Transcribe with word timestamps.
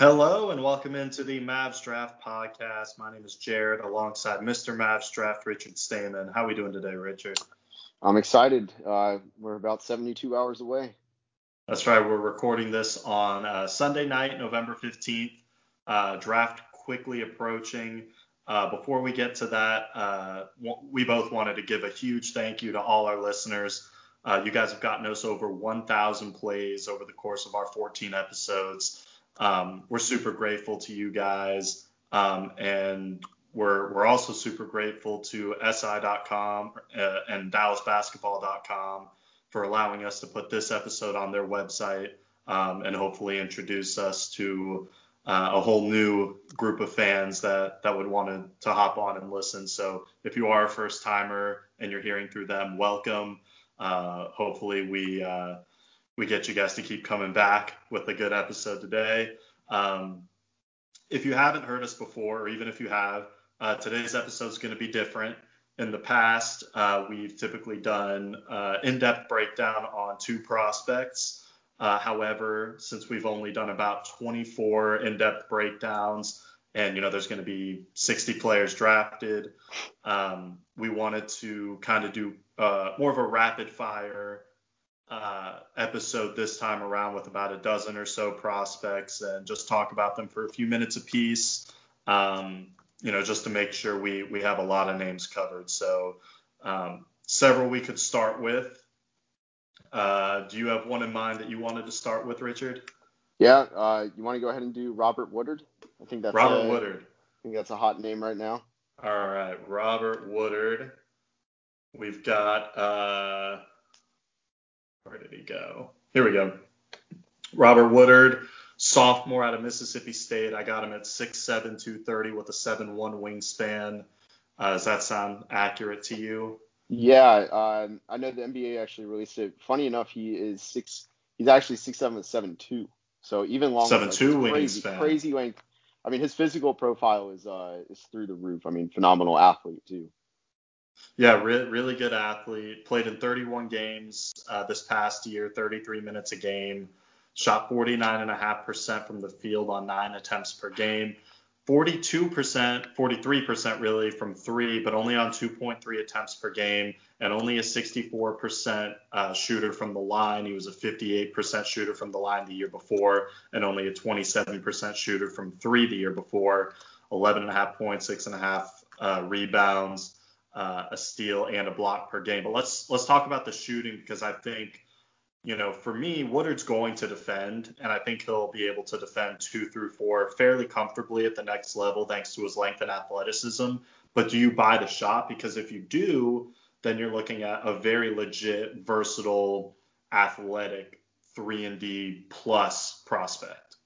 Hello 0.00 0.48
and 0.48 0.62
welcome 0.62 0.94
into 0.94 1.24
the 1.24 1.40
Mavs 1.40 1.82
Draft 1.82 2.24
Podcast. 2.24 2.96
My 2.98 3.12
name 3.12 3.22
is 3.22 3.34
Jared, 3.34 3.80
alongside 3.80 4.40
Mr. 4.40 4.74
Mavs 4.74 5.12
Draft 5.12 5.44
Richard 5.44 5.76
Stamen. 5.76 6.30
How 6.34 6.44
are 6.44 6.48
we 6.48 6.54
doing 6.54 6.72
today, 6.72 6.94
Richard? 6.94 7.38
I'm 8.00 8.16
excited. 8.16 8.72
Uh, 8.82 9.18
we're 9.38 9.56
about 9.56 9.82
72 9.82 10.34
hours 10.34 10.62
away. 10.62 10.94
That's 11.68 11.86
right. 11.86 12.00
We're 12.00 12.16
recording 12.16 12.70
this 12.70 13.04
on 13.04 13.44
uh, 13.44 13.66
Sunday 13.66 14.06
night, 14.06 14.38
November 14.38 14.74
15th. 14.74 15.32
Uh, 15.86 16.16
draft 16.16 16.62
quickly 16.72 17.20
approaching. 17.20 18.04
Uh, 18.46 18.74
before 18.74 19.02
we 19.02 19.12
get 19.12 19.34
to 19.34 19.48
that, 19.48 19.88
uh, 19.94 20.44
we 20.90 21.04
both 21.04 21.30
wanted 21.30 21.56
to 21.56 21.62
give 21.62 21.84
a 21.84 21.90
huge 21.90 22.32
thank 22.32 22.62
you 22.62 22.72
to 22.72 22.80
all 22.80 23.04
our 23.04 23.20
listeners. 23.20 23.86
Uh, 24.24 24.40
you 24.42 24.50
guys 24.50 24.72
have 24.72 24.80
gotten 24.80 25.04
us 25.04 25.26
over 25.26 25.52
1,000 25.52 26.32
plays 26.32 26.88
over 26.88 27.04
the 27.04 27.12
course 27.12 27.44
of 27.44 27.54
our 27.54 27.66
14 27.66 28.14
episodes. 28.14 29.04
Um, 29.40 29.84
we're 29.88 29.98
super 29.98 30.32
grateful 30.32 30.76
to 30.80 30.92
you 30.92 31.10
guys, 31.10 31.86
um, 32.12 32.52
and 32.58 33.24
we're 33.54 33.92
we're 33.92 34.06
also 34.06 34.34
super 34.34 34.66
grateful 34.66 35.20
to 35.20 35.56
SI.com 35.72 36.72
uh, 36.96 37.18
and 37.28 37.50
DallasBasketball.com 37.50 39.08
for 39.48 39.62
allowing 39.62 40.04
us 40.04 40.20
to 40.20 40.26
put 40.26 40.50
this 40.50 40.70
episode 40.70 41.16
on 41.16 41.32
their 41.32 41.46
website 41.46 42.10
um, 42.46 42.82
and 42.82 42.94
hopefully 42.94 43.40
introduce 43.40 43.96
us 43.96 44.30
to 44.32 44.88
uh, 45.26 45.52
a 45.54 45.60
whole 45.60 45.90
new 45.90 46.36
group 46.56 46.80
of 46.80 46.92
fans 46.92 47.40
that 47.40 47.82
that 47.82 47.96
would 47.96 48.06
want 48.06 48.28
to, 48.28 48.68
to 48.68 48.74
hop 48.74 48.98
on 48.98 49.16
and 49.16 49.30
listen. 49.30 49.66
So 49.66 50.04
if 50.22 50.36
you 50.36 50.48
are 50.48 50.66
a 50.66 50.68
first 50.68 51.02
timer 51.02 51.62
and 51.78 51.90
you're 51.90 52.02
hearing 52.02 52.28
through 52.28 52.46
them, 52.46 52.76
welcome. 52.76 53.40
Uh, 53.78 54.26
hopefully 54.34 54.86
we 54.86 55.22
uh, 55.22 55.56
we 56.20 56.26
get 56.26 56.48
you 56.48 56.52
guys 56.52 56.74
to 56.74 56.82
keep 56.82 57.02
coming 57.02 57.32
back 57.32 57.72
with 57.88 58.06
a 58.08 58.12
good 58.12 58.30
episode 58.30 58.82
today. 58.82 59.30
Um, 59.70 60.24
if 61.08 61.24
you 61.24 61.32
haven't 61.32 61.64
heard 61.64 61.82
us 61.82 61.94
before, 61.94 62.42
or 62.42 62.48
even 62.50 62.68
if 62.68 62.78
you 62.78 62.90
have, 62.90 63.28
uh, 63.58 63.76
today's 63.76 64.14
episode 64.14 64.48
is 64.48 64.58
going 64.58 64.74
to 64.74 64.78
be 64.78 64.88
different. 64.88 65.34
In 65.78 65.90
the 65.90 65.98
past, 65.98 66.64
uh, 66.74 67.06
we've 67.08 67.38
typically 67.38 67.78
done 67.78 68.36
uh, 68.50 68.74
in-depth 68.84 69.30
breakdown 69.30 69.86
on 69.94 70.18
two 70.20 70.40
prospects. 70.40 71.42
Uh, 71.78 71.98
however, 71.98 72.76
since 72.76 73.08
we've 73.08 73.24
only 73.24 73.50
done 73.50 73.70
about 73.70 74.06
24 74.18 74.96
in-depth 74.96 75.48
breakdowns, 75.48 76.44
and 76.74 76.96
you 76.96 77.00
know 77.00 77.08
there's 77.08 77.28
going 77.28 77.40
to 77.40 77.46
be 77.46 77.86
60 77.94 78.34
players 78.34 78.74
drafted, 78.74 79.54
um, 80.04 80.58
we 80.76 80.90
wanted 80.90 81.28
to 81.28 81.78
kind 81.80 82.04
of 82.04 82.12
do 82.12 82.34
uh, 82.58 82.90
more 82.98 83.10
of 83.10 83.16
a 83.16 83.26
rapid 83.26 83.70
fire 83.70 84.42
uh, 85.10 85.58
episode 85.76 86.36
this 86.36 86.58
time 86.58 86.82
around 86.82 87.14
with 87.14 87.26
about 87.26 87.52
a 87.52 87.56
dozen 87.56 87.96
or 87.96 88.06
so 88.06 88.30
prospects 88.30 89.20
and 89.20 89.44
just 89.44 89.68
talk 89.68 89.90
about 89.92 90.14
them 90.16 90.28
for 90.28 90.46
a 90.46 90.48
few 90.48 90.66
minutes 90.66 90.96
apiece. 90.96 91.70
Um, 92.06 92.68
you 93.02 93.12
know, 93.12 93.22
just 93.22 93.44
to 93.44 93.50
make 93.50 93.72
sure 93.72 93.98
we 93.98 94.22
we 94.22 94.42
have 94.42 94.58
a 94.58 94.62
lot 94.62 94.88
of 94.88 94.98
names 94.98 95.26
covered. 95.26 95.68
So 95.68 96.16
um, 96.62 97.06
several 97.26 97.68
we 97.68 97.80
could 97.80 97.98
start 97.98 98.40
with. 98.40 98.82
Uh, 99.92 100.46
do 100.48 100.56
you 100.58 100.68
have 100.68 100.86
one 100.86 101.02
in 101.02 101.12
mind 101.12 101.40
that 101.40 101.50
you 101.50 101.58
wanted 101.58 101.86
to 101.86 101.92
start 101.92 102.24
with, 102.24 102.40
Richard? 102.40 102.82
Yeah, 103.40 103.66
uh, 103.74 104.06
you 104.16 104.22
want 104.22 104.36
to 104.36 104.40
go 104.40 104.50
ahead 104.50 104.62
and 104.62 104.72
do 104.72 104.92
Robert 104.92 105.32
Woodard? 105.32 105.62
I 106.00 106.04
think 106.04 106.22
that's 106.22 106.34
Robert 106.34 106.66
a, 106.66 106.68
Woodard. 106.68 107.06
I 107.06 107.42
think 107.42 107.54
that's 107.54 107.70
a 107.70 107.76
hot 107.76 108.00
name 108.00 108.22
right 108.22 108.36
now. 108.36 108.62
All 109.02 109.28
right, 109.28 109.56
Robert 109.66 110.28
Woodard. 110.28 110.92
We've 111.96 112.22
got 112.22 112.78
uh, 112.78 113.60
where 115.10 115.18
did 115.18 115.32
he 115.32 115.42
go? 115.42 115.90
Here 116.14 116.24
we 116.24 116.32
go. 116.32 116.58
Robert 117.52 117.88
Woodard, 117.88 118.46
sophomore 118.76 119.42
out 119.42 119.54
of 119.54 119.62
Mississippi 119.62 120.12
State. 120.12 120.54
I 120.54 120.62
got 120.62 120.84
him 120.84 120.92
at 120.92 121.02
6'7", 121.02 121.82
230 121.82 122.30
with 122.30 122.48
a 122.48 122.52
7'1 122.52 122.94
wingspan. 122.94 124.04
Uh, 124.56 124.70
does 124.70 124.84
that 124.84 125.02
sound 125.02 125.44
accurate 125.50 126.04
to 126.04 126.16
you? 126.16 126.60
Yeah, 126.88 127.46
um, 127.50 128.00
I 128.08 128.16
know 128.18 128.30
the 128.30 128.42
NBA 128.42 128.80
actually 128.80 129.06
released 129.06 129.38
it. 129.38 129.54
Funny 129.60 129.86
enough, 129.86 130.10
he 130.10 130.34
is 130.34 130.60
six. 130.60 131.06
He's 131.38 131.48
actually 131.48 131.76
six 131.76 131.98
seven 131.98 132.20
seven 132.24 132.56
two. 132.56 132.88
So 133.22 133.44
even 133.44 133.72
longer. 133.72 133.88
Seven 133.88 134.08
like, 134.08 134.16
two 134.16 134.40
crazy, 134.40 134.80
wingspan. 134.82 134.98
Crazy 134.98 135.32
length. 135.32 135.62
I 136.04 136.10
mean, 136.10 136.20
his 136.20 136.34
physical 136.34 136.74
profile 136.74 137.30
is 137.30 137.46
uh 137.46 137.82
is 137.88 138.00
through 138.10 138.26
the 138.26 138.34
roof. 138.34 138.66
I 138.66 138.70
mean, 138.70 138.90
phenomenal 138.90 139.38
athlete 139.38 139.86
too. 139.86 140.10
Yeah, 141.16 141.42
re- 141.42 141.64
really 141.64 141.94
good 141.94 142.12
athlete. 142.12 142.86
Played 142.86 143.06
in 143.06 143.18
31 143.18 143.68
games 143.68 144.32
uh, 144.48 144.64
this 144.64 144.82
past 144.82 145.26
year, 145.26 145.50
33 145.54 146.00
minutes 146.00 146.32
a 146.32 146.36
game. 146.36 146.88
Shot 147.34 147.70
49.5% 147.70 149.06
from 149.06 149.20
the 149.20 149.28
field 149.28 149.70
on 149.70 149.86
nine 149.86 150.14
attempts 150.14 150.52
per 150.52 150.70
game. 150.70 151.16
42%, 151.68 152.96
43% 152.96 153.80
really 153.80 154.10
from 154.10 154.34
three, 154.34 154.82
but 154.82 154.94
only 154.94 155.14
on 155.14 155.30
2.3 155.30 156.00
attempts 156.00 156.34
per 156.34 156.50
game, 156.50 156.94
and 157.20 157.32
only 157.32 157.58
a 157.58 157.62
64% 157.62 158.94
uh, 159.12 159.32
shooter 159.34 159.72
from 159.72 159.94
the 159.94 160.00
line. 160.00 160.46
He 160.46 160.52
was 160.52 160.66
a 160.66 160.72
58% 160.72 161.64
shooter 161.66 161.94
from 161.94 162.10
the 162.10 162.18
line 162.18 162.46
the 162.46 162.54
year 162.54 162.68
before, 162.68 163.28
and 163.52 163.64
only 163.64 163.86
a 163.86 163.92
27% 163.92 164.96
shooter 164.96 165.30
from 165.30 165.52
three 165.60 165.86
the 165.86 165.96
year 165.96 166.10
before. 166.10 166.74
11.5 167.12 167.74
points, 167.74 168.06
six 168.06 168.26
and 168.26 168.34
a 168.34 168.38
half 168.38 168.82
uh, 168.98 169.24
rebounds 169.28 170.16
uh, 170.54 170.86
a 170.90 170.96
steal 170.96 171.46
and 171.46 171.68
a 171.68 171.70
block 171.70 172.10
per 172.10 172.20
game. 172.20 172.44
But 172.44 172.52
let's 172.52 172.90
let's 172.90 173.04
talk 173.04 173.26
about 173.26 173.44
the 173.44 173.52
shooting 173.52 173.96
because 173.96 174.22
I 174.22 174.32
think 174.32 174.80
you 175.44 175.56
know 175.56 175.72
for 175.72 175.94
me 175.94 176.24
Woodard's 176.24 176.64
going 176.64 176.94
to 176.96 177.06
defend 177.06 177.74
and 177.80 177.90
I 177.90 177.98
think 177.98 178.22
he'll 178.22 178.50
be 178.50 178.66
able 178.66 178.82
to 178.84 178.98
defend 178.98 179.40
two 179.40 179.68
through 179.68 179.92
four 179.92 180.30
fairly 180.32 180.66
comfortably 180.66 181.24
at 181.26 181.34
the 181.34 181.42
next 181.42 181.76
level 181.76 182.04
thanks 182.04 182.34
to 182.34 182.42
his 182.42 182.56
length 182.56 182.80
and 182.80 182.90
athleticism. 182.90 183.76
But 184.14 184.30
do 184.30 184.38
you 184.38 184.50
buy 184.50 184.78
the 184.78 184.86
shot? 184.86 185.28
Because 185.28 185.56
if 185.56 185.70
you 185.70 185.80
do, 185.80 186.52
then 186.82 186.98
you're 186.98 187.12
looking 187.12 187.42
at 187.42 187.60
a 187.64 187.78
very 187.78 188.14
legit, 188.14 188.84
versatile, 188.84 189.76
athletic 190.12 191.00
three 191.34 191.64
and 191.64 191.78
D 191.78 192.26
plus 192.28 193.02
prospect. 193.06 193.76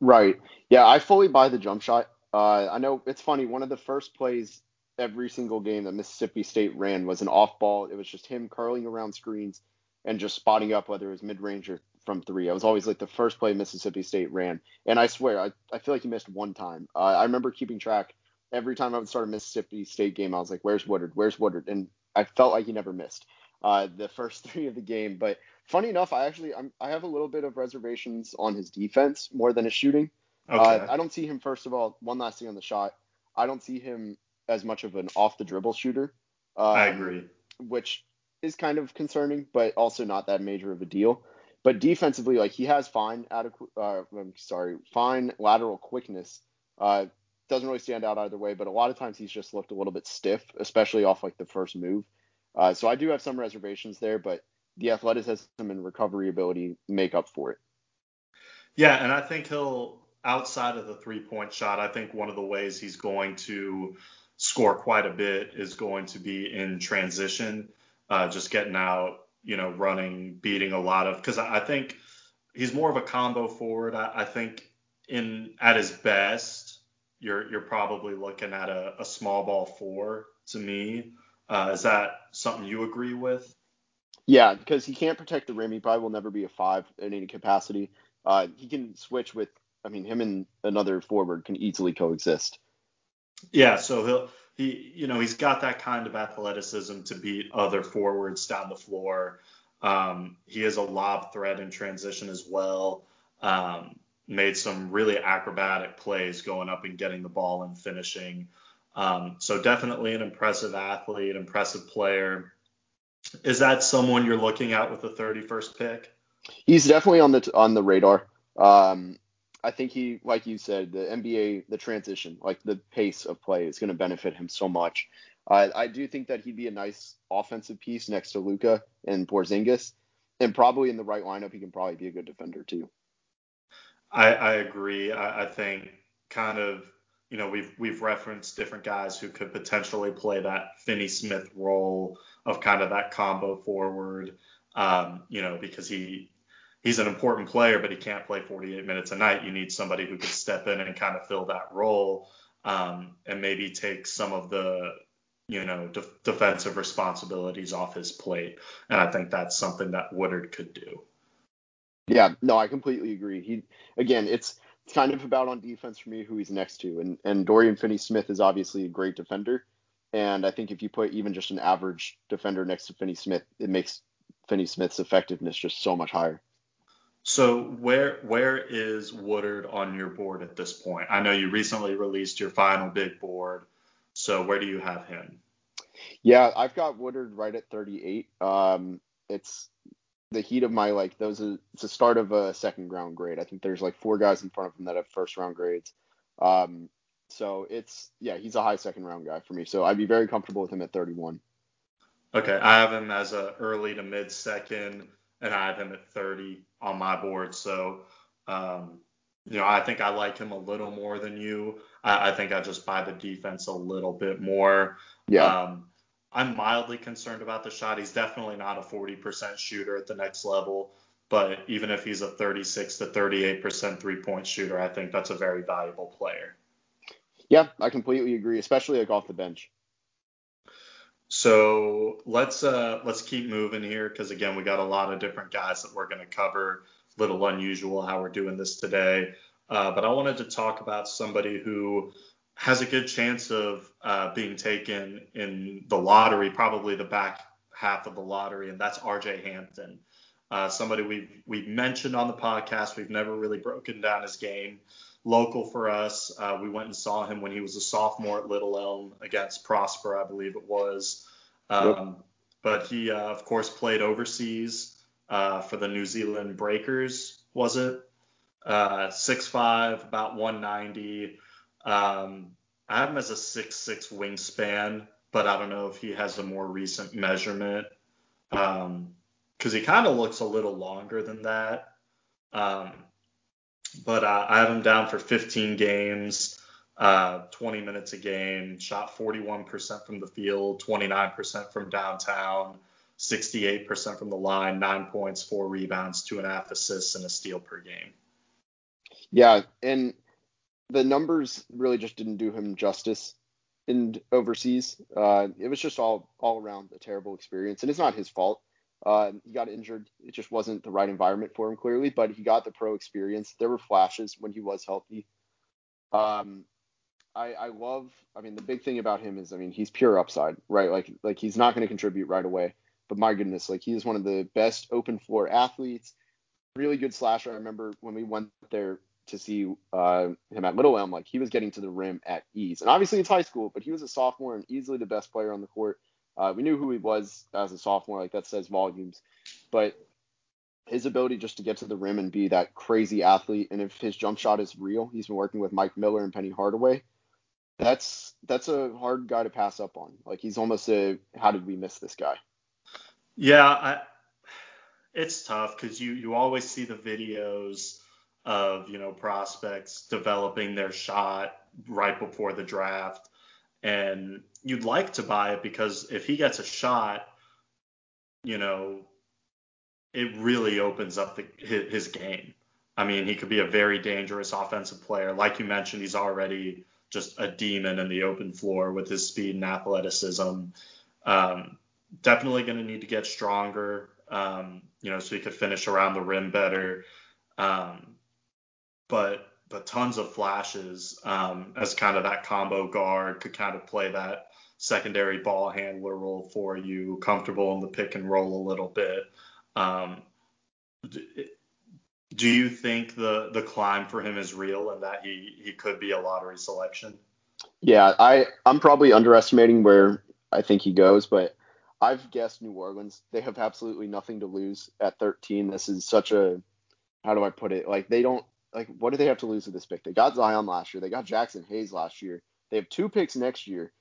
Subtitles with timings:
[0.00, 0.36] Right.
[0.68, 2.08] Yeah, I fully buy the jump shot.
[2.34, 3.46] Uh, I know it's funny.
[3.46, 4.60] One of the first plays
[4.98, 7.86] every single game that Mississippi State ran was an off ball.
[7.86, 9.60] It was just him curling around screens
[10.04, 12.48] and just spotting up whether it was mid range or from three.
[12.48, 14.60] I was always like the first play Mississippi State ran.
[14.86, 16.88] And I swear, I, I feel like he missed one time.
[16.94, 18.14] Uh, I remember keeping track
[18.52, 20.34] every time I would start a Mississippi State game.
[20.34, 21.12] I was like, where's Woodard?
[21.14, 21.68] Where's Woodard?
[21.68, 23.26] And I felt like he never missed
[23.62, 25.18] uh, the first three of the game.
[25.18, 28.70] But funny enough, I actually I'm, i have a little bit of reservations on his
[28.70, 30.10] defense more than his shooting.
[30.50, 30.58] Okay.
[30.58, 32.94] Uh, I don't see him, first of all, one last thing on the shot.
[33.36, 34.16] I don't see him
[34.48, 36.14] as much of an off the dribble shooter.
[36.56, 37.24] Um, I agree.
[37.58, 38.04] Which
[38.42, 41.22] is kind of concerning, but also not that major of a deal.
[41.64, 46.40] But defensively, like he has fine adequate, uh, I'm sorry, fine lateral quickness.
[46.78, 47.06] Uh,
[47.48, 49.74] doesn't really stand out either way, but a lot of times he's just looked a
[49.74, 52.04] little bit stiff, especially off like the first move.
[52.54, 54.44] Uh, so I do have some reservations there, but
[54.76, 57.58] the athleticism and recovery ability make up for it.
[58.76, 62.36] Yeah, and I think he'll outside of the three point shot, I think one of
[62.36, 63.96] the ways he's going to
[64.38, 67.68] score quite a bit is going to be in transition,
[68.08, 71.16] uh, just getting out, you know, running, beating a lot of.
[71.16, 71.96] Because I think
[72.54, 73.94] he's more of a combo forward.
[73.94, 74.70] I, I, think
[75.08, 76.78] in at his best,
[77.20, 81.12] you're you're probably looking at a, a small ball four to me.
[81.48, 83.54] Uh, is that something you agree with?
[84.26, 85.72] Yeah, because he can't protect the rim.
[85.72, 87.90] He probably will never be a five in any capacity.
[88.24, 89.48] Uh, he can switch with.
[89.84, 92.58] I mean, him and another forward can easily coexist.
[93.52, 97.82] Yeah, so he'll he you know he's got that kind of athleticism to beat other
[97.82, 99.40] forwards down the floor.
[99.80, 103.04] Um, he is a lob threat in transition as well.
[103.40, 103.96] Um,
[104.26, 108.48] made some really acrobatic plays going up and getting the ball and finishing.
[108.96, 112.52] Um, so definitely an impressive athlete, impressive player.
[113.44, 116.12] Is that someone you're looking at with the 31st pick?
[116.66, 118.26] He's definitely on the on the radar.
[118.56, 119.18] Um,
[119.62, 123.66] I think he, like you said, the NBA, the transition, like the pace of play
[123.66, 125.08] is going to benefit him so much.
[125.50, 129.92] I do think that he'd be a nice offensive piece next to Luka and Porzingis,
[130.40, 132.88] and probably in the right lineup, he can probably be a good defender too.
[134.12, 135.12] I, I agree.
[135.12, 135.90] I, I think
[136.28, 136.82] kind of,
[137.30, 142.18] you know, we've we've referenced different guys who could potentially play that Finney Smith role
[142.46, 144.36] of kind of that combo forward.
[144.74, 146.30] Um, you know, because he
[146.82, 149.44] he's an important player, but he can't play 48 minutes a night.
[149.44, 152.28] You need somebody who could step in and kind of fill that role
[152.64, 154.92] um, and maybe take some of the
[155.48, 158.58] you know de- defensive responsibilities off his plate.
[158.90, 161.02] And I think that's something that Woodard could do.
[162.06, 163.42] Yeah, no, I completely agree.
[163.42, 163.62] He
[163.96, 167.18] again, it's it's kind of about on defense for me who he's next to, and
[167.24, 169.64] and Dorian Finney-Smith is obviously a great defender,
[170.12, 173.68] and I think if you put even just an average defender next to Finney-Smith, it
[173.68, 174.00] makes
[174.48, 176.40] Finney-Smith's effectiveness just so much higher.
[177.28, 181.08] So where where is Woodard on your board at this point?
[181.10, 183.66] I know you recently released your final big board.
[184.14, 185.38] So where do you have him?
[186.22, 188.30] Yeah, I've got Woodard right at 38.
[188.40, 188.98] Um,
[189.28, 189.68] it's
[190.30, 193.38] the heat of my like those are it's the start of a second round grade.
[193.38, 195.92] I think there's like four guys in front of him that have first round grades.
[196.40, 196.88] Um,
[197.28, 199.66] so it's yeah, he's a high second round guy for me.
[199.66, 201.40] So I'd be very comfortable with him at 31.
[202.34, 205.08] Okay, I have him as a early to mid second,
[205.40, 207.54] and I have him at 30 on my board.
[207.54, 208.00] So,
[208.46, 208.98] um,
[209.44, 211.78] you know, I think I like him a little more than you.
[212.04, 214.98] I, I think I just buy the defense a little bit more.
[215.26, 215.44] Yeah.
[215.44, 215.84] Um,
[216.32, 217.98] I'm mildly concerned about the shot.
[217.98, 220.92] He's definitely not a 40% shooter at the next level,
[221.30, 225.34] but even if he's a 36 to 38% three point shooter, I think that's a
[225.34, 226.56] very valuable player.
[227.48, 229.70] Yeah, I completely agree, especially like off the bench.
[231.28, 235.50] So let's uh, let's keep moving here because again we got a lot of different
[235.50, 236.84] guys that we're going to cover.
[237.18, 239.30] Little unusual how we're doing this today,
[239.68, 242.12] uh, but I wanted to talk about somebody who
[242.54, 247.40] has a good chance of uh, being taken in the lottery, probably the back
[247.74, 249.42] half of the lottery, and that's R.J.
[249.44, 249.98] Hampton.
[250.50, 252.96] Uh, somebody we've we've mentioned on the podcast.
[252.96, 254.80] We've never really broken down his game.
[255.28, 258.48] Local for us, uh, we went and saw him when he was a sophomore at
[258.48, 261.28] Little Elm against Prosper, I believe it was.
[261.68, 262.24] Um, yep.
[262.62, 264.96] But he, uh, of course, played overseas
[265.28, 268.00] uh, for the New Zealand Breakers, was it?
[268.64, 271.38] Uh, 6'5", about 190.
[271.84, 272.52] Um,
[272.88, 276.42] I have him as a 6'6 wingspan, but I don't know if he has a
[276.42, 277.86] more recent measurement.
[278.50, 279.14] Um,
[279.58, 281.88] because he kind of looks a little longer than that.
[282.54, 282.92] Um,
[284.04, 286.60] but uh, I have him down for 15 games,
[286.96, 292.78] uh, 20 minutes a game, shot 41% from the field, 29% from downtown,
[293.18, 297.28] 68% from the line, nine points, four rebounds, two and a half assists, and a
[297.28, 298.12] steal per game.
[299.30, 300.14] Yeah, and
[300.90, 303.34] the numbers really just didn't do him justice
[303.86, 304.96] in overseas.
[305.14, 308.60] Uh, it was just all all around a terrible experience, and it's not his fault.
[309.04, 310.08] Uh, he got injured.
[310.20, 312.10] It just wasn't the right environment for him, clearly.
[312.10, 313.54] But he got the pro experience.
[313.58, 315.26] There were flashes when he was healthy.
[316.12, 316.64] Um,
[317.34, 318.10] I, I love.
[318.36, 320.90] I mean, the big thing about him is, I mean, he's pure upside, right?
[320.90, 322.74] Like, like he's not going to contribute right away.
[323.08, 326.14] But my goodness, like he is one of the best open floor athletes.
[326.76, 327.52] Really good slasher.
[327.52, 331.38] I remember when we went there to see uh, him at Little Elm, like he
[331.38, 332.80] was getting to the rim at ease.
[332.80, 335.52] And obviously it's high school, but he was a sophomore and easily the best player
[335.52, 335.98] on the court.
[336.38, 339.20] Uh, we knew who he was as a sophomore, like that says volumes.
[339.72, 339.98] But
[340.86, 343.96] his ability just to get to the rim and be that crazy athlete, and if
[343.98, 347.02] his jump shot is real, he's been working with Mike Miller and Penny Hardaway.
[347.78, 350.12] That's that's a hard guy to pass up on.
[350.24, 352.34] Like he's almost a how did we miss this guy?
[353.36, 354.00] Yeah, I,
[355.14, 357.98] it's tough because you you always see the videos
[358.44, 361.56] of you know prospects developing their shot
[361.88, 363.28] right before the draft
[363.82, 367.28] and you'd like to buy it because if he gets a shot,
[368.44, 369.00] you know,
[370.12, 372.54] it really opens up the, his, game.
[372.96, 375.32] I mean, he could be a very dangerous offensive player.
[375.32, 379.54] Like you mentioned, he's already just a demon in the open floor with his speed
[379.54, 380.64] and athleticism.
[381.24, 381.78] Um,
[382.22, 386.14] definitely going to need to get stronger, um, you know, so he could finish around
[386.14, 387.04] the rim better.
[387.56, 388.14] Um,
[389.08, 393.86] but but tons of flashes um, as kind of that combo guard, could kind of
[393.86, 394.48] play that
[394.78, 399.24] secondary ball handler role for you, comfortable in the pick and roll a little bit.
[399.76, 400.22] Um,
[402.34, 405.98] do you think the the climb for him is real and that he he could
[406.00, 407.18] be a lottery selection?
[407.80, 410.22] Yeah, I I'm probably underestimating where
[410.52, 411.56] I think he goes, but
[412.00, 413.22] I've guessed New Orleans.
[413.32, 415.70] They have absolutely nothing to lose at 13.
[415.70, 416.60] This is such a
[417.24, 417.88] how do I put it?
[417.88, 418.44] Like they don't
[418.74, 420.04] like what do they have to lose with this pick?
[420.04, 421.00] They got Zion last year.
[421.00, 422.42] They got Jaxson Hayes last year.
[422.70, 423.92] They have two picks next year.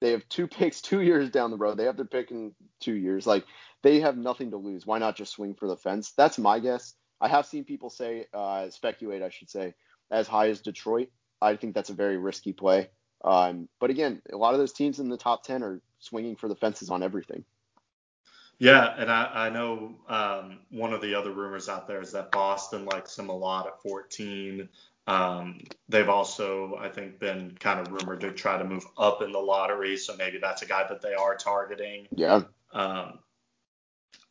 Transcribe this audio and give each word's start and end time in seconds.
They 0.00 0.12
have 0.12 0.28
two 0.28 0.46
picks 0.48 0.80
two 0.80 1.00
years 1.00 1.30
down 1.30 1.50
the 1.50 1.56
road. 1.56 1.76
They 1.76 1.84
have 1.84 1.96
their 1.96 2.06
pick 2.06 2.30
in 2.30 2.54
two 2.80 2.94
years. 2.94 3.26
Like 3.26 3.44
they 3.82 4.00
have 4.00 4.16
nothing 4.16 4.50
to 4.50 4.56
lose. 4.56 4.86
Why 4.86 4.98
not 4.98 5.16
just 5.16 5.32
swing 5.32 5.54
for 5.54 5.68
the 5.68 5.76
fence? 5.76 6.12
That's 6.16 6.38
my 6.38 6.58
guess. 6.58 6.94
I 7.20 7.28
have 7.28 7.46
seen 7.46 7.64
people 7.64 7.88
say, 7.88 8.26
uh, 8.34 8.68
speculate, 8.70 9.22
I 9.22 9.30
should 9.30 9.48
say, 9.48 9.74
as 10.10 10.26
high 10.26 10.48
as 10.48 10.60
Detroit. 10.60 11.08
I 11.40 11.56
think 11.56 11.74
that's 11.74 11.90
a 11.90 11.94
very 11.94 12.16
risky 12.16 12.52
play. 12.52 12.90
Um, 13.24 13.68
but 13.80 13.90
again, 13.90 14.20
a 14.32 14.36
lot 14.36 14.54
of 14.54 14.60
those 14.60 14.72
teams 14.72 14.98
in 14.98 15.08
the 15.08 15.16
top 15.16 15.44
10 15.44 15.62
are 15.62 15.80
swinging 16.00 16.34
for 16.34 16.48
the 16.48 16.56
fences 16.56 16.90
on 16.90 17.02
everything. 17.02 17.44
Yeah, 18.62 18.94
and 18.96 19.10
I, 19.10 19.28
I 19.46 19.50
know 19.50 19.96
um, 20.08 20.60
one 20.70 20.92
of 20.92 21.00
the 21.00 21.16
other 21.16 21.32
rumors 21.32 21.68
out 21.68 21.88
there 21.88 22.00
is 22.00 22.12
that 22.12 22.30
Boston 22.30 22.84
likes 22.84 23.18
him 23.18 23.28
a 23.28 23.36
lot 23.36 23.66
at 23.66 23.82
14. 23.82 24.68
Um, 25.08 25.62
they've 25.88 26.08
also, 26.08 26.78
I 26.80 26.88
think, 26.88 27.18
been 27.18 27.56
kind 27.58 27.80
of 27.80 27.90
rumored 27.90 28.20
to 28.20 28.30
try 28.30 28.56
to 28.56 28.62
move 28.62 28.84
up 28.96 29.20
in 29.20 29.32
the 29.32 29.38
lottery, 29.40 29.96
so 29.96 30.14
maybe 30.14 30.38
that's 30.38 30.62
a 30.62 30.66
guy 30.66 30.86
that 30.88 31.02
they 31.02 31.12
are 31.12 31.34
targeting. 31.34 32.06
Yeah. 32.14 32.42
Um, 32.72 33.18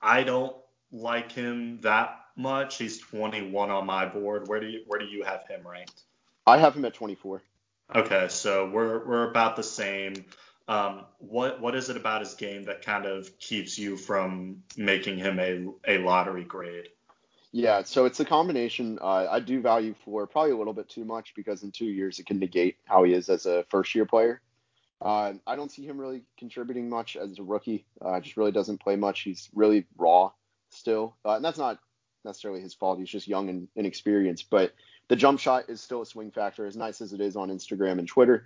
I 0.01 0.23
don't 0.23 0.55
like 0.93 1.33
him 1.33 1.81
that 1.81 2.17
much. 2.38 2.77
He's 2.77 3.00
21 3.00 3.69
on 3.69 3.85
my 3.85 4.05
board. 4.05 4.47
Where 4.47 4.61
do 4.61 4.67
you 4.67 4.83
where 4.88 5.00
do 5.01 5.07
you 5.07 5.23
have 5.23 5.45
him 5.45 5.67
ranked? 5.67 6.03
I 6.47 6.57
have 6.57 6.73
him 6.73 6.85
at 6.85 6.93
24. 6.93 7.41
Okay, 7.93 8.27
so 8.29 8.69
we're 8.69 9.05
we're 9.05 9.29
about 9.29 9.57
the 9.57 9.63
same. 9.63 10.23
Um, 10.71 11.01
what 11.17 11.59
what 11.59 11.75
is 11.75 11.89
it 11.89 11.97
about 11.97 12.21
his 12.21 12.33
game 12.33 12.63
that 12.63 12.81
kind 12.81 13.05
of 13.05 13.37
keeps 13.39 13.77
you 13.77 13.97
from 13.97 14.63
making 14.77 15.17
him 15.17 15.37
a 15.37 15.67
a 15.85 15.97
lottery 15.97 16.45
grade? 16.45 16.87
Yeah, 17.51 17.83
so 17.83 18.05
it's 18.05 18.21
a 18.21 18.25
combination. 18.25 18.97
Uh, 19.01 19.27
I 19.29 19.41
do 19.41 19.59
value 19.59 19.93
floor 19.93 20.27
probably 20.27 20.51
a 20.51 20.57
little 20.57 20.73
bit 20.73 20.87
too 20.87 21.03
much 21.03 21.33
because 21.35 21.63
in 21.63 21.71
two 21.71 21.85
years 21.85 22.19
it 22.19 22.25
can 22.25 22.39
negate 22.39 22.77
how 22.85 23.03
he 23.03 23.11
is 23.11 23.27
as 23.27 23.45
a 23.45 23.65
first 23.69 23.93
year 23.93 24.05
player. 24.05 24.41
Uh, 25.01 25.33
I 25.45 25.57
don't 25.57 25.69
see 25.69 25.85
him 25.85 25.97
really 25.97 26.21
contributing 26.37 26.87
much 26.87 27.17
as 27.17 27.37
a 27.37 27.43
rookie. 27.43 27.85
Uh, 27.99 28.21
just 28.21 28.37
really 28.37 28.53
doesn't 28.53 28.79
play 28.79 28.95
much. 28.95 29.23
He's 29.23 29.49
really 29.53 29.87
raw 29.97 30.31
still, 30.69 31.17
uh, 31.25 31.35
and 31.35 31.43
that's 31.43 31.57
not 31.57 31.79
necessarily 32.23 32.61
his 32.61 32.73
fault. 32.73 32.97
He's 32.97 33.09
just 33.09 33.27
young 33.27 33.49
and 33.49 33.67
inexperienced. 33.75 34.49
But 34.49 34.71
the 35.09 35.17
jump 35.17 35.41
shot 35.41 35.65
is 35.67 35.81
still 35.81 36.01
a 36.01 36.05
swing 36.05 36.31
factor, 36.31 36.65
as 36.65 36.77
nice 36.77 37.01
as 37.01 37.11
it 37.11 37.19
is 37.19 37.35
on 37.35 37.49
Instagram 37.49 37.99
and 37.99 38.07
Twitter. 38.07 38.45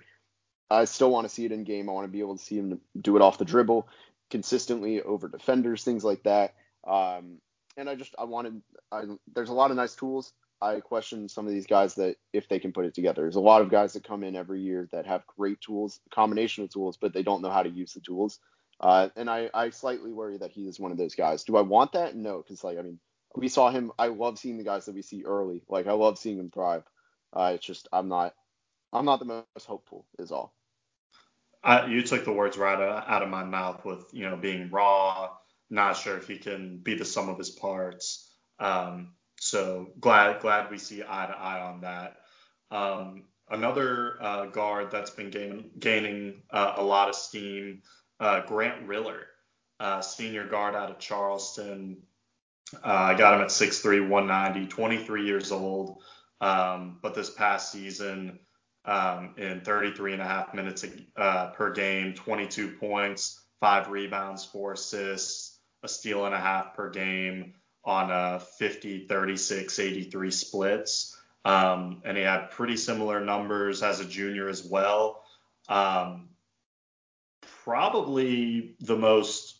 I 0.69 0.85
still 0.85 1.11
want 1.11 1.27
to 1.27 1.33
see 1.33 1.45
it 1.45 1.51
in 1.51 1.63
game. 1.63 1.89
I 1.89 1.93
want 1.93 2.05
to 2.05 2.11
be 2.11 2.19
able 2.19 2.37
to 2.37 2.43
see 2.43 2.57
him 2.57 2.79
do 2.99 3.15
it 3.15 3.21
off 3.21 3.37
the 3.37 3.45
dribble 3.45 3.87
consistently 4.29 5.01
over 5.01 5.27
defenders, 5.27 5.83
things 5.83 6.03
like 6.03 6.23
that. 6.23 6.55
Um, 6.87 7.39
and 7.77 7.89
I 7.89 7.95
just 7.95 8.15
I 8.17 8.23
wanted 8.23 8.61
I, 8.91 9.03
there's 9.33 9.49
a 9.49 9.53
lot 9.53 9.71
of 9.71 9.77
nice 9.77 9.95
tools. 9.95 10.33
I 10.61 10.79
question 10.79 11.27
some 11.27 11.45
of 11.45 11.53
these 11.53 11.67
guys 11.67 11.95
that 11.95 12.15
if 12.31 12.47
they 12.47 12.59
can 12.59 12.71
put 12.71 12.85
it 12.85 12.93
together. 12.93 13.21
There's 13.21 13.35
a 13.35 13.41
lot 13.41 13.61
of 13.61 13.69
guys 13.69 13.93
that 13.93 14.07
come 14.07 14.23
in 14.23 14.35
every 14.35 14.61
year 14.61 14.87
that 14.91 15.05
have 15.05 15.27
great 15.27 15.59
tools, 15.61 15.99
combination 16.11 16.63
of 16.63 16.71
tools, 16.71 16.97
but 16.97 17.13
they 17.13 17.23
don't 17.23 17.41
know 17.41 17.51
how 17.51 17.63
to 17.63 17.69
use 17.69 17.93
the 17.93 17.99
tools. 17.99 18.39
Uh, 18.79 19.09
and 19.15 19.29
I, 19.29 19.49
I 19.53 19.69
slightly 19.69 20.11
worry 20.11 20.37
that 20.37 20.51
he 20.51 20.67
is 20.67 20.79
one 20.79 20.91
of 20.91 20.97
those 20.97 21.15
guys. 21.15 21.43
Do 21.43 21.57
I 21.57 21.61
want 21.61 21.93
that? 21.93 22.15
No, 22.15 22.37
because 22.37 22.63
like 22.63 22.77
I 22.77 22.81
mean, 22.81 22.99
we 23.35 23.49
saw 23.49 23.69
him. 23.69 23.91
I 23.99 24.07
love 24.07 24.39
seeing 24.39 24.57
the 24.57 24.63
guys 24.63 24.85
that 24.85 24.95
we 24.95 25.01
see 25.01 25.23
early. 25.25 25.63
Like 25.69 25.87
I 25.87 25.93
love 25.93 26.17
seeing 26.17 26.37
them 26.37 26.51
thrive. 26.51 26.83
Uh, 27.33 27.51
it's 27.55 27.65
just 27.65 27.87
I'm 27.91 28.07
not 28.07 28.33
I'm 28.95 29.05
not 29.05 29.19
the 29.19 29.25
most 29.25 29.65
hopeful. 29.65 30.05
Is 30.17 30.31
all. 30.31 30.53
I, 31.63 31.87
you 31.87 32.03
took 32.03 32.25
the 32.25 32.31
words 32.31 32.57
right 32.57 32.79
out 32.79 33.23
of 33.23 33.29
my 33.29 33.43
mouth 33.43 33.83
with 33.85 34.05
you 34.11 34.29
know 34.29 34.35
being 34.35 34.69
raw. 34.69 35.29
Not 35.69 35.97
sure 35.97 36.17
if 36.17 36.27
he 36.27 36.37
can 36.37 36.77
be 36.77 36.95
the 36.95 37.05
sum 37.05 37.27
of 37.27 37.37
his 37.37 37.49
parts. 37.49 38.29
Um, 38.59 39.13
so 39.39 39.89
glad 39.99 40.41
glad 40.41 40.71
we 40.71 40.77
see 40.77 41.01
eye 41.01 41.25
to 41.25 41.37
eye 41.37 41.61
on 41.61 41.81
that. 41.81 42.17
Um, 42.71 43.23
another 43.49 44.17
uh, 44.21 44.45
guard 44.47 44.91
that's 44.91 45.11
been 45.11 45.29
gain, 45.29 45.71
gaining 45.77 46.43
uh, 46.51 46.73
a 46.77 46.83
lot 46.83 47.09
of 47.09 47.15
steam, 47.15 47.81
uh, 48.19 48.41
Grant 48.41 48.87
Riller, 48.87 49.27
uh, 49.79 50.01
senior 50.01 50.47
guard 50.47 50.75
out 50.75 50.89
of 50.89 50.99
Charleston. 50.99 51.97
Uh, 52.73 52.87
I 52.87 53.13
got 53.15 53.35
him 53.35 53.41
at 53.41 53.49
6'3", 53.49 54.09
190, 54.09 54.67
23 54.67 55.25
years 55.25 55.51
old. 55.51 56.01
Um, 56.41 56.99
but 57.01 57.13
this 57.13 57.29
past 57.29 57.71
season, 57.71 58.39
um, 58.85 59.35
in 59.37 59.61
33 59.61 60.13
and 60.13 60.21
a 60.21 60.25
half 60.25 60.53
minutes 60.53 60.85
uh, 61.17 61.47
per 61.47 61.71
game, 61.71 62.13
22 62.13 62.69
points, 62.73 63.41
five 63.59 63.89
rebounds, 63.89 64.45
four 64.45 64.73
assists, 64.73 65.57
a 65.83 65.87
steal 65.87 66.25
and 66.25 66.35
a 66.35 66.39
half 66.39 66.75
per 66.75 66.89
game 66.89 67.53
on 67.83 68.11
a 68.11 68.39
50, 68.39 69.07
36, 69.07 69.79
83 69.79 70.31
splits. 70.31 71.17
Um, 71.43 72.01
and 72.03 72.17
he 72.17 72.23
had 72.23 72.49
pretty 72.51 72.75
similar 72.77 73.23
numbers 73.23 73.83
as 73.83 73.99
a 73.99 74.05
junior 74.05 74.49
as 74.49 74.63
well. 74.63 75.23
Um, 75.69 76.29
probably 77.63 78.75
the 78.79 78.97
most 78.97 79.55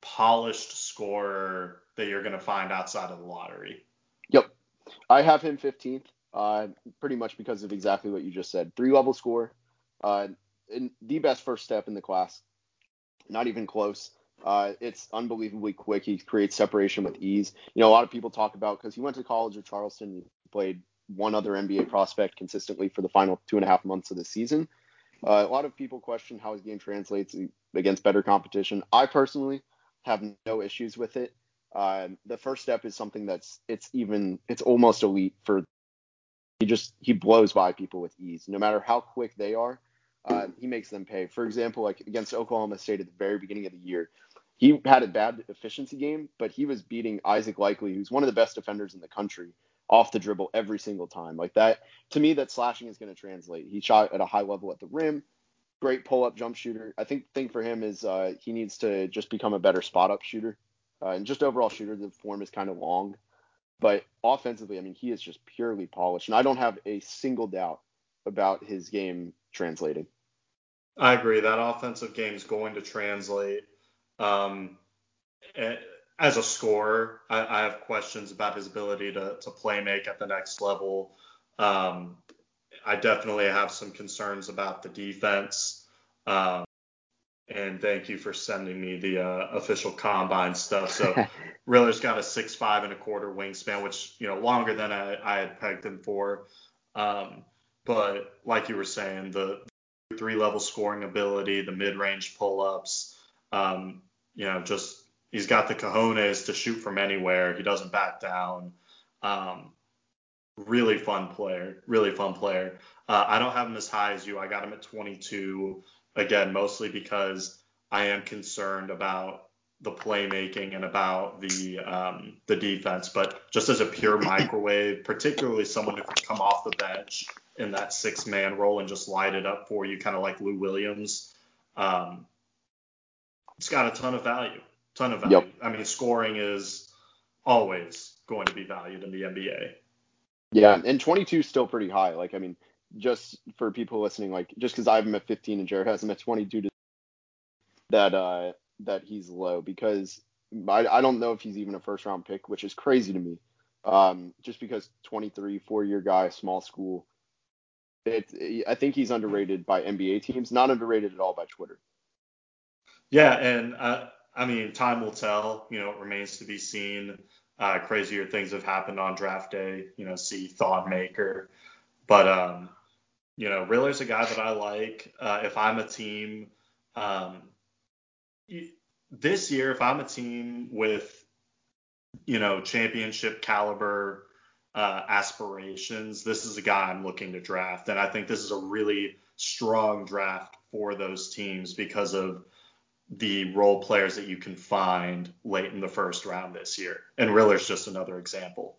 polished 0.00 0.86
scorer 0.86 1.82
that 1.96 2.06
you're 2.06 2.22
going 2.22 2.32
to 2.32 2.38
find 2.38 2.72
outside 2.72 3.10
of 3.10 3.18
the 3.18 3.24
lottery. 3.24 3.84
Yep. 4.30 4.46
I 5.10 5.22
have 5.22 5.42
him 5.42 5.58
15th, 5.58 6.04
uh, 6.36 6.68
pretty 7.00 7.16
much 7.16 7.38
because 7.38 7.62
of 7.62 7.72
exactly 7.72 8.10
what 8.10 8.22
you 8.22 8.30
just 8.30 8.50
said. 8.50 8.76
Three 8.76 8.92
level 8.92 9.14
score, 9.14 9.52
uh, 10.04 10.28
the 11.00 11.18
best 11.18 11.42
first 11.42 11.64
step 11.64 11.88
in 11.88 11.94
the 11.94 12.02
class. 12.02 12.42
Not 13.28 13.46
even 13.46 13.66
close. 13.66 14.10
Uh, 14.44 14.74
it's 14.80 15.08
unbelievably 15.12 15.72
quick. 15.72 16.04
He 16.04 16.18
creates 16.18 16.54
separation 16.54 17.04
with 17.04 17.16
ease. 17.16 17.52
You 17.74 17.80
know, 17.80 17.88
a 17.88 17.90
lot 17.90 18.04
of 18.04 18.10
people 18.10 18.30
talk 18.30 18.54
about 18.54 18.78
because 18.78 18.94
he 18.94 19.00
went 19.00 19.16
to 19.16 19.24
college 19.24 19.56
at 19.56 19.64
Charleston, 19.64 20.12
he 20.12 20.22
played 20.52 20.82
one 21.08 21.34
other 21.34 21.52
NBA 21.52 21.88
prospect 21.88 22.36
consistently 22.36 22.90
for 22.90 23.00
the 23.00 23.08
final 23.08 23.40
two 23.48 23.56
and 23.56 23.64
a 23.64 23.68
half 23.68 23.84
months 23.84 24.10
of 24.10 24.18
the 24.18 24.24
season. 24.24 24.68
Uh, 25.26 25.46
a 25.48 25.50
lot 25.50 25.64
of 25.64 25.74
people 25.74 26.00
question 26.00 26.38
how 26.38 26.52
his 26.52 26.60
game 26.60 26.78
translates 26.78 27.34
against 27.74 28.02
better 28.02 28.22
competition. 28.22 28.82
I 28.92 29.06
personally 29.06 29.62
have 30.02 30.22
no 30.44 30.60
issues 30.60 30.98
with 30.98 31.16
it. 31.16 31.34
Uh, 31.74 32.08
the 32.26 32.36
first 32.36 32.62
step 32.62 32.84
is 32.84 32.94
something 32.94 33.24
that's 33.24 33.60
it's 33.68 33.88
even 33.92 34.38
it's 34.48 34.62
almost 34.62 35.02
elite 35.02 35.34
for 35.44 35.64
he 36.60 36.66
just 36.66 36.94
he 37.00 37.12
blows 37.12 37.52
by 37.52 37.72
people 37.72 38.00
with 38.00 38.14
ease 38.18 38.44
no 38.48 38.58
matter 38.58 38.80
how 38.80 39.00
quick 39.00 39.34
they 39.36 39.54
are 39.54 39.80
uh, 40.28 40.48
he 40.58 40.66
makes 40.66 40.90
them 40.90 41.04
pay. 41.04 41.28
For 41.28 41.44
example 41.44 41.82
like 41.82 42.00
against 42.00 42.34
oklahoma 42.34 42.78
state 42.78 43.00
at 43.00 43.06
the 43.06 43.12
very 43.18 43.38
beginning 43.38 43.66
of 43.66 43.72
the 43.72 43.78
year 43.78 44.10
he 44.56 44.80
had 44.84 45.02
a 45.02 45.08
bad 45.08 45.44
efficiency 45.48 45.96
game 45.96 46.28
but 46.38 46.50
he 46.50 46.66
was 46.66 46.82
beating 46.82 47.20
isaac 47.24 47.56
Likekele 47.56 47.94
who's 47.94 48.10
one 48.10 48.22
of 48.22 48.26
the 48.28 48.32
best 48.32 48.54
defenders 48.54 48.94
in 48.94 49.00
the 49.00 49.08
country 49.08 49.52
off 49.88 50.10
the 50.10 50.18
dribble 50.18 50.50
every 50.52 50.80
single 50.80 51.06
time. 51.06 51.36
Like 51.36 51.54
that 51.54 51.78
to 52.10 52.20
me 52.20 52.34
that 52.34 52.50
slashing 52.50 52.88
is 52.88 52.98
going 52.98 53.14
to 53.14 53.20
translate. 53.20 53.68
He 53.68 53.80
shot 53.80 54.12
at 54.12 54.20
a 54.20 54.26
high 54.26 54.42
level 54.42 54.72
at 54.72 54.80
the 54.80 54.86
rim 54.86 55.22
great 55.80 56.04
pull 56.04 56.24
up 56.24 56.36
jump 56.36 56.56
shooter. 56.56 56.94
I 56.98 57.04
think 57.04 57.24
the 57.24 57.40
thing 57.40 57.48
for 57.48 57.62
him 57.62 57.82
is 57.82 58.04
uh, 58.04 58.34
he 58.40 58.52
needs 58.52 58.78
to 58.78 59.08
just 59.08 59.30
become 59.30 59.54
a 59.54 59.58
better 59.58 59.82
spot 59.82 60.10
up 60.10 60.22
shooter. 60.22 60.56
Uh, 61.02 61.10
and 61.10 61.26
just 61.26 61.42
overall 61.42 61.68
shooter, 61.68 61.94
the 61.94 62.10
form 62.10 62.42
is 62.42 62.50
kind 62.50 62.70
of 62.70 62.78
long. 62.78 63.16
But 63.80 64.04
offensively, 64.24 64.78
I 64.78 64.80
mean, 64.80 64.94
he 64.94 65.10
is 65.10 65.20
just 65.20 65.44
purely 65.44 65.86
polished. 65.86 66.28
And 66.28 66.34
I 66.34 66.42
don't 66.42 66.56
have 66.56 66.78
a 66.86 67.00
single 67.00 67.46
doubt 67.46 67.80
about 68.24 68.64
his 68.64 68.88
game 68.88 69.32
translating. 69.52 70.06
I 70.98 71.12
agree. 71.12 71.40
That 71.40 71.58
offensive 71.60 72.14
game 72.14 72.34
is 72.34 72.44
going 72.44 72.74
to 72.74 72.80
translate. 72.80 73.64
Um, 74.18 74.78
as 76.18 76.36
a 76.36 76.42
scorer, 76.42 77.20
I, 77.28 77.46
I, 77.46 77.62
have 77.64 77.82
questions 77.82 78.32
about 78.32 78.56
his 78.56 78.66
ability 78.66 79.12
to, 79.12 79.36
to 79.42 79.50
play 79.50 79.82
make 79.82 80.08
at 80.08 80.18
the 80.18 80.26
next 80.26 80.62
level. 80.62 81.12
Um, 81.58 82.16
I 82.84 82.96
definitely 82.96 83.44
have 83.44 83.70
some 83.70 83.90
concerns 83.90 84.48
about 84.48 84.82
the 84.82 84.88
defense. 84.88 85.86
Um, 86.26 86.65
and 87.48 87.80
thank 87.80 88.08
you 88.08 88.18
for 88.18 88.32
sending 88.32 88.80
me 88.80 88.98
the 88.98 89.18
uh, 89.18 89.48
official 89.52 89.92
combine 89.92 90.54
stuff. 90.54 90.90
So 90.90 91.26
Riller's 91.66 92.00
got 92.00 92.18
a 92.18 92.22
six 92.22 92.54
five 92.54 92.84
and 92.84 92.92
a 92.92 92.96
quarter 92.96 93.32
wingspan, 93.32 93.82
which 93.82 94.14
you 94.18 94.26
know 94.26 94.38
longer 94.38 94.74
than 94.74 94.92
I, 94.92 95.16
I 95.22 95.38
had 95.40 95.60
pegged 95.60 95.84
him 95.84 95.98
for. 95.98 96.46
Um, 96.94 97.44
but 97.84 98.34
like 98.44 98.68
you 98.68 98.76
were 98.76 98.84
saying, 98.84 99.30
the 99.30 99.60
three 100.18 100.34
level 100.34 100.60
scoring 100.60 101.04
ability, 101.04 101.62
the 101.62 101.72
mid 101.72 101.96
range 101.96 102.36
pull 102.36 102.60
ups, 102.60 103.16
um, 103.52 104.02
you 104.34 104.46
know, 104.46 104.62
just 104.62 105.02
he's 105.30 105.46
got 105.46 105.68
the 105.68 105.74
cojones 105.74 106.46
to 106.46 106.54
shoot 106.54 106.76
from 106.76 106.98
anywhere. 106.98 107.56
He 107.56 107.62
doesn't 107.62 107.92
back 107.92 108.20
down. 108.20 108.72
Um, 109.22 109.72
really 110.56 110.98
fun 110.98 111.28
player, 111.28 111.82
really 111.86 112.10
fun 112.10 112.34
player. 112.34 112.78
Uh, 113.08 113.24
I 113.26 113.38
don't 113.38 113.52
have 113.52 113.68
him 113.68 113.76
as 113.76 113.88
high 113.88 114.14
as 114.14 114.26
you. 114.26 114.38
I 114.38 114.48
got 114.48 114.64
him 114.64 114.72
at 114.72 114.82
22 114.82 115.84
again, 116.16 116.52
mostly 116.52 116.88
because 116.88 117.58
I 117.90 118.06
am 118.06 118.22
concerned 118.22 118.90
about 118.90 119.44
the 119.82 119.92
playmaking 119.92 120.74
and 120.74 120.84
about 120.84 121.40
the 121.40 121.78
um, 121.80 122.38
the 122.46 122.56
defense. 122.56 123.10
But 123.10 123.50
just 123.50 123.68
as 123.68 123.80
a 123.80 123.86
pure 123.86 124.18
microwave, 124.18 125.04
particularly 125.04 125.64
someone 125.64 125.96
who 125.96 126.02
can 126.02 126.26
come 126.26 126.40
off 126.40 126.64
the 126.64 126.76
bench 126.76 127.26
in 127.58 127.72
that 127.72 127.92
six 127.92 128.26
man 128.26 128.56
role 128.56 128.80
and 128.80 128.88
just 128.88 129.08
light 129.08 129.34
it 129.34 129.46
up 129.46 129.68
for 129.68 129.84
you, 129.84 129.98
kind 129.98 130.16
of 130.16 130.22
like 130.22 130.40
Lou 130.40 130.58
Williams. 130.58 131.34
Um, 131.76 132.26
it's 133.58 133.68
got 133.68 133.86
a 133.86 134.00
ton 134.00 134.14
of 134.14 134.24
value. 134.24 134.60
Ton 134.94 135.12
of 135.12 135.20
value. 135.20 135.36
Yep. 135.36 135.48
I 135.62 135.68
mean, 135.70 135.84
scoring 135.84 136.36
is 136.36 136.90
always 137.44 138.14
going 138.26 138.46
to 138.46 138.54
be 138.54 138.64
valued 138.64 139.02
in 139.02 139.10
the 139.10 139.22
NBA. 139.22 139.72
Yeah, 140.52 140.80
and 140.84 141.00
22 141.00 141.40
is 141.40 141.48
still 141.48 141.66
pretty 141.66 141.88
high. 141.88 142.10
Like, 142.10 142.34
I 142.34 142.38
mean, 142.38 142.56
just 142.96 143.38
for 143.56 143.70
people 143.70 144.00
listening, 144.00 144.30
like, 144.30 144.52
just 144.58 144.74
because 144.74 144.88
I 144.88 144.96
have 144.96 145.06
him 145.06 145.14
at 145.14 145.26
15 145.26 145.60
and 145.60 145.68
Jared 145.68 145.86
has 145.86 146.02
him 146.02 146.10
at 146.10 146.18
22, 146.18 146.62
to, 146.62 146.68
that 147.90 148.14
uh 148.14 148.52
that 148.80 149.04
he's 149.04 149.28
low 149.28 149.62
because 149.62 150.20
I, 150.68 150.86
I 150.86 151.00
don't 151.00 151.20
know 151.20 151.32
if 151.32 151.40
he's 151.40 151.58
even 151.58 151.74
a 151.74 151.80
first 151.80 152.06
round 152.06 152.24
pick, 152.24 152.48
which 152.48 152.64
is 152.64 152.74
crazy 152.74 153.12
to 153.12 153.18
me. 153.18 153.38
Um, 153.84 154.34
just 154.42 154.58
because 154.58 154.88
23, 155.04 155.60
four 155.60 155.84
year 155.84 156.00
guy, 156.00 156.28
small 156.30 156.60
school. 156.60 157.06
It, 158.04 158.64
I 158.68 158.74
think 158.74 158.94
he's 158.94 159.10
underrated 159.10 159.66
by 159.66 159.82
NBA 159.82 160.22
teams, 160.22 160.52
not 160.52 160.70
underrated 160.70 161.14
at 161.14 161.20
all 161.20 161.34
by 161.34 161.44
Twitter. 161.46 161.78
Yeah, 163.10 163.34
and 163.34 163.74
uh, 163.76 164.06
I 164.34 164.44
mean, 164.44 164.72
time 164.72 165.00
will 165.00 165.12
tell. 165.12 165.66
You 165.70 165.80
know, 165.80 165.90
it 165.90 165.98
remains 165.98 166.38
to 166.38 166.44
be 166.44 166.58
seen. 166.58 167.18
Uh, 167.58 167.78
crazier 167.78 168.26
things 168.26 168.52
have 168.52 168.62
happened 168.62 169.00
on 169.00 169.14
draft 169.14 169.52
day. 169.52 169.86
You 169.96 170.04
know, 170.04 170.16
see 170.16 170.48
Thon 170.48 170.90
Maker, 170.90 171.48
but 172.06 172.28
um, 172.28 172.68
you 173.36 173.48
know, 173.48 173.64
Riller's 173.64 174.00
a 174.00 174.04
guy 174.04 174.24
that 174.24 174.38
I 174.38 174.50
like. 174.50 175.12
Uh, 175.20 175.40
if 175.44 175.56
I'm 175.58 175.78
a 175.78 175.86
team, 175.86 176.48
um, 176.94 177.42
this 179.10 179.50
year, 179.50 179.70
if 179.72 179.82
I'm 179.82 180.00
a 180.00 180.04
team 180.04 180.68
with, 180.72 181.24
you 182.24 182.38
know, 182.38 182.60
championship 182.60 183.42
caliber 183.42 184.26
uh, 184.74 185.02
aspirations, 185.08 186.24
this 186.24 186.46
is 186.46 186.56
a 186.56 186.62
guy 186.62 186.90
I'm 186.90 187.04
looking 187.04 187.32
to 187.32 187.40
draft. 187.40 187.88
And 187.88 187.98
I 187.98 188.08
think 188.08 188.26
this 188.26 188.40
is 188.40 188.50
a 188.50 188.56
really 188.56 189.16
strong 189.36 190.06
draft 190.06 190.56
for 190.70 190.94
those 190.94 191.34
teams 191.34 191.74
because 191.74 192.14
of 192.14 192.44
the 193.10 193.52
role 193.54 193.82
players 193.82 194.16
that 194.16 194.26
you 194.26 194.36
can 194.38 194.56
find 194.56 195.32
late 195.44 195.72
in 195.72 195.80
the 195.80 195.88
first 195.88 196.26
round 196.26 196.54
this 196.54 196.78
year. 196.78 197.00
And 197.18 197.34
Riller's 197.34 197.68
just 197.68 197.86
another 197.86 198.18
example. 198.18 198.78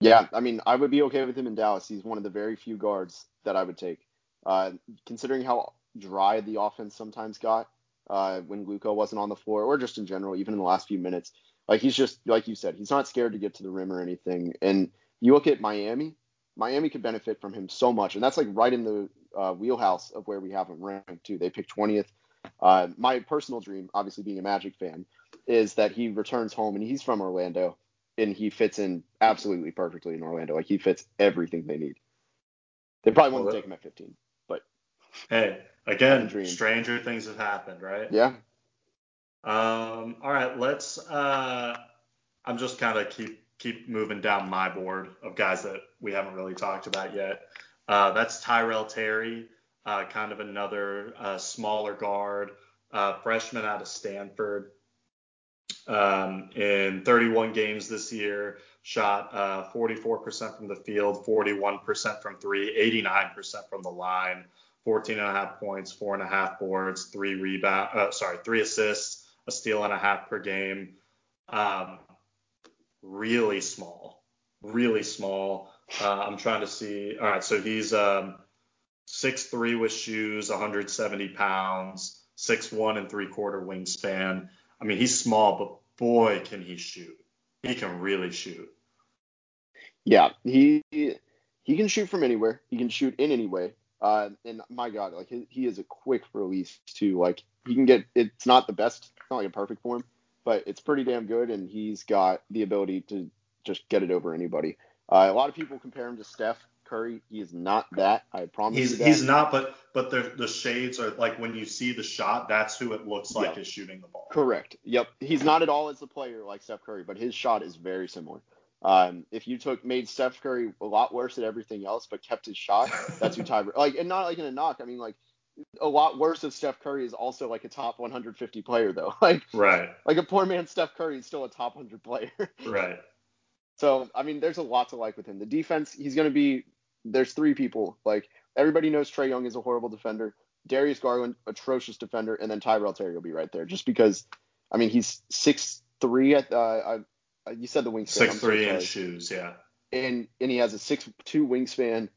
Yeah, 0.00 0.26
I 0.32 0.40
mean, 0.40 0.60
I 0.66 0.76
would 0.76 0.90
be 0.90 1.02
okay 1.02 1.24
with 1.24 1.36
him 1.36 1.46
in 1.46 1.54
Dallas. 1.54 1.88
He's 1.88 2.04
one 2.04 2.18
of 2.18 2.24
the 2.24 2.30
very 2.30 2.54
few 2.56 2.76
guards 2.76 3.26
that 3.44 3.56
I 3.56 3.64
would 3.64 3.78
take. 3.78 4.00
Uh, 4.46 4.72
considering 5.06 5.42
how 5.42 5.72
dry 5.98 6.40
the 6.40 6.60
offense 6.60 6.94
sometimes 6.96 7.38
got, 7.38 7.68
uh, 8.08 8.40
when 8.40 8.64
Luka 8.64 8.92
wasn't 8.92 9.20
on 9.20 9.28
the 9.28 9.36
floor, 9.36 9.64
or 9.64 9.76
just 9.76 9.98
in 9.98 10.06
general, 10.06 10.36
even 10.36 10.54
in 10.54 10.58
the 10.58 10.64
last 10.64 10.86
few 10.88 10.98
minutes. 10.98 11.32
Like 11.66 11.80
he's 11.80 11.96
just 11.96 12.20
like 12.26 12.48
you 12.48 12.54
said, 12.54 12.76
he's 12.76 12.90
not 12.90 13.08
scared 13.08 13.32
to 13.32 13.38
get 13.38 13.54
to 13.54 13.62
the 13.62 13.70
rim 13.70 13.92
or 13.92 14.00
anything. 14.00 14.54
And 14.62 14.90
you 15.20 15.34
look 15.34 15.46
at 15.46 15.60
Miami, 15.60 16.14
Miami 16.56 16.88
could 16.88 17.02
benefit 17.02 17.40
from 17.40 17.52
him 17.52 17.68
so 17.68 17.92
much, 17.92 18.14
and 18.14 18.22
that's 18.22 18.36
like 18.36 18.48
right 18.52 18.72
in 18.72 18.84
the 18.84 19.08
uh, 19.36 19.52
wheelhouse 19.52 20.10
of 20.12 20.26
where 20.26 20.40
we 20.40 20.52
have 20.52 20.68
him 20.68 20.82
ranked 20.82 21.24
too. 21.24 21.38
They 21.38 21.50
picked 21.50 21.74
20th. 21.74 22.06
Uh, 22.60 22.88
my 22.96 23.20
personal 23.20 23.60
dream, 23.60 23.90
obviously 23.92 24.22
being 24.24 24.38
a 24.38 24.42
Magic 24.42 24.76
fan, 24.76 25.04
is 25.46 25.74
that 25.74 25.92
he 25.92 26.08
returns 26.08 26.54
home 26.54 26.76
and 26.76 26.84
he's 26.84 27.02
from 27.02 27.20
Orlando 27.20 27.76
and 28.18 28.36
he 28.36 28.50
fits 28.50 28.78
in 28.78 29.02
absolutely 29.20 29.70
perfectly 29.70 30.14
in 30.14 30.22
Orlando. 30.22 30.54
Like 30.54 30.66
he 30.66 30.78
fits 30.78 31.04
everything 31.18 31.66
they 31.66 31.78
need. 31.78 31.96
They 33.04 33.12
probably 33.12 33.32
wouldn't 33.32 33.46
well, 33.46 33.54
take 33.54 33.64
him 33.64 33.72
at 33.72 33.82
15, 33.82 34.14
but 34.48 34.62
hey, 35.30 35.58
Again, 35.88 36.44
stranger 36.44 36.98
things 36.98 37.26
have 37.26 37.38
happened, 37.38 37.80
right? 37.80 38.12
Yeah. 38.12 38.34
Um, 39.42 40.16
all 40.22 40.30
right, 40.30 40.58
let's. 40.58 40.98
Uh, 40.98 41.78
I'm 42.44 42.58
just 42.58 42.78
kind 42.78 42.98
of 42.98 43.08
keep 43.08 43.42
keep 43.58 43.88
moving 43.88 44.20
down 44.20 44.50
my 44.50 44.68
board 44.68 45.08
of 45.22 45.34
guys 45.34 45.62
that 45.62 45.80
we 45.98 46.12
haven't 46.12 46.34
really 46.34 46.54
talked 46.54 46.86
about 46.86 47.14
yet. 47.14 47.40
Uh, 47.88 48.12
that's 48.12 48.42
Tyrell 48.42 48.84
Terry, 48.84 49.46
uh, 49.86 50.04
kind 50.04 50.30
of 50.30 50.40
another 50.40 51.14
uh, 51.18 51.38
smaller 51.38 51.94
guard, 51.94 52.50
uh, 52.92 53.14
freshman 53.20 53.64
out 53.64 53.80
of 53.80 53.88
Stanford. 53.88 54.72
Um, 55.88 56.50
in 56.54 57.02
31 57.04 57.54
games 57.54 57.88
this 57.88 58.12
year, 58.12 58.58
shot 58.82 59.32
44% 59.32 60.42
uh, 60.42 60.52
from 60.52 60.68
the 60.68 60.76
field, 60.76 61.24
41% 61.26 62.22
from 62.22 62.38
three, 62.38 62.76
89% 63.02 63.68
from 63.70 63.82
the 63.82 63.88
line. 63.88 64.44
14 64.88 65.18
and 65.18 65.28
a 65.28 65.32
half 65.32 65.60
points, 65.60 65.92
four 65.92 66.14
and 66.14 66.22
a 66.22 66.26
half 66.26 66.58
boards, 66.58 67.06
three 67.06 67.34
rebound, 67.34 67.90
uh, 67.92 68.10
sorry, 68.10 68.38
three 68.42 68.62
assists, 68.62 69.26
a 69.46 69.50
steal 69.50 69.84
and 69.84 69.92
a 69.92 69.98
half 69.98 70.30
per 70.30 70.38
game. 70.38 70.94
Um, 71.48 71.98
really 73.02 73.60
small, 73.60 74.24
really 74.62 75.02
small. 75.02 75.70
Uh, 76.00 76.20
I'm 76.20 76.38
trying 76.38 76.62
to 76.62 76.66
see. 76.66 77.18
All 77.20 77.28
right, 77.28 77.44
so 77.44 77.60
he's 77.60 77.92
um, 77.92 78.36
6'3 79.08 79.78
with 79.78 79.92
shoes, 79.92 80.48
170 80.48 81.28
pounds, 81.28 82.22
6'1 82.38 82.96
and 82.96 83.10
three 83.10 83.28
quarter 83.28 83.60
wingspan. 83.60 84.48
I 84.80 84.84
mean, 84.84 84.96
he's 84.96 85.20
small, 85.20 85.58
but 85.58 85.77
boy, 85.98 86.42
can 86.44 86.62
he 86.62 86.76
shoot. 86.76 87.16
He 87.62 87.74
can 87.74 88.00
really 88.00 88.30
shoot. 88.30 88.68
Yeah, 90.04 90.30
he 90.44 90.82
he 90.90 91.76
can 91.76 91.88
shoot 91.88 92.08
from 92.08 92.24
anywhere. 92.24 92.62
He 92.68 92.78
can 92.78 92.88
shoot 92.88 93.14
in 93.18 93.30
any 93.30 93.46
way. 93.46 93.74
Uh, 94.00 94.30
and 94.44 94.62
my 94.70 94.90
God, 94.90 95.12
like 95.12 95.28
he, 95.28 95.46
he 95.50 95.66
is 95.66 95.78
a 95.78 95.84
quick 95.84 96.22
release 96.32 96.78
too. 96.86 97.18
Like 97.18 97.42
he 97.66 97.74
can 97.74 97.84
get. 97.84 98.04
It's 98.14 98.46
not 98.46 98.66
the 98.66 98.72
best. 98.72 99.12
It's 99.16 99.30
not 99.30 99.38
like 99.38 99.48
a 99.48 99.50
perfect 99.50 99.82
form, 99.82 100.04
but 100.44 100.64
it's 100.66 100.80
pretty 100.80 101.04
damn 101.04 101.26
good. 101.26 101.50
And 101.50 101.68
he's 101.68 102.04
got 102.04 102.42
the 102.50 102.62
ability 102.62 103.02
to 103.08 103.30
just 103.64 103.88
get 103.88 104.02
it 104.02 104.10
over 104.10 104.32
anybody. 104.32 104.78
Uh, 105.10 105.28
a 105.30 105.32
lot 105.32 105.48
of 105.48 105.54
people 105.54 105.78
compare 105.78 106.08
him 106.08 106.16
to 106.16 106.24
Steph 106.24 106.58
Curry. 106.88 107.20
He 107.30 107.40
is 107.40 107.52
not 107.52 107.86
that. 107.92 108.24
I 108.32 108.46
promise 108.46 108.78
he's, 108.78 108.98
you. 108.98 109.04
He's 109.04 109.22
not, 109.22 109.50
but 109.50 109.76
but 109.94 110.10
the 110.10 110.32
the 110.36 110.48
shades 110.48 110.98
are 110.98 111.10
like 111.10 111.38
when 111.38 111.54
you 111.54 111.64
see 111.64 111.92
the 111.92 112.02
shot, 112.02 112.48
that's 112.48 112.78
who 112.78 112.92
it 112.92 113.06
looks 113.06 113.32
like 113.32 113.50
yep. 113.50 113.58
is 113.58 113.66
shooting 113.66 114.00
the 114.00 114.08
ball. 114.08 114.28
Correct. 114.30 114.76
Yep. 114.84 115.08
He's 115.20 115.42
not 115.42 115.62
at 115.62 115.68
all 115.68 115.88
as 115.88 116.00
a 116.02 116.06
player 116.06 116.44
like 116.44 116.62
Steph 116.62 116.82
Curry, 116.82 117.04
but 117.04 117.18
his 117.18 117.34
shot 117.34 117.62
is 117.62 117.76
very 117.76 118.08
similar. 118.08 118.40
Um, 118.82 119.26
if 119.32 119.48
you 119.48 119.58
took 119.58 119.84
made 119.84 120.08
Steph 120.08 120.40
Curry 120.40 120.72
a 120.80 120.86
lot 120.86 121.12
worse 121.12 121.36
at 121.38 121.44
everything 121.44 121.84
else, 121.84 122.06
but 122.08 122.22
kept 122.22 122.46
his 122.46 122.56
shot, 122.56 122.90
that's 123.18 123.36
who 123.36 123.42
Ty. 123.42 123.64
Like, 123.76 123.96
and 123.96 124.08
not 124.08 124.22
like 124.22 124.38
in 124.38 124.44
a 124.44 124.52
knock. 124.52 124.78
I 124.80 124.84
mean, 124.84 124.98
like 124.98 125.16
a 125.80 125.88
lot 125.88 126.18
worse 126.18 126.44
of 126.44 126.54
Steph 126.54 126.80
Curry 126.80 127.04
is 127.04 127.12
also 127.12 127.48
like 127.48 127.64
a 127.64 127.68
top 127.68 127.98
150 127.98 128.62
player 128.62 128.92
though. 128.92 129.14
Like, 129.20 129.42
right. 129.52 129.90
Like 130.06 130.16
a 130.16 130.22
poor 130.22 130.46
man 130.46 130.66
Steph 130.66 130.94
Curry 130.94 131.18
is 131.18 131.26
still 131.26 131.44
a 131.44 131.50
top 131.50 131.76
100 131.76 132.02
player. 132.02 132.30
right. 132.66 132.98
So 133.76 134.10
I 134.12 134.24
mean, 134.24 134.40
there's 134.40 134.58
a 134.58 134.62
lot 134.62 134.88
to 134.88 134.96
like 134.96 135.16
with 135.16 135.26
him. 135.26 135.38
The 135.38 135.46
defense, 135.46 135.92
he's 135.92 136.16
going 136.16 136.26
to 136.26 136.34
be. 136.34 136.64
There's 137.04 137.32
three 137.32 137.54
people. 137.54 137.98
Like 138.04 138.28
everybody 138.56 138.90
knows 138.90 139.10
Trae 139.10 139.28
Young 139.28 139.46
is 139.46 139.56
a 139.56 139.60
horrible 139.60 139.88
defender. 139.88 140.34
Darius 140.66 140.98
Garland, 140.98 141.34
atrocious 141.46 141.96
defender, 141.96 142.34
and 142.34 142.50
then 142.50 142.60
Tyrell 142.60 142.92
Terry 142.92 143.14
will 143.14 143.22
be 143.22 143.32
right 143.32 143.50
there, 143.52 143.64
just 143.64 143.86
because. 143.86 144.24
I 144.70 144.76
mean, 144.76 144.90
he's 144.90 145.22
six 145.30 145.80
three 145.98 146.34
at 146.34 146.52
uh, 146.52 146.56
uh, 147.48 147.52
you 147.56 147.66
said 147.66 147.84
the 147.84 147.92
wingspan. 147.92 148.08
Six 148.08 148.34
I'm 148.34 148.40
three 148.40 148.64
so 148.64 148.70
inch 148.70 148.84
shoes, 148.84 149.30
yeah. 149.30 149.52
And 149.92 150.28
and 150.40 150.50
he 150.50 150.58
has 150.58 150.74
a 150.74 150.78
six 150.78 151.08
two 151.24 151.46
wingspan, 151.46 152.08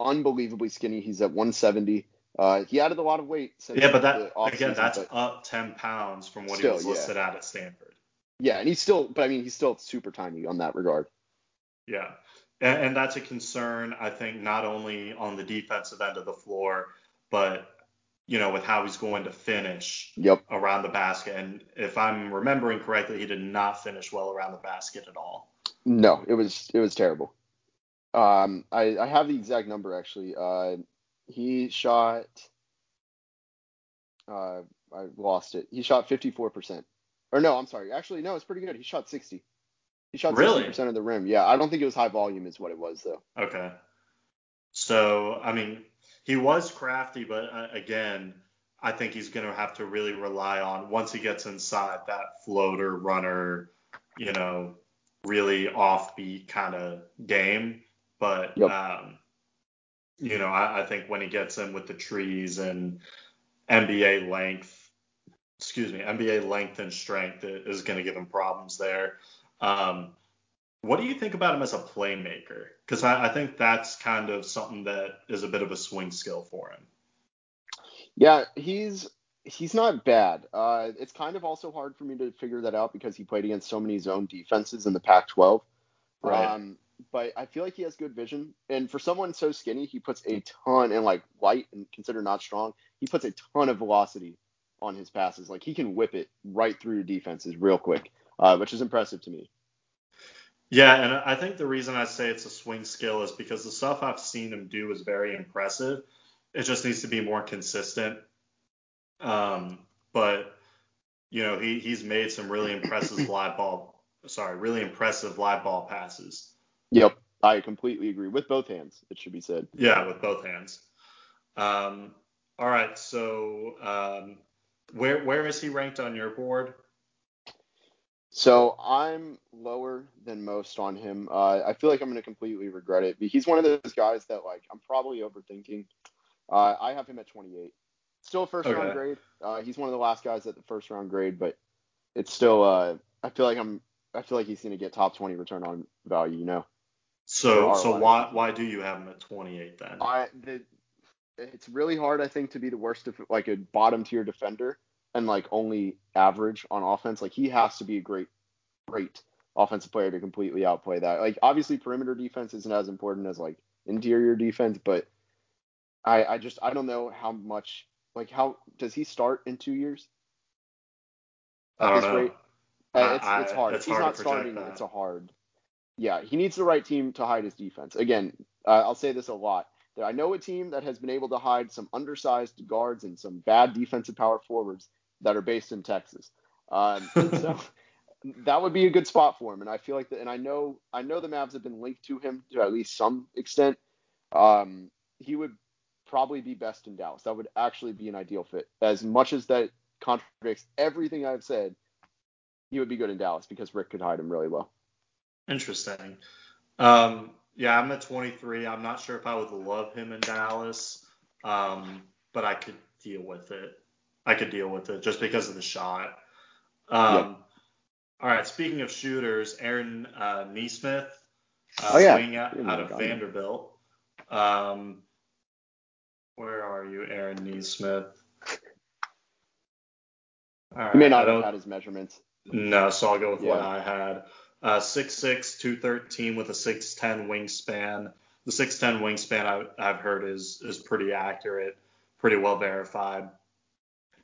unbelievably 0.00 0.68
skinny. 0.70 1.00
He's 1.00 1.20
at 1.22 1.30
170. 1.30 2.06
Uh, 2.38 2.64
he 2.64 2.80
added 2.80 2.98
a 2.98 3.02
lot 3.02 3.20
of 3.20 3.26
weight. 3.26 3.52
yeah, 3.74 3.92
but 3.92 4.02
that 4.02 4.32
again, 4.36 4.74
that's 4.74 4.98
up 5.10 5.44
10 5.44 5.74
pounds 5.74 6.26
from 6.26 6.46
what 6.46 6.58
still, 6.58 6.70
he 6.70 6.76
was 6.76 6.86
listed 6.86 7.16
yeah. 7.16 7.28
at 7.28 7.36
at 7.36 7.44
Stanford. 7.44 7.94
Yeah, 8.40 8.58
and 8.58 8.66
he's 8.66 8.80
still, 8.80 9.04
but 9.04 9.22
I 9.22 9.28
mean, 9.28 9.44
he's 9.44 9.54
still 9.54 9.76
super 9.76 10.10
tiny 10.10 10.46
on 10.46 10.58
that 10.58 10.74
regard. 10.74 11.06
Yeah, 11.86 12.12
and, 12.62 12.82
and 12.82 12.96
that's 12.96 13.16
a 13.16 13.20
concern, 13.20 13.94
I 14.00 14.08
think, 14.08 14.40
not 14.40 14.64
only 14.64 15.12
on 15.12 15.36
the 15.36 15.44
defensive 15.44 16.00
end 16.00 16.16
of 16.16 16.24
the 16.24 16.32
floor, 16.32 16.88
but 17.30 17.68
you 18.26 18.38
know, 18.38 18.52
with 18.52 18.62
how 18.62 18.84
he's 18.84 18.96
going 18.96 19.24
to 19.24 19.32
finish 19.32 20.12
yep. 20.16 20.42
around 20.50 20.82
the 20.82 20.88
basket. 20.88 21.36
And 21.36 21.62
if 21.76 21.98
I'm 21.98 22.32
remembering 22.32 22.78
correctly, 22.78 23.18
he 23.18 23.26
did 23.26 23.40
not 23.40 23.82
finish 23.82 24.12
well 24.12 24.30
around 24.30 24.52
the 24.52 24.58
basket 24.58 25.06
at 25.08 25.16
all. 25.16 25.52
No, 25.84 26.24
it 26.26 26.34
was 26.34 26.70
it 26.72 26.78
was 26.78 26.94
terrible. 26.94 27.34
Um, 28.14 28.64
I, 28.70 28.96
I 28.98 29.06
have 29.06 29.28
the 29.28 29.34
exact 29.34 29.68
number 29.68 29.98
actually. 29.98 30.34
Uh, 30.38 30.76
he 31.26 31.68
shot. 31.68 32.26
Uh, 34.28 34.60
I 34.94 35.06
lost 35.16 35.54
it. 35.56 35.66
He 35.70 35.82
shot 35.82 36.08
54%. 36.08 36.84
Or 37.32 37.40
no, 37.40 37.58
I'm 37.58 37.66
sorry. 37.66 37.92
Actually, 37.92 38.22
no, 38.22 38.36
it's 38.36 38.44
pretty 38.44 38.64
good. 38.64 38.76
He 38.76 38.82
shot 38.82 39.08
60. 39.08 39.42
He 40.12 40.18
shot 40.18 40.36
really? 40.36 40.64
60% 40.64 40.88
of 40.88 40.94
the 40.94 41.02
rim. 41.02 41.26
Yeah, 41.26 41.46
I 41.46 41.56
don't 41.56 41.70
think 41.70 41.82
it 41.82 41.86
was 41.86 41.94
high 41.94 42.08
volume, 42.08 42.46
is 42.46 42.60
what 42.60 42.70
it 42.70 42.78
was 42.78 43.02
though. 43.02 43.22
Okay. 43.38 43.72
So 44.72 45.40
I 45.42 45.52
mean, 45.52 45.82
he 46.24 46.36
was 46.36 46.70
crafty, 46.70 47.24
but 47.24 47.52
uh, 47.52 47.68
again, 47.72 48.34
I 48.82 48.92
think 48.92 49.12
he's 49.12 49.28
going 49.28 49.46
to 49.46 49.52
have 49.52 49.74
to 49.74 49.86
really 49.86 50.12
rely 50.12 50.60
on 50.60 50.90
once 50.90 51.12
he 51.12 51.20
gets 51.20 51.46
inside 51.46 52.00
that 52.08 52.44
floater 52.44 52.96
runner, 52.96 53.70
you 54.18 54.32
know, 54.32 54.74
really 55.24 55.66
offbeat 55.66 56.48
kind 56.48 56.74
of 56.74 57.02
game. 57.26 57.82
But 58.18 58.56
yep. 58.56 58.70
um, 58.70 59.18
you 60.18 60.38
know, 60.38 60.46
I, 60.46 60.82
I, 60.82 60.86
think 60.86 61.08
when 61.08 61.20
he 61.20 61.26
gets 61.26 61.58
in 61.58 61.72
with 61.72 61.86
the 61.86 61.94
trees 61.94 62.58
and 62.58 63.00
NBA 63.68 64.28
length, 64.28 64.90
excuse 65.58 65.92
me, 65.92 66.00
NBA 66.00 66.48
length 66.48 66.78
and 66.78 66.92
strength 66.92 67.44
is 67.44 67.82
going 67.82 67.96
to 67.96 68.04
give 68.04 68.16
him 68.16 68.26
problems 68.26 68.78
there. 68.78 69.18
Um, 69.62 70.10
what 70.82 70.98
do 70.98 71.06
you 71.06 71.14
think 71.14 71.34
about 71.34 71.54
him 71.54 71.62
as 71.62 71.72
a 71.72 71.78
playmaker? 71.78 72.66
Because 72.84 73.04
I, 73.04 73.26
I, 73.26 73.28
think 73.28 73.56
that's 73.56 73.96
kind 73.96 74.28
of 74.28 74.44
something 74.44 74.84
that 74.84 75.20
is 75.28 75.44
a 75.44 75.48
bit 75.48 75.62
of 75.62 75.70
a 75.70 75.76
swing 75.76 76.10
skill 76.10 76.42
for 76.42 76.70
him. 76.70 76.80
Yeah, 78.16 78.44
he's 78.56 79.08
he's 79.44 79.72
not 79.72 80.04
bad. 80.04 80.42
Uh, 80.52 80.88
it's 80.98 81.12
kind 81.12 81.36
of 81.36 81.44
also 81.44 81.70
hard 81.70 81.96
for 81.96 82.04
me 82.04 82.16
to 82.18 82.32
figure 82.32 82.60
that 82.62 82.74
out 82.74 82.92
because 82.92 83.16
he 83.16 83.24
played 83.24 83.44
against 83.44 83.68
so 83.68 83.78
many 83.80 83.98
zone 83.98 84.26
defenses 84.26 84.86
in 84.86 84.92
the 84.92 85.00
Pac-12. 85.00 85.62
Right. 86.22 86.44
Um, 86.44 86.76
but 87.10 87.32
I 87.36 87.46
feel 87.46 87.64
like 87.64 87.74
he 87.74 87.82
has 87.82 87.96
good 87.96 88.14
vision, 88.14 88.54
and 88.68 88.90
for 88.90 88.98
someone 88.98 89.34
so 89.34 89.52
skinny, 89.52 89.86
he 89.86 89.98
puts 89.98 90.22
a 90.26 90.42
ton 90.64 90.92
and 90.92 91.04
like 91.04 91.22
light 91.40 91.66
and 91.72 91.86
considered 91.92 92.24
not 92.24 92.42
strong. 92.42 92.72
He 92.98 93.06
puts 93.06 93.24
a 93.24 93.32
ton 93.52 93.68
of 93.68 93.78
velocity 93.78 94.36
on 94.80 94.96
his 94.96 95.10
passes. 95.10 95.48
Like 95.48 95.62
he 95.62 95.74
can 95.74 95.94
whip 95.94 96.14
it 96.14 96.28
right 96.44 96.78
through 96.80 97.04
defenses 97.04 97.56
real 97.56 97.78
quick, 97.78 98.12
uh, 98.42 98.56
which 98.58 98.74
is 98.74 98.82
impressive 98.82 99.22
to 99.22 99.30
me. 99.30 99.48
Yeah, 100.68 100.94
and 100.94 101.14
I 101.14 101.36
think 101.36 101.56
the 101.56 101.66
reason 101.66 101.94
I 101.94 102.04
say 102.04 102.28
it's 102.28 102.44
a 102.44 102.50
swing 102.50 102.84
skill 102.84 103.22
is 103.22 103.30
because 103.30 103.62
the 103.62 103.70
stuff 103.70 104.02
I've 104.02 104.18
seen 104.18 104.52
him 104.52 104.68
do 104.68 104.90
is 104.90 105.02
very 105.02 105.36
impressive. 105.36 106.00
It 106.52 106.62
just 106.62 106.84
needs 106.84 107.02
to 107.02 107.08
be 107.08 107.20
more 107.20 107.42
consistent. 107.42 108.18
Um, 109.20 109.78
but 110.12 110.56
you 111.30 111.44
know, 111.44 111.58
he 111.58 111.78
he's 111.78 112.02
made 112.02 112.32
some 112.32 112.50
really 112.50 112.72
impressive 112.72 113.18
live 113.28 113.56
ball, 113.56 114.02
sorry, 114.26 114.56
really 114.56 114.82
impressive 114.82 115.38
live 115.38 115.62
ball 115.62 115.86
passes. 115.86 116.50
Yep, 116.90 117.16
I 117.42 117.60
completely 117.60 118.08
agree 118.08 118.28
with 118.28 118.48
both 118.48 118.66
hands. 118.66 119.04
It 119.08 119.18
should 119.18 119.32
be 119.32 119.40
said. 119.40 119.68
Yeah, 119.74 120.06
with 120.06 120.20
both 120.20 120.44
hands. 120.44 120.80
Um, 121.56 122.12
all 122.58 122.68
right, 122.68 122.98
so 122.98 123.74
um, 123.82 124.38
where 124.94 125.22
where 125.24 125.46
is 125.46 125.60
he 125.60 125.68
ranked 125.68 126.00
on 126.00 126.16
your 126.16 126.30
board? 126.30 126.74
So 128.34 128.76
I'm 128.82 129.38
lower 129.52 130.04
than 130.24 130.42
most 130.42 130.78
on 130.78 130.96
him. 130.96 131.28
Uh, 131.30 131.60
I 131.66 131.74
feel 131.74 131.90
like 131.90 132.00
I'm 132.00 132.08
going 132.08 132.16
to 132.16 132.22
completely 132.22 132.70
regret 132.70 133.02
it. 133.02 133.18
But 133.18 133.28
He's 133.28 133.46
one 133.46 133.58
of 133.58 133.64
those 133.64 133.92
guys 133.94 134.24
that 134.26 134.42
like 134.44 134.62
I'm 134.72 134.80
probably 134.80 135.20
overthinking. 135.20 135.84
Uh, 136.50 136.74
I 136.80 136.94
have 136.94 137.06
him 137.06 137.18
at 137.18 137.26
28. 137.26 137.72
Still 138.22 138.44
a 138.44 138.46
first 138.46 138.66
okay. 138.66 138.78
round 138.78 138.94
grade. 138.94 139.18
Uh, 139.44 139.60
he's 139.60 139.76
one 139.76 139.90
of 139.90 139.92
the 139.92 139.98
last 139.98 140.24
guys 140.24 140.46
at 140.46 140.54
the 140.54 140.62
first 140.62 140.88
round 140.90 141.10
grade, 141.10 141.38
but 141.38 141.58
it's 142.14 142.32
still. 142.32 142.64
Uh, 142.64 142.94
I 143.22 143.28
feel 143.28 143.44
like 143.44 143.58
I'm. 143.58 143.82
I 144.14 144.22
feel 144.22 144.38
like 144.38 144.46
he's 144.46 144.62
going 144.62 144.72
to 144.72 144.78
get 144.78 144.94
top 144.94 145.14
20 145.14 145.36
return 145.36 145.62
on 145.62 145.86
value. 146.06 146.38
You 146.38 146.46
know. 146.46 146.64
So 147.26 147.74
so 147.74 147.98
why 147.98 148.30
why 148.32 148.50
do 148.50 148.64
you 148.64 148.80
have 148.80 148.96
him 148.96 149.08
at 149.08 149.20
28 149.20 149.78
then? 149.78 149.98
I 150.00 150.28
the, 150.42 150.62
it's 151.36 151.68
really 151.68 151.96
hard 151.96 152.20
I 152.20 152.28
think 152.28 152.52
to 152.52 152.58
be 152.58 152.70
the 152.70 152.78
worst 152.78 153.08
of 153.08 153.20
like 153.28 153.48
a 153.48 153.56
bottom 153.56 154.04
tier 154.04 154.24
defender 154.24 154.78
and 155.14 155.26
like 155.26 155.46
only 155.50 155.96
average 156.14 156.66
on 156.70 156.82
offense. 156.82 157.22
Like 157.22 157.32
he 157.32 157.48
has 157.50 157.78
to 157.78 157.84
be 157.84 157.98
a 157.98 158.00
great, 158.00 158.28
great 158.88 159.22
offensive 159.56 159.92
player 159.92 160.10
to 160.10 160.20
completely 160.20 160.64
outplay 160.64 160.98
that. 161.00 161.20
Like 161.20 161.38
obviously 161.42 161.76
perimeter 161.78 162.14
defense 162.14 162.54
isn't 162.54 162.72
as 162.72 162.88
important 162.88 163.26
as 163.26 163.38
like 163.38 163.56
interior 163.86 164.36
defense, 164.36 164.78
but 164.82 165.06
I 166.04 166.24
I 166.24 166.38
just 166.38 166.58
I 166.62 166.72
don't 166.72 166.86
know 166.86 167.10
how 167.10 167.32
much 167.32 167.86
like 168.14 168.30
how 168.30 168.56
does 168.78 168.94
he 168.94 169.04
start 169.04 169.42
in 169.46 169.56
two 169.56 169.74
years? 169.74 170.08
At 171.80 171.94
this 171.94 172.04
know. 172.04 172.16
rate? 172.16 172.32
Uh, 172.94 173.12
it's, 173.16 173.24
I, 173.24 173.42
it's 173.42 173.52
hard. 173.52 173.74
He's 173.74 173.86
hard 173.86 174.00
not 174.00 174.16
starting. 174.16 174.54
That. 174.54 174.68
It's 174.68 174.80
a 174.80 174.86
hard. 174.86 175.32
Yeah, 175.96 176.22
he 176.22 176.36
needs 176.36 176.56
the 176.56 176.64
right 176.64 176.84
team 176.84 177.12
to 177.14 177.26
hide 177.26 177.44
his 177.44 177.54
defense. 177.54 177.96
Again, 177.96 178.32
uh, 178.66 178.80
I'll 178.80 178.94
say 178.94 179.12
this 179.12 179.28
a 179.28 179.34
lot. 179.34 179.66
That 179.96 180.04
I 180.04 180.12
know 180.12 180.32
a 180.34 180.38
team 180.38 180.70
that 180.70 180.84
has 180.84 180.98
been 180.98 181.10
able 181.10 181.28
to 181.30 181.38
hide 181.38 181.70
some 181.70 181.88
undersized 181.92 182.66
guards 182.66 183.04
and 183.04 183.18
some 183.18 183.38
bad 183.38 183.74
defensive 183.74 184.16
power 184.16 184.40
forwards 184.46 184.88
that 185.22 185.36
are 185.36 185.42
based 185.42 185.72
in 185.72 185.82
Texas. 185.82 186.30
Um, 186.70 187.08
so 187.14 187.58
that 188.44 188.62
would 188.62 188.72
be 188.72 188.86
a 188.86 188.90
good 188.90 189.06
spot 189.06 189.38
for 189.38 189.52
him. 189.52 189.60
And 189.60 189.70
I 189.70 189.78
feel 189.78 189.96
like 189.96 190.10
that, 190.10 190.20
and 190.20 190.30
I 190.30 190.36
know, 190.36 190.78
I 190.92 191.02
know 191.02 191.20
the 191.20 191.28
Mavs 191.28 191.52
have 191.52 191.62
been 191.62 191.80
linked 191.80 192.04
to 192.06 192.18
him 192.18 192.44
to 192.52 192.62
at 192.62 192.72
least 192.72 192.96
some 192.96 193.26
extent. 193.36 193.78
Um, 194.32 194.90
he 195.18 195.36
would 195.36 195.52
probably 196.06 196.40
be 196.40 196.54
best 196.54 196.86
in 196.86 196.96
Dallas. 196.96 197.22
That 197.22 197.36
would 197.36 197.48
actually 197.56 197.92
be 197.92 198.08
an 198.08 198.14
ideal 198.14 198.44
fit. 198.44 198.68
As 198.80 199.02
much 199.02 199.32
as 199.32 199.46
that 199.46 199.70
contradicts 200.00 200.66
everything 200.76 201.26
I've 201.26 201.44
said, 201.44 201.74
he 202.70 202.78
would 202.78 202.88
be 202.88 202.96
good 202.96 203.10
in 203.10 203.18
Dallas 203.18 203.46
because 203.46 203.74
Rick 203.74 203.90
could 203.90 204.00
hide 204.00 204.18
him 204.18 204.30
really 204.30 204.48
well. 204.48 204.70
Interesting. 205.48 206.16
Um, 206.78 207.30
yeah, 207.54 207.78
I'm 207.78 207.90
at 207.92 208.00
23. 208.00 208.66
I'm 208.66 208.82
not 208.82 209.00
sure 209.00 209.16
if 209.16 209.26
I 209.26 209.34
would 209.34 209.50
love 209.50 209.94
him 209.94 210.12
in 210.12 210.20
Dallas, 210.20 211.04
um, 211.44 212.02
but 212.32 212.44
I 212.44 212.54
could 212.54 212.76
deal 213.02 213.22
with 213.22 213.50
it. 213.50 213.78
I 214.24 214.34
could 214.34 214.50
deal 214.50 214.68
with 214.68 214.90
it 214.90 215.02
just 215.02 215.20
because 215.20 215.48
of 215.48 215.54
the 215.54 215.62
shot. 215.62 216.18
Um, 216.88 217.14
yep. 217.14 217.36
All 218.20 218.28
right. 218.28 218.46
Speaking 218.46 218.82
of 218.82 218.90
shooters, 218.90 219.56
Aaron 219.58 220.06
uh, 220.06 220.44
Nesmith, 220.52 221.08
uh, 221.82 221.90
oh, 221.94 221.98
yeah. 221.98 222.44
out, 222.44 222.66
out 222.66 222.80
of 222.80 222.98
Vanderbilt. 222.98 223.72
Um, 224.30 225.02
where 226.36 226.64
are 226.64 226.84
you, 226.84 227.04
Aaron 227.08 227.44
Nesmith? 227.44 228.06
All 230.74 230.82
right, 230.82 230.94
you 230.94 231.00
may 231.00 231.08
not 231.08 231.28
have 231.28 231.44
had 231.44 231.54
his 231.54 231.66
measurements. 231.66 232.18
No, 232.46 232.90
so 232.90 233.12
I'll 233.12 233.18
go 233.18 233.32
with 233.32 233.42
yeah. 233.42 233.50
what 233.50 233.60
I 233.60 233.80
had. 233.80 234.24
Uh, 234.62 234.78
6'6", 234.78 235.58
213 235.58 236.36
with 236.36 236.48
a 236.48 236.52
6'10 236.52 237.26
wingspan. 237.26 238.12
The 238.46 238.52
6'10 238.52 239.00
wingspan 239.00 239.44
I, 239.44 239.64
I've 239.78 240.00
heard 240.00 240.24
is 240.24 240.62
is 240.64 240.78
pretty 240.78 241.12
accurate, 241.12 241.76
pretty 242.18 242.36
well 242.36 242.58
verified. 242.58 243.28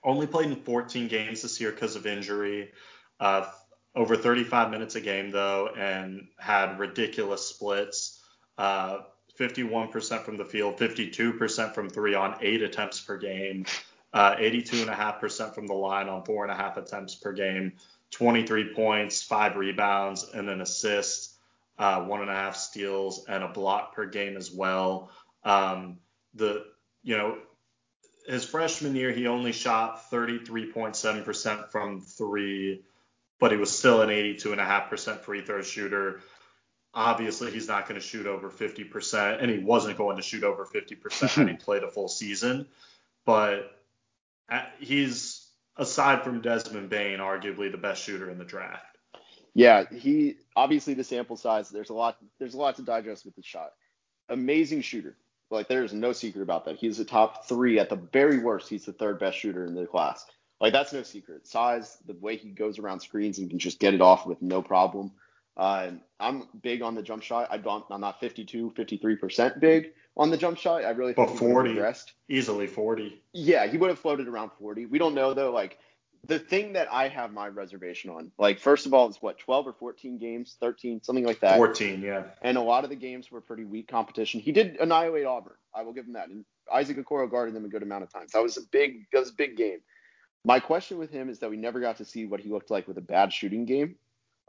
Only 0.05 0.27
played 0.27 0.51
in 0.51 0.57
14 0.57 1.09
games 1.09 1.43
this 1.43 1.61
year 1.61 1.71
because 1.71 1.97
of 1.97 2.07
injury. 2.07 2.73
Uh, 3.19 3.47
over 3.95 4.17
35 4.17 4.71
minutes 4.71 4.95
a 4.95 5.01
game 5.01 5.31
though, 5.31 5.69
and 5.77 6.29
had 6.39 6.79
ridiculous 6.79 7.47
splits. 7.47 8.21
Uh, 8.57 8.99
51% 9.39 10.25
from 10.25 10.37
the 10.37 10.45
field, 10.45 10.77
52% 10.79 11.75
from 11.75 11.89
three 11.89 12.15
on 12.15 12.37
eight 12.41 12.63
attempts 12.63 13.01
per 13.01 13.17
game, 13.17 13.67
uh, 14.13 14.35
82.5% 14.37 15.55
from 15.55 15.67
the 15.67 15.75
line 15.75 16.09
on 16.09 16.25
four 16.25 16.45
and 16.45 16.53
a 16.53 16.57
half 16.57 16.77
attempts 16.77 17.15
per 17.15 17.33
game, 17.33 17.73
23 18.11 18.75
points, 18.75 19.23
five 19.23 19.57
rebounds, 19.57 20.29
and 20.35 20.49
an 20.49 20.61
assist, 20.61 21.35
uh, 21.79 22.03
one 22.03 22.21
and 22.21 22.31
a 22.31 22.35
half 22.35 22.57
steals, 22.57 23.27
and 23.29 23.45
a 23.45 23.49
block 23.49 23.95
per 23.95 24.07
game 24.07 24.37
as 24.37 24.51
well. 24.51 25.11
Um, 25.45 25.99
the 26.35 26.65
you 27.03 27.17
know 27.17 27.39
his 28.29 28.45
freshman 28.45 28.95
year, 28.95 29.11
he 29.11 29.27
only 29.27 29.53
shot 29.53 30.11
33.7% 30.11 31.71
from 31.71 32.03
three, 32.03 32.83
but 33.41 33.53
he 33.53 33.57
was 33.57 33.77
still 33.77 34.03
an 34.03 34.11
82.5% 34.11 35.21
free 35.21 35.41
throw 35.41 35.63
shooter. 35.63 36.21
Obviously, 36.93 37.51
he's 37.51 37.69
not 37.69 37.89
going 37.89 37.99
to 37.99 38.07
shoot 38.07 38.27
over 38.27 38.51
50%, 38.51 39.43
and 39.43 39.51
he 39.51 39.59
wasn't 39.59 39.97
going 39.97 40.17
to 40.17 40.23
shoot 40.23 40.45
over 40.45 40.67
50% 40.67 41.39
when 41.39 41.49
he 41.49 41.55
played 41.65 41.83
a 41.83 41.91
full 41.91 42.09
season. 42.09 42.67
But 43.25 43.75
uh, 44.51 44.63
he's, 44.79 45.47
aside 45.77 46.23
from 46.23 46.43
Desmond 46.43 46.91
Bane, 46.91 47.21
arguably 47.21 47.71
the 47.71 47.79
best 47.79 48.03
shooter 48.03 48.31
in 48.31 48.39
the 48.39 48.45
draft. 48.45 48.85
Yeah, 49.55 49.85
he 49.91 50.37
obviously 50.55 50.95
the 50.95 51.03
sample 51.03 51.37
size. 51.37 51.71
There's 51.71 51.91
a 51.91 51.95
lot. 51.95 52.17
There's 52.39 52.55
a 52.55 52.59
lot 52.59 52.77
to 52.77 52.83
digest 52.83 53.25
with 53.25 53.35
the 53.35 53.43
shot. 53.43 53.73
Amazing 54.29 54.83
shooter. 54.83 55.17
Like 55.51 55.69
there's 55.69 55.93
no 55.93 56.13
secret 56.13 56.43
about 56.43 56.65
that. 56.67 56.77
He's 56.77 56.99
a 56.99 57.05
top 57.05 57.47
three 57.47 57.79
at 57.79 57.89
the 57.89 57.97
very 57.97 58.39
worst. 58.39 58.69
He's 58.69 58.85
the 58.85 58.93
third 58.93 59.19
best 59.19 59.39
shooter 59.39 59.65
in 59.65 59.75
the 59.75 59.87
class. 59.87 60.27
Like 60.61 60.73
that's 60.73 60.93
no 60.93 61.03
secret. 61.03 61.47
Size, 61.47 61.99
the 62.07 62.15
way 62.15 62.37
he 62.37 62.51
goes 62.51 62.79
around 62.79 63.01
screens 63.01 63.39
and 63.39 63.49
can 63.49 63.59
just 63.59 63.79
get 63.79 63.95
it 63.95 64.01
off 64.01 64.27
with 64.27 64.43
no 64.43 64.61
problem. 64.61 65.13
Uh, 65.57 65.93
I'm 66.21 66.45
big 66.63 66.83
on 66.83 66.95
the 66.95 67.03
jump 67.03 67.23
shot. 67.23 67.49
I 67.51 67.59
don't, 67.59 67.85
I'm 67.91 68.01
not 68.01 68.21
52, 68.21 68.73
53% 68.77 69.59
big 69.59 69.93
on 70.17 70.31
the 70.31 70.37
jump 70.37 70.57
shot. 70.57 70.85
I 70.85 70.91
really 70.91 71.15
think 71.15 71.31
but 71.31 71.39
40, 71.39 71.81
easily 72.29 72.67
40. 72.67 73.21
Yeah, 73.33 73.67
he 73.67 73.77
would 73.77 73.89
have 73.89 73.99
floated 73.99 74.29
around 74.29 74.53
40. 74.59 74.87
We 74.87 74.99
don't 74.99 75.15
know 75.15 75.35
though. 75.35 75.51
Like 75.51 75.79
the 76.27 76.39
thing 76.39 76.75
that 76.75 76.89
I 76.93 77.09
have 77.09 77.33
my 77.33 77.49
reservation 77.49 78.11
on, 78.11 78.33
like 78.39 78.59
first 78.59 78.87
of 78.87 78.95
all, 78.95 79.09
it's 79.09 79.23
what 79.23 79.39
12 79.39 79.69
or 79.69 79.73
14 79.73 80.19
games, 80.19 80.57
13, 80.61 81.03
something 81.03 81.25
like 81.25 81.41
that. 81.41 81.57
14, 81.57 82.03
yeah. 82.03 82.25
And 82.43 82.57
a 82.57 82.61
lot 82.61 82.85
of 82.85 82.91
the 82.91 82.97
games 82.97 83.31
were 83.31 83.41
pretty 83.41 83.65
weak 83.65 83.89
competition. 83.89 84.41
He 84.41 84.53
did 84.53 84.77
annihilate 84.77 85.27
Auburn. 85.27 85.57
I 85.75 85.83
will 85.83 85.93
give 85.93 86.07
him 86.07 86.15
that. 86.15 86.29
And 86.29 86.45
Isaac 86.73 86.97
Okoro 86.97 87.31
guarded 87.31 87.55
them 87.55 87.65
a 87.65 87.69
good 87.69 87.83
amount 87.83 88.05
of 88.05 88.13
times. 88.13 88.33
That 88.33 88.43
was 88.43 88.57
a 88.57 88.63
big, 88.71 89.07
that 89.13 89.21
was 89.21 89.31
a 89.31 89.35
big 89.35 89.57
game. 89.57 89.79
My 90.45 90.61
question 90.61 90.99
with 90.99 91.11
him 91.11 91.29
is 91.29 91.39
that 91.41 91.51
we 91.51 91.57
never 91.57 91.81
got 91.81 91.97
to 91.99 92.05
see 92.05 92.27
what 92.27 92.41
he 92.41 92.51
looked 92.51 92.71
like 92.71 92.89
with 92.89 92.99
a 92.99 93.03
bad 93.03 93.33
shooting 93.33 93.65
game. 93.65 93.97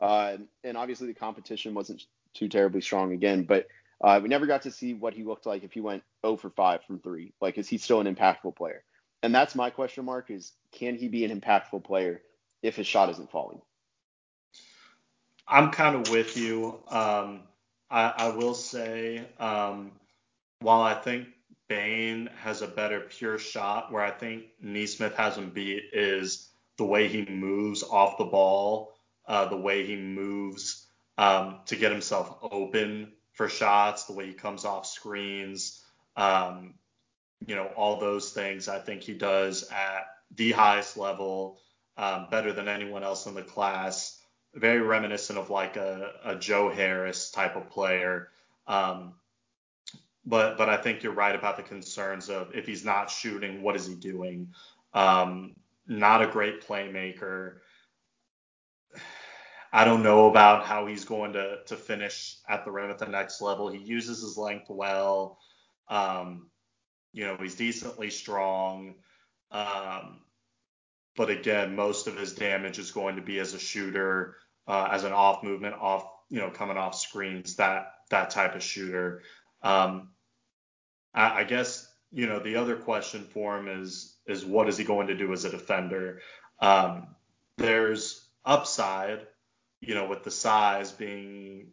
Uh, 0.01 0.37
and 0.63 0.77
obviously 0.77 1.07
the 1.07 1.13
competition 1.13 1.73
wasn't 1.73 2.03
too 2.33 2.47
terribly 2.47 2.81
strong 2.81 3.11
again, 3.13 3.43
but 3.43 3.67
uh, 4.01 4.19
we 4.21 4.29
never 4.29 4.45
got 4.45 4.61
to 4.61 4.71
see 4.71 4.93
what 4.93 5.13
he 5.13 5.23
looked 5.23 5.45
like 5.45 5.63
if 5.63 5.73
he 5.73 5.81
went 5.81 6.03
0 6.25 6.37
for 6.37 6.49
5 6.49 6.83
from 6.85 6.99
three. 6.99 7.33
Like, 7.41 7.57
is 7.57 7.67
he 7.67 7.77
still 7.77 7.99
an 7.99 8.13
impactful 8.13 8.55
player? 8.55 8.83
And 9.21 9.35
that's 9.35 9.55
my 9.55 9.69
question 9.69 10.05
mark 10.05 10.31
is 10.31 10.53
can 10.71 10.95
he 10.95 11.07
be 11.07 11.25
an 11.25 11.39
impactful 11.39 11.83
player 11.83 12.21
if 12.61 12.75
his 12.75 12.87
shot 12.87 13.09
isn't 13.09 13.31
falling? 13.31 13.61
I'm 15.47 15.71
kind 15.71 15.95
of 15.95 16.11
with 16.11 16.37
you. 16.37 16.79
Um, 16.87 17.41
I, 17.89 18.13
I, 18.17 18.29
will 18.29 18.53
say, 18.53 19.25
um, 19.39 19.91
while 20.59 20.81
I 20.81 20.93
think 20.93 21.27
Bane 21.67 22.29
has 22.41 22.61
a 22.61 22.67
better 22.67 22.99
pure 22.99 23.39
shot, 23.39 23.91
where 23.91 24.03
I 24.03 24.11
think 24.11 24.43
Nesmith 24.61 25.15
has 25.15 25.37
him 25.37 25.49
beat 25.49 25.85
is 25.91 26.49
the 26.77 26.85
way 26.85 27.07
he 27.07 27.25
moves 27.25 27.81
off 27.83 28.17
the 28.17 28.25
ball, 28.25 28.93
uh, 29.27 29.45
the 29.45 29.57
way 29.57 29.85
he 29.85 29.95
moves 29.95 30.85
um, 31.17 31.59
to 31.65 31.75
get 31.75 31.91
himself 31.91 32.37
open 32.43 33.11
for 33.33 33.49
shots, 33.49 34.05
the 34.05 34.13
way 34.13 34.27
he 34.27 34.33
comes 34.33 34.65
off 34.65 34.85
screens, 34.85 35.83
um, 36.15 36.75
you 37.45 37.55
know, 37.55 37.65
all 37.75 37.99
those 37.99 38.31
things. 38.31 38.67
I 38.67 38.79
think 38.79 39.01
he 39.01 39.13
does 39.13 39.69
at 39.71 40.07
the 40.35 40.51
highest 40.51 40.97
level, 40.97 41.59
um, 41.97 42.27
better 42.29 42.53
than 42.53 42.67
anyone 42.67 43.03
else 43.03 43.25
in 43.25 43.33
the 43.33 43.41
class. 43.41 44.19
Very 44.53 44.81
reminiscent 44.81 45.37
of 45.37 45.49
like 45.49 45.77
a, 45.77 46.11
a 46.23 46.35
Joe 46.35 46.69
Harris 46.69 47.31
type 47.31 47.55
of 47.55 47.69
player. 47.69 48.29
Um, 48.67 49.13
but 50.25 50.57
but 50.57 50.69
I 50.69 50.77
think 50.77 51.03
you're 51.03 51.13
right 51.13 51.35
about 51.35 51.57
the 51.57 51.63
concerns 51.63 52.29
of 52.29 52.53
if 52.53 52.65
he's 52.65 52.85
not 52.85 53.09
shooting, 53.09 53.61
what 53.61 53.75
is 53.75 53.87
he 53.87 53.95
doing? 53.95 54.53
Um, 54.93 55.55
not 55.87 56.21
a 56.21 56.27
great 56.27 56.65
playmaker. 56.67 57.57
I 59.71 59.85
don't 59.85 60.03
know 60.03 60.29
about 60.29 60.65
how 60.65 60.87
he's 60.87 61.05
going 61.05 61.33
to 61.33 61.57
to 61.67 61.75
finish 61.75 62.37
at 62.47 62.65
the 62.65 62.71
rim 62.71 62.89
at 62.89 62.99
the 62.99 63.05
next 63.07 63.41
level. 63.41 63.69
He 63.69 63.79
uses 63.79 64.21
his 64.21 64.37
length 64.37 64.69
well. 64.69 65.39
Um, 65.87 66.49
you 67.13 67.25
know, 67.25 67.37
he's 67.39 67.55
decently 67.55 68.09
strong. 68.09 68.95
Um, 69.51 70.19
but 71.15 71.29
again, 71.29 71.75
most 71.75 72.07
of 72.07 72.17
his 72.17 72.33
damage 72.33 72.79
is 72.79 72.91
going 72.91 73.15
to 73.15 73.21
be 73.21 73.39
as 73.39 73.53
a 73.53 73.59
shooter, 73.59 74.35
uh, 74.67 74.89
as 74.91 75.03
an 75.03 75.11
off 75.11 75.43
movement, 75.43 75.75
off, 75.75 76.05
you 76.29 76.39
know, 76.39 76.49
coming 76.49 76.77
off 76.77 76.95
screens, 76.95 77.55
that 77.55 77.93
that 78.09 78.29
type 78.29 78.55
of 78.55 78.63
shooter. 78.63 79.23
Um, 79.61 80.09
I, 81.13 81.39
I 81.39 81.43
guess 81.43 81.87
you 82.11 82.27
know 82.27 82.39
the 82.39 82.55
other 82.55 82.75
question 82.75 83.23
for 83.23 83.57
him 83.57 83.67
is 83.67 84.15
is 84.27 84.45
what 84.45 84.69
is 84.69 84.77
he 84.77 84.83
going 84.83 85.07
to 85.07 85.17
do 85.17 85.33
as 85.33 85.45
a 85.45 85.49
defender? 85.49 86.21
Um, 86.59 87.15
there's 87.57 88.29
upside 88.45 89.27
you 89.81 89.95
know, 89.95 90.07
with 90.07 90.23
the 90.23 90.31
size 90.31 90.91
being 90.91 91.67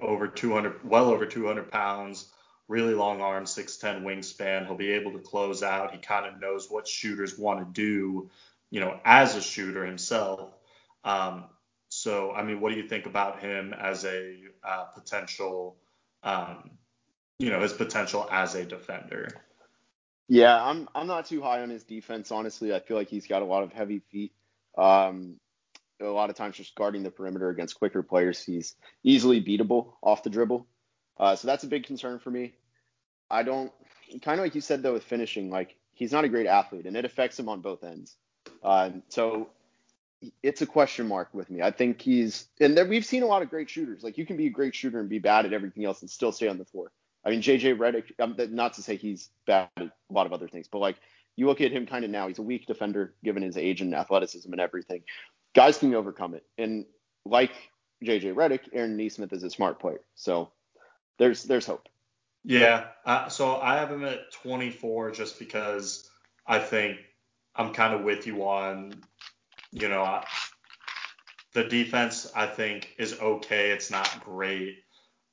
over 0.00 0.26
200, 0.26 0.84
well 0.84 1.10
over 1.10 1.26
200 1.26 1.70
pounds, 1.70 2.30
really 2.72 2.94
long 2.94 3.20
arms, 3.20 3.54
6'10 3.54 4.02
wingspan. 4.02 4.66
He'll 4.66 4.74
be 4.74 4.92
able 4.92 5.12
to 5.12 5.18
close 5.18 5.62
out. 5.62 5.92
He 5.92 5.98
kind 5.98 6.26
of 6.26 6.40
knows 6.40 6.70
what 6.70 6.88
shooters 6.88 7.38
want 7.38 7.60
to 7.60 7.66
do, 7.72 8.30
you 8.70 8.80
know, 8.80 8.98
as 9.04 9.36
a 9.36 9.42
shooter 9.42 9.84
himself. 9.84 10.54
Um, 11.04 11.44
so, 11.90 12.32
I 12.32 12.42
mean, 12.42 12.62
what 12.62 12.72
do 12.72 12.78
you 12.78 12.88
think 12.88 13.04
about 13.04 13.40
him 13.40 13.74
as 13.74 14.06
a 14.06 14.38
uh, 14.64 14.84
potential, 14.84 15.76
um, 16.22 16.70
you 17.38 17.50
know, 17.50 17.60
his 17.60 17.74
potential 17.74 18.26
as 18.30 18.54
a 18.54 18.64
defender? 18.64 19.28
Yeah, 20.28 20.64
I'm 20.64 20.88
I'm 20.94 21.06
not 21.06 21.26
too 21.26 21.42
high 21.42 21.60
on 21.60 21.68
his 21.68 21.84
defense. 21.84 22.32
Honestly, 22.32 22.74
I 22.74 22.78
feel 22.78 22.96
like 22.96 23.08
he's 23.08 23.26
got 23.26 23.42
a 23.42 23.44
lot 23.44 23.64
of 23.64 23.72
heavy 23.72 23.98
feet. 24.10 24.32
Um, 24.78 25.36
a 26.00 26.06
lot 26.06 26.30
of 26.30 26.36
times 26.36 26.56
just 26.56 26.74
guarding 26.74 27.02
the 27.02 27.10
perimeter 27.10 27.50
against 27.50 27.74
quicker 27.74 28.02
players. 28.02 28.42
He's 28.42 28.74
easily 29.04 29.42
beatable 29.42 29.92
off 30.02 30.22
the 30.22 30.30
dribble. 30.30 30.66
Uh, 31.18 31.36
so 31.36 31.46
that's 31.46 31.64
a 31.64 31.66
big 31.66 31.84
concern 31.84 32.18
for 32.18 32.30
me. 32.30 32.54
I 33.32 33.42
don't 33.42 33.72
kind 34.22 34.38
of 34.38 34.44
like 34.44 34.54
you 34.54 34.60
said 34.60 34.82
though 34.82 34.92
with 34.92 35.04
finishing, 35.04 35.50
like 35.50 35.76
he's 35.94 36.12
not 36.12 36.24
a 36.24 36.28
great 36.28 36.46
athlete 36.46 36.86
and 36.86 36.96
it 36.96 37.04
affects 37.04 37.38
him 37.38 37.48
on 37.48 37.60
both 37.60 37.82
ends. 37.82 38.16
Uh, 38.62 38.90
so 39.08 39.48
it's 40.42 40.62
a 40.62 40.66
question 40.66 41.08
mark 41.08 41.28
with 41.32 41.50
me. 41.50 41.62
I 41.62 41.70
think 41.70 42.00
he's 42.00 42.46
and 42.60 42.76
there, 42.76 42.86
we've 42.86 43.04
seen 43.04 43.22
a 43.22 43.26
lot 43.26 43.42
of 43.42 43.50
great 43.50 43.68
shooters. 43.68 44.02
Like 44.02 44.18
you 44.18 44.26
can 44.26 44.36
be 44.36 44.46
a 44.46 44.50
great 44.50 44.74
shooter 44.74 45.00
and 45.00 45.08
be 45.08 45.18
bad 45.18 45.46
at 45.46 45.52
everything 45.52 45.84
else 45.84 46.02
and 46.02 46.10
still 46.10 46.32
stay 46.32 46.48
on 46.48 46.58
the 46.58 46.64
floor. 46.64 46.92
I 47.24 47.30
mean 47.30 47.42
JJ 47.42 47.78
Redick, 47.78 48.12
um, 48.20 48.36
not 48.54 48.74
to 48.74 48.82
say 48.82 48.96
he's 48.96 49.30
bad 49.46 49.68
at 49.76 49.86
a 49.86 50.12
lot 50.12 50.26
of 50.26 50.32
other 50.32 50.48
things, 50.48 50.68
but 50.70 50.78
like 50.78 50.96
you 51.36 51.46
look 51.46 51.62
at 51.62 51.72
him 51.72 51.86
kind 51.86 52.04
of 52.04 52.10
now, 52.10 52.28
he's 52.28 52.38
a 52.38 52.42
weak 52.42 52.66
defender 52.66 53.14
given 53.24 53.42
his 53.42 53.56
age 53.56 53.80
and 53.80 53.94
athleticism 53.94 54.52
and 54.52 54.60
everything 54.60 55.02
guys 55.54 55.78
can 55.78 55.94
overcome 55.94 56.34
it. 56.34 56.44
And 56.58 56.86
like 57.24 57.52
JJ 58.04 58.34
Redick, 58.34 58.60
Aaron 58.72 58.96
Nesmith 58.96 59.32
is 59.32 59.42
a 59.42 59.50
smart 59.50 59.80
player. 59.80 60.00
So 60.14 60.50
there's 61.18 61.44
there's 61.44 61.66
hope. 61.66 61.88
Yeah. 62.44 62.86
Uh, 63.04 63.28
so 63.28 63.56
I 63.56 63.76
have 63.76 63.90
him 63.90 64.04
at 64.04 64.32
24 64.32 65.12
just 65.12 65.38
because 65.38 66.08
I 66.46 66.58
think 66.58 66.98
I'm 67.54 67.72
kind 67.72 67.94
of 67.94 68.02
with 68.02 68.26
you 68.26 68.42
on, 68.44 68.94
you 69.70 69.88
know, 69.88 70.02
I, 70.02 70.24
the 71.52 71.64
defense 71.64 72.30
I 72.34 72.46
think 72.46 72.94
is 72.98 73.18
okay. 73.20 73.70
It's 73.70 73.90
not 73.90 74.24
great. 74.24 74.78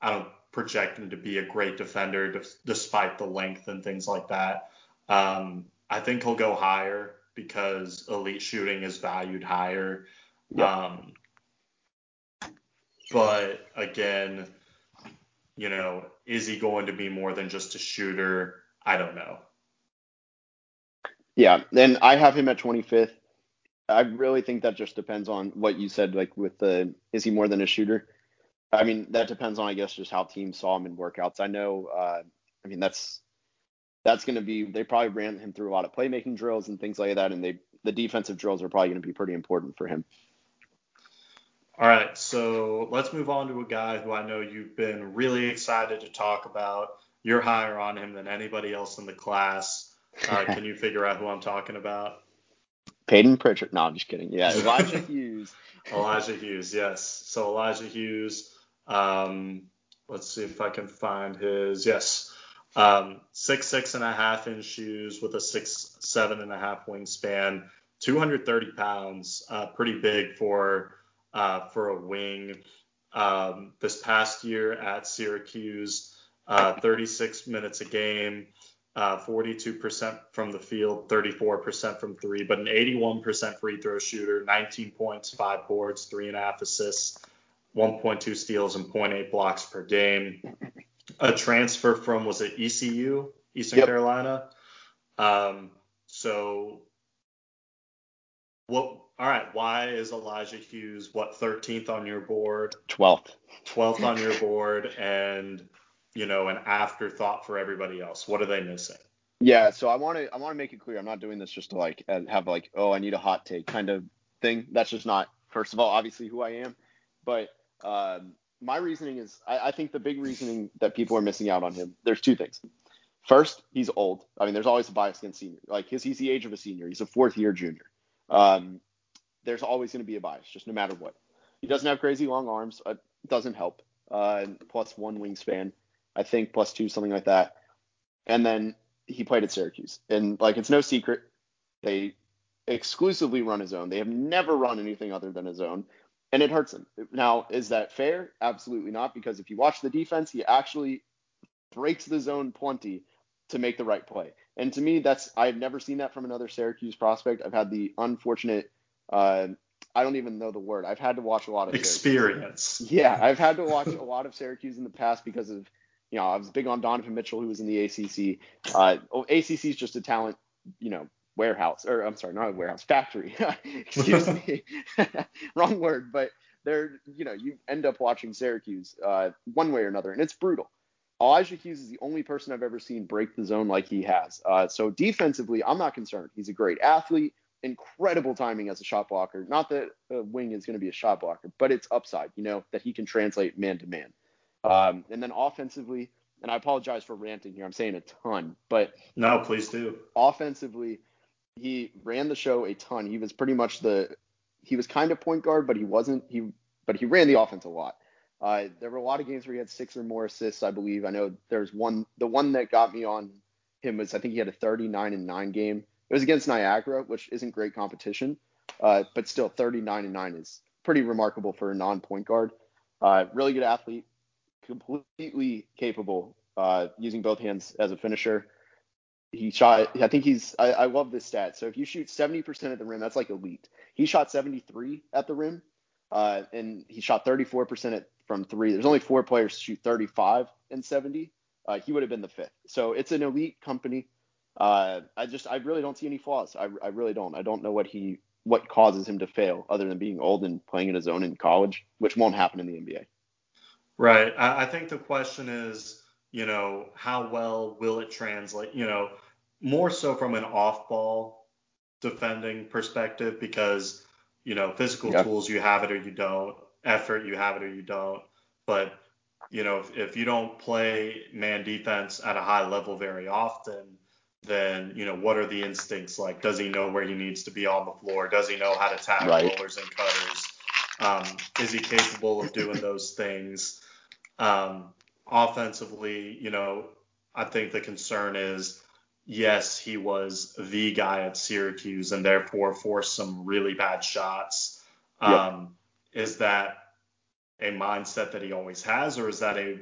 I 0.01 0.11
don't 0.11 0.27
project 0.51 0.97
him 0.97 1.09
to 1.11 1.17
be 1.17 1.37
a 1.37 1.45
great 1.45 1.77
defender 1.77 2.41
despite 2.65 3.17
the 3.17 3.25
length 3.25 3.67
and 3.67 3.83
things 3.83 4.07
like 4.07 4.27
that. 4.29 4.69
Um, 5.07 5.65
I 5.89 5.99
think 5.99 6.23
he'll 6.23 6.35
go 6.35 6.55
higher 6.55 7.15
because 7.35 8.07
elite 8.09 8.41
shooting 8.41 8.83
is 8.83 8.97
valued 8.97 9.43
higher. 9.43 10.05
Um, 10.57 11.13
but 13.11 13.67
again, 13.75 14.47
you 15.59 15.67
know, 15.67 16.05
is 16.25 16.47
he 16.47 16.57
going 16.57 16.85
to 16.85 16.93
be 16.93 17.09
more 17.09 17.33
than 17.33 17.49
just 17.49 17.75
a 17.75 17.79
shooter? 17.79 18.63
I 18.85 18.95
don't 18.95 19.13
know. 19.13 19.39
Yeah, 21.35 21.63
and 21.75 21.97
I 22.01 22.15
have 22.15 22.33
him 22.33 22.47
at 22.47 22.59
25th. 22.59 23.11
I 23.89 24.01
really 24.01 24.41
think 24.41 24.63
that 24.63 24.77
just 24.77 24.95
depends 24.95 25.27
on 25.27 25.49
what 25.49 25.77
you 25.77 25.89
said, 25.89 26.15
like 26.15 26.37
with 26.37 26.57
the 26.59 26.93
is 27.11 27.25
he 27.25 27.31
more 27.31 27.49
than 27.49 27.61
a 27.61 27.65
shooter? 27.65 28.07
I 28.71 28.85
mean, 28.85 29.07
that 29.09 29.27
depends 29.27 29.59
on 29.59 29.67
I 29.67 29.73
guess 29.73 29.93
just 29.93 30.11
how 30.11 30.23
teams 30.23 30.57
saw 30.57 30.77
him 30.77 30.85
in 30.85 30.95
workouts. 30.95 31.41
I 31.41 31.47
know, 31.47 31.89
uh, 31.93 32.21
I 32.63 32.67
mean 32.67 32.79
that's 32.79 33.19
that's 34.05 34.23
going 34.23 34.35
to 34.35 34.41
be 34.41 34.63
they 34.63 34.85
probably 34.85 35.09
ran 35.09 35.39
him 35.39 35.51
through 35.51 35.71
a 35.71 35.73
lot 35.73 35.83
of 35.83 35.91
playmaking 35.91 36.37
drills 36.37 36.69
and 36.69 36.79
things 36.79 36.97
like 36.97 37.15
that, 37.15 37.33
and 37.33 37.43
they 37.43 37.59
the 37.83 37.91
defensive 37.91 38.37
drills 38.37 38.63
are 38.63 38.69
probably 38.69 38.89
going 38.89 39.01
to 39.01 39.07
be 39.07 39.13
pretty 39.13 39.33
important 39.33 39.75
for 39.77 39.87
him. 39.87 40.05
All 41.79 41.87
right, 41.87 42.17
so 42.17 42.89
let's 42.91 43.13
move 43.13 43.29
on 43.29 43.47
to 43.47 43.61
a 43.61 43.65
guy 43.65 43.99
who 43.99 44.11
I 44.11 44.27
know 44.27 44.41
you've 44.41 44.75
been 44.75 45.13
really 45.13 45.45
excited 45.45 46.01
to 46.01 46.09
talk 46.09 46.45
about. 46.45 46.89
You're 47.23 47.39
higher 47.39 47.79
on 47.79 47.97
him 47.97 48.11
than 48.11 48.27
anybody 48.27 48.73
else 48.73 48.97
in 48.97 49.05
the 49.05 49.13
class. 49.13 49.89
Uh, 50.29 50.43
can 50.45 50.65
you 50.65 50.75
figure 50.75 51.05
out 51.05 51.15
who 51.17 51.27
I'm 51.27 51.39
talking 51.39 51.77
about? 51.77 52.17
Payton 53.07 53.37
Pritchard. 53.37 53.71
No, 53.71 53.83
I'm 53.83 53.93
just 53.93 54.09
kidding. 54.09 54.33
Yeah, 54.33 54.53
Elijah 54.55 54.99
Hughes. 54.99 55.53
Elijah 55.89 56.35
Hughes, 56.35 56.73
yes. 56.73 57.01
So 57.01 57.47
Elijah 57.47 57.85
Hughes. 57.85 58.53
Um, 58.85 59.67
let's 60.09 60.29
see 60.29 60.43
if 60.43 60.59
I 60.59 60.71
can 60.71 60.89
find 60.89 61.37
his. 61.37 61.85
Yes, 61.85 62.29
um, 62.75 63.21
six 63.31 63.67
six 63.67 63.95
and 63.95 64.03
a 64.03 64.11
half 64.11 64.47
inch 64.47 64.65
shoes 64.65 65.21
with 65.21 65.33
a 65.33 65.39
six 65.39 65.95
seven 66.01 66.41
and 66.41 66.51
a 66.51 66.59
half 66.59 66.87
wingspan, 66.87 67.69
230 68.01 68.73
pounds, 68.73 69.45
uh, 69.49 69.67
pretty 69.67 70.01
big 70.01 70.35
for 70.35 70.98
uh, 71.33 71.67
for 71.69 71.89
a 71.89 71.99
wing. 71.99 72.55
Um, 73.13 73.73
this 73.79 74.01
past 74.01 74.43
year 74.43 74.73
at 74.73 75.07
Syracuse, 75.07 76.15
uh, 76.47 76.73
36 76.79 77.47
minutes 77.47 77.81
a 77.81 77.85
game, 77.85 78.47
uh, 78.95 79.17
42% 79.17 80.19
from 80.31 80.51
the 80.51 80.59
field, 80.59 81.09
34% 81.09 81.99
from 81.99 82.15
three, 82.17 82.43
but 82.43 82.59
an 82.59 82.65
81% 82.65 83.59
free 83.59 83.81
throw 83.81 83.99
shooter, 83.99 84.43
19 84.45 84.91
points, 84.91 85.33
five 85.33 85.67
boards, 85.67 86.05
three 86.05 86.27
and 86.27 86.37
a 86.37 86.39
half 86.39 86.61
assists, 86.61 87.17
1.2 87.75 88.35
steals, 88.35 88.75
and 88.75 88.85
0.8 88.85 89.31
blocks 89.31 89.65
per 89.65 89.83
game 89.83 90.41
a 91.19 91.33
transfer 91.33 91.95
from 91.95 92.25
was 92.25 92.41
it 92.41 92.53
ECU, 92.59 93.31
Eastern 93.55 93.79
yep. 93.79 93.87
Carolina. 93.87 94.49
Um, 95.17 95.71
so 96.07 96.81
what? 98.67 98.99
All 99.19 99.27
right, 99.27 99.53
why 99.53 99.89
is 99.89 100.13
Elijah 100.13 100.55
Hughes 100.55 101.13
what 101.13 101.37
13th 101.37 101.89
on 101.89 102.05
your 102.05 102.21
board? 102.21 102.75
12th. 102.87 103.31
12th 103.65 104.01
on 104.01 104.17
your 104.17 104.39
board, 104.39 104.85
and 104.97 105.67
you 106.15 106.25
know 106.25 106.47
an 106.47 106.57
afterthought 106.65 107.45
for 107.45 107.57
everybody 107.57 107.99
else. 107.99 108.29
What 108.29 108.41
are 108.41 108.45
they 108.45 108.61
missing? 108.61 108.95
Yeah, 109.41 109.71
so 109.71 109.89
I 109.89 109.97
want 109.97 110.17
to 110.17 110.33
I 110.33 110.37
want 110.37 110.51
to 110.51 110.57
make 110.57 110.71
it 110.71 110.79
clear 110.79 110.97
I'm 110.97 111.05
not 111.05 111.19
doing 111.19 111.37
this 111.37 111.51
just 111.51 111.71
to 111.71 111.77
like 111.77 112.03
have 112.07 112.47
like 112.47 112.71
oh 112.75 112.93
I 112.93 112.99
need 112.99 113.13
a 113.13 113.17
hot 113.17 113.45
take 113.45 113.67
kind 113.67 113.89
of 113.89 114.05
thing. 114.41 114.67
That's 114.71 114.89
just 114.89 115.05
not 115.05 115.27
first 115.49 115.73
of 115.73 115.79
all 115.79 115.89
obviously 115.89 116.27
who 116.27 116.41
I 116.41 116.51
am, 116.51 116.75
but 117.25 117.49
um, 117.83 118.33
my 118.61 118.77
reasoning 118.77 119.17
is 119.17 119.37
I, 119.45 119.59
I, 119.59 119.71
think 119.71 119.91
the 119.91 119.99
big 119.99 120.21
reasoning 120.21 120.69
that 120.79 120.95
people 120.95 121.15
are 121.15 121.21
missing 121.21 121.49
out 121.49 121.63
on 121.63 121.73
him, 121.73 121.95
there's 122.03 122.19
two 122.19 122.35
things. 122.35 122.61
First, 123.25 123.63
he's 123.71 123.89
old. 123.95 124.25
I 124.37 124.43
mean, 124.43 124.53
there's 124.53 124.65
always 124.65 124.89
a 124.89 124.91
bias 124.91 125.19
against 125.19 125.39
senior. 125.39 125.59
Like 125.67 125.87
his, 125.87 126.03
he's 126.03 126.17
the 126.17 126.29
age 126.29 126.45
of 126.45 126.51
a 126.51 126.57
senior. 126.57 126.89
He's 126.89 126.99
a 126.99 127.05
fourth 127.05 127.37
year 127.37 127.53
junior. 127.53 127.85
Um, 128.29 128.81
there's 129.45 129.63
always 129.63 129.91
going 129.91 130.03
to 130.03 130.07
be 130.07 130.15
a 130.15 130.21
bias, 130.21 130.47
just 130.47 130.67
no 130.67 130.73
matter 130.73 130.95
what. 130.95 131.15
He 131.61 131.67
doesn't 131.67 131.87
have 131.87 131.99
crazy 131.99 132.27
long 132.27 132.47
arms. 132.47 132.81
Uh, 132.85 132.95
doesn't 133.27 133.55
help. 133.55 133.81
Uh, 134.09 134.45
plus 134.69 134.97
one 134.97 135.19
wingspan, 135.19 135.71
I 136.15 136.23
think, 136.23 136.53
plus 136.53 136.73
two, 136.73 136.89
something 136.89 137.11
like 137.11 137.25
that. 137.25 137.55
And 138.25 138.45
then 138.45 138.75
he 139.05 139.23
played 139.23 139.43
at 139.43 139.51
Syracuse, 139.51 139.99
and 140.09 140.39
like 140.39 140.57
it's 140.57 140.69
no 140.69 140.81
secret, 140.81 141.21
they 141.83 142.15
exclusively 142.67 143.41
run 143.41 143.59
his 143.59 143.73
own. 143.73 143.89
They 143.89 143.97
have 143.97 144.07
never 144.07 144.55
run 144.55 144.79
anything 144.79 145.11
other 145.11 145.31
than 145.31 145.45
his 145.45 145.61
own 145.61 145.85
and 146.31 146.43
it 146.43 146.51
hurts 146.51 146.73
him. 146.73 146.85
Now, 147.11 147.47
is 147.49 147.69
that 147.69 147.91
fair? 147.91 148.31
Absolutely 148.41 148.91
not, 148.91 149.13
because 149.13 149.39
if 149.39 149.49
you 149.49 149.57
watch 149.57 149.81
the 149.81 149.89
defense, 149.89 150.31
he 150.31 150.45
actually 150.45 151.03
breaks 151.73 152.05
the 152.05 152.19
zone 152.19 152.51
plenty 152.51 153.03
to 153.49 153.59
make 153.59 153.77
the 153.77 153.85
right 153.85 154.05
play. 154.05 154.31
And 154.57 154.71
to 154.73 154.81
me, 154.81 154.99
that's 154.99 155.31
I've 155.35 155.57
never 155.57 155.79
seen 155.79 155.97
that 155.97 156.13
from 156.13 156.25
another 156.25 156.47
Syracuse 156.47 156.95
prospect. 156.95 157.41
I've 157.43 157.53
had 157.53 157.71
the 157.71 157.93
unfortunate 157.97 158.71
uh, 159.11 159.47
I 159.95 160.03
don't 160.03 160.15
even 160.15 160.37
know 160.39 160.51
the 160.51 160.59
word. 160.59 160.85
I've 160.85 160.99
had 160.99 161.15
to 161.15 161.21
watch 161.21 161.47
a 161.47 161.51
lot 161.51 161.67
of 161.67 161.75
experience. 161.75 162.63
Syracuse. 162.63 162.91
Yeah, 162.91 163.17
I've 163.19 163.39
had 163.39 163.57
to 163.57 163.63
watch 163.63 163.87
a 163.87 164.03
lot 164.03 164.25
of 164.25 164.35
Syracuse 164.35 164.77
in 164.77 164.83
the 164.83 164.89
past 164.89 165.25
because 165.25 165.49
of 165.49 165.67
you 166.11 166.19
know 166.19 166.27
I 166.27 166.37
was 166.37 166.49
big 166.49 166.67
on 166.67 166.81
Donovan 166.81 167.15
Mitchell 167.15 167.41
who 167.41 167.47
was 167.47 167.59
in 167.59 167.67
the 167.67 167.83
ACC. 167.85 168.39
Uh, 168.73 168.97
oh, 169.11 169.23
ACC 169.23 169.65
is 169.65 169.75
just 169.75 169.95
a 169.95 170.01
talent 170.01 170.37
you 170.79 170.89
know 170.89 171.07
warehouse 171.35 171.85
or 171.85 172.01
I'm 172.01 172.17
sorry 172.17 172.33
not 172.33 172.49
a 172.49 172.51
warehouse 172.51 172.83
factory. 172.83 173.35
Excuse 173.63 174.27
me, 174.47 174.63
wrong 175.55 175.79
word. 175.79 176.11
But 176.11 176.29
they're 176.65 177.01
you 177.15 177.25
know 177.25 177.33
you 177.33 177.57
end 177.67 177.85
up 177.85 177.99
watching 177.99 178.33
Syracuse 178.33 178.95
uh, 179.05 179.31
one 179.53 179.71
way 179.71 179.81
or 179.81 179.87
another, 179.87 180.11
and 180.11 180.21
it's 180.21 180.33
brutal. 180.33 180.69
Elijah 181.21 181.55
Hughes 181.55 181.81
is 181.81 181.89
the 181.89 181.99
only 182.01 182.23
person 182.23 182.53
I've 182.53 182.63
ever 182.63 182.79
seen 182.79 183.05
break 183.05 183.35
the 183.35 183.43
zone 183.43 183.67
like 183.67 183.87
he 183.89 184.03
has. 184.03 184.41
Uh, 184.45 184.69
so 184.69 184.89
defensively, 184.89 185.61
I'm 185.61 185.77
not 185.77 185.93
concerned. 185.93 186.29
He's 186.33 186.47
a 186.47 186.53
great 186.53 186.79
athlete 186.79 187.33
incredible 187.63 188.35
timing 188.35 188.69
as 188.69 188.81
a 188.81 188.83
shot 188.83 189.09
blocker. 189.09 189.45
Not 189.47 189.69
that 189.69 189.89
a 190.11 190.23
wing 190.23 190.51
is 190.53 190.65
going 190.65 190.75
to 190.75 190.79
be 190.79 190.89
a 190.89 190.93
shot 190.93 191.19
blocker, 191.19 191.51
but 191.57 191.71
it's 191.71 191.87
upside, 191.91 192.31
you 192.35 192.43
know, 192.43 192.63
that 192.71 192.81
he 192.81 192.93
can 192.93 193.05
translate 193.05 193.57
man 193.57 193.77
to 193.79 193.87
man. 193.87 194.13
Um, 194.63 195.05
and 195.09 195.21
then 195.21 195.31
offensively, 195.35 196.11
and 196.41 196.51
I 196.51 196.55
apologize 196.55 197.03
for 197.03 197.15
ranting 197.15 197.53
here. 197.53 197.65
I'm 197.65 197.73
saying 197.73 197.95
a 197.95 198.01
ton, 198.01 198.55
but 198.69 198.93
no, 199.15 199.39
please 199.39 199.69
do. 199.69 199.97
Offensively, 200.15 200.99
he 201.55 201.91
ran 202.03 202.29
the 202.29 202.35
show 202.35 202.65
a 202.65 202.73
ton. 202.73 203.05
He 203.05 203.17
was 203.17 203.33
pretty 203.33 203.53
much 203.53 203.79
the 203.79 204.15
he 204.61 204.75
was 204.75 204.87
kind 204.87 205.11
of 205.11 205.19
point 205.19 205.43
guard, 205.43 205.67
but 205.67 205.75
he 205.75 205.83
wasn't. 205.83 206.23
He 206.29 206.49
but 206.85 206.95
he 206.95 207.05
ran 207.05 207.27
the 207.27 207.39
offense 207.39 207.65
a 207.65 207.69
lot. 207.69 207.97
Uh, 208.41 208.65
there 208.79 208.89
were 208.89 208.97
a 208.97 209.03
lot 209.03 209.19
of 209.19 209.27
games 209.27 209.45
where 209.45 209.53
he 209.53 209.59
had 209.59 209.69
six 209.69 209.97
or 209.97 210.03
more 210.03 210.25
assists, 210.25 210.63
I 210.63 210.71
believe. 210.71 211.03
I 211.03 211.09
know 211.09 211.33
there's 211.49 211.73
one. 211.73 212.05
The 212.17 212.27
one 212.27 212.53
that 212.53 212.71
got 212.71 212.93
me 212.93 213.03
on 213.03 213.31
him 213.81 213.97
was 213.97 214.13
I 214.13 214.19
think 214.19 214.33
he 214.33 214.39
had 214.39 214.47
a 214.47 214.53
39 214.53 215.13
and 215.13 215.25
nine 215.25 215.51
game 215.51 215.83
it 216.09 216.13
was 216.13 216.23
against 216.23 216.47
Niagara, 216.47 217.03
which 217.03 217.29
isn't 217.31 217.51
great 217.51 217.75
competition, 217.75 218.37
uh, 218.81 219.03
but 219.13 219.27
still 219.27 219.49
39 219.49 220.05
and 220.05 220.13
9 220.13 220.35
is 220.35 220.61
pretty 220.83 221.01
remarkable 221.01 221.53
for 221.53 221.71
a 221.71 221.75
non-point 221.75 222.25
guard. 222.25 222.51
Uh, 223.01 223.25
really 223.33 223.53
good 223.53 223.63
athlete, 223.63 224.05
completely 224.65 225.67
capable 225.77 226.35
uh, 226.57 226.87
using 226.97 227.21
both 227.21 227.39
hands 227.39 227.75
as 227.79 227.91
a 227.91 227.97
finisher. 227.97 228.47
He 229.31 229.51
shot, 229.51 229.95
I 230.01 230.07
think 230.07 230.23
he's, 230.23 230.55
I, 230.57 230.71
I 230.71 230.85
love 230.85 231.11
this 231.11 231.25
stat. 231.25 231.57
So 231.57 231.67
if 231.67 231.77
you 231.77 231.85
shoot 231.85 232.07
70% 232.07 232.71
at 232.71 232.79
the 232.79 232.85
rim, 232.85 232.99
that's 232.99 233.15
like 233.15 233.29
elite. 233.29 233.69
He 233.93 234.07
shot 234.07 234.31
73 234.31 235.03
at 235.13 235.27
the 235.27 235.35
rim, 235.35 235.61
uh, 236.11 236.43
and 236.51 236.85
he 236.87 237.01
shot 237.01 237.25
34% 237.25 237.95
at, 237.95 238.09
from 238.25 238.45
three. 238.45 238.73
There's 238.73 238.85
only 238.85 238.99
four 238.99 239.21
players 239.21 239.57
shoot 239.57 239.79
35 239.83 240.47
and 240.71 240.83
70. 240.83 241.31
Uh, 241.67 241.79
he 241.79 241.91
would 241.91 242.01
have 242.01 242.09
been 242.09 242.21
the 242.21 242.27
fifth. 242.27 242.49
So 242.65 242.93
it's 242.93 243.11
an 243.11 243.21
elite 243.21 243.61
company 243.61 244.07
uh, 244.57 245.01
I 245.15 245.25
just 245.25 245.47
I 245.47 245.57
really 245.57 245.81
don't 245.81 245.97
see 245.97 246.07
any 246.07 246.17
flaws. 246.17 246.55
I, 246.55 246.67
I 246.83 246.87
really 246.87 247.13
don't. 247.13 247.35
I 247.35 247.41
don't 247.41 247.63
know 247.63 247.71
what 247.71 247.87
he 247.87 248.19
what 248.43 248.67
causes 248.67 249.07
him 249.07 249.19
to 249.19 249.27
fail 249.27 249.65
other 249.69 249.87
than 249.87 249.97
being 249.97 250.19
old 250.19 250.43
and 250.43 250.65
playing 250.65 250.89
in 250.89 250.95
his 250.95 251.07
own 251.07 251.23
in 251.23 251.35
college, 251.35 251.85
which 251.99 252.17
won't 252.17 252.35
happen 252.35 252.59
in 252.59 252.65
the 252.65 252.73
NBA. 252.73 253.05
Right. 253.97 254.33
I, 254.37 254.63
I 254.63 254.65
think 254.65 254.89
the 254.89 254.97
question 254.97 255.49
is, 255.49 256.01
you 256.31 256.45
know, 256.45 256.89
how 256.95 257.29
well 257.29 257.77
will 257.79 257.99
it 257.99 258.11
translate? 258.11 258.73
You 258.73 258.85
know, 258.85 259.09
more 259.61 259.89
so 259.89 260.15
from 260.15 260.35
an 260.35 260.43
off-ball 260.43 261.45
defending 262.01 262.65
perspective 262.65 263.39
because 263.39 264.05
you 264.45 264.55
know 264.55 264.71
physical 264.71 265.11
yep. 265.11 265.25
tools 265.25 265.49
you 265.49 265.59
have 265.59 265.83
it 265.83 265.91
or 265.91 265.97
you 265.97 266.11
don't, 266.11 266.55
effort 266.83 267.25
you 267.25 267.35
have 267.35 267.57
it 267.57 267.63
or 267.63 267.73
you 267.73 267.81
don't. 267.81 268.21
But 268.65 268.93
you 269.49 269.63
know, 269.63 269.79
if, 269.79 269.97
if 269.97 270.17
you 270.17 270.25
don't 270.25 270.57
play 270.59 271.23
man 271.33 271.63
defense 271.63 272.21
at 272.23 272.37
a 272.37 272.41
high 272.41 272.67
level 272.67 272.97
very 272.97 273.27
often, 273.27 273.98
then 274.43 274.93
you 274.95 275.05
know 275.05 275.15
what 275.15 275.37
are 275.37 275.47
the 275.47 275.61
instincts 275.61 276.17
like? 276.17 276.41
Does 276.41 276.57
he 276.57 276.69
know 276.69 276.91
where 276.91 277.03
he 277.03 277.13
needs 277.13 277.43
to 277.43 277.51
be 277.51 277.65
on 277.65 277.85
the 277.85 277.91
floor? 277.91 278.27
Does 278.27 278.49
he 278.49 278.57
know 278.57 278.75
how 278.77 278.89
to 278.89 279.03
tag 279.03 279.27
right. 279.27 279.55
rollers 279.55 279.77
and 279.77 279.89
cutters? 279.95 280.47
Um, 280.99 281.37
is 281.61 281.71
he 281.71 281.79
capable 281.79 282.41
of 282.41 282.51
doing 282.53 282.79
those 282.79 283.11
things? 283.17 283.81
Um, 284.37 284.93
offensively, 285.29 286.37
you 286.41 286.49
know, 286.49 286.85
I 287.35 287.45
think 287.45 287.71
the 287.71 287.81
concern 287.81 288.35
is 288.35 288.81
yes, 289.25 289.77
he 289.77 289.95
was 289.95 290.55
the 290.57 290.91
guy 290.91 291.21
at 291.21 291.37
Syracuse 291.37 292.11
and 292.11 292.25
therefore 292.25 292.73
forced 292.73 293.15
some 293.15 293.45
really 293.45 293.75
bad 293.75 294.03
shots. 294.03 294.83
Um, 295.21 295.75
yep. 296.13 296.23
Is 296.23 296.37
that 296.37 296.77
a 297.59 297.71
mindset 297.71 298.31
that 298.31 298.41
he 298.41 298.53
always 298.53 298.81
has, 298.83 299.19
or 299.19 299.29
is 299.29 299.39
that 299.39 299.57
a, 299.57 299.77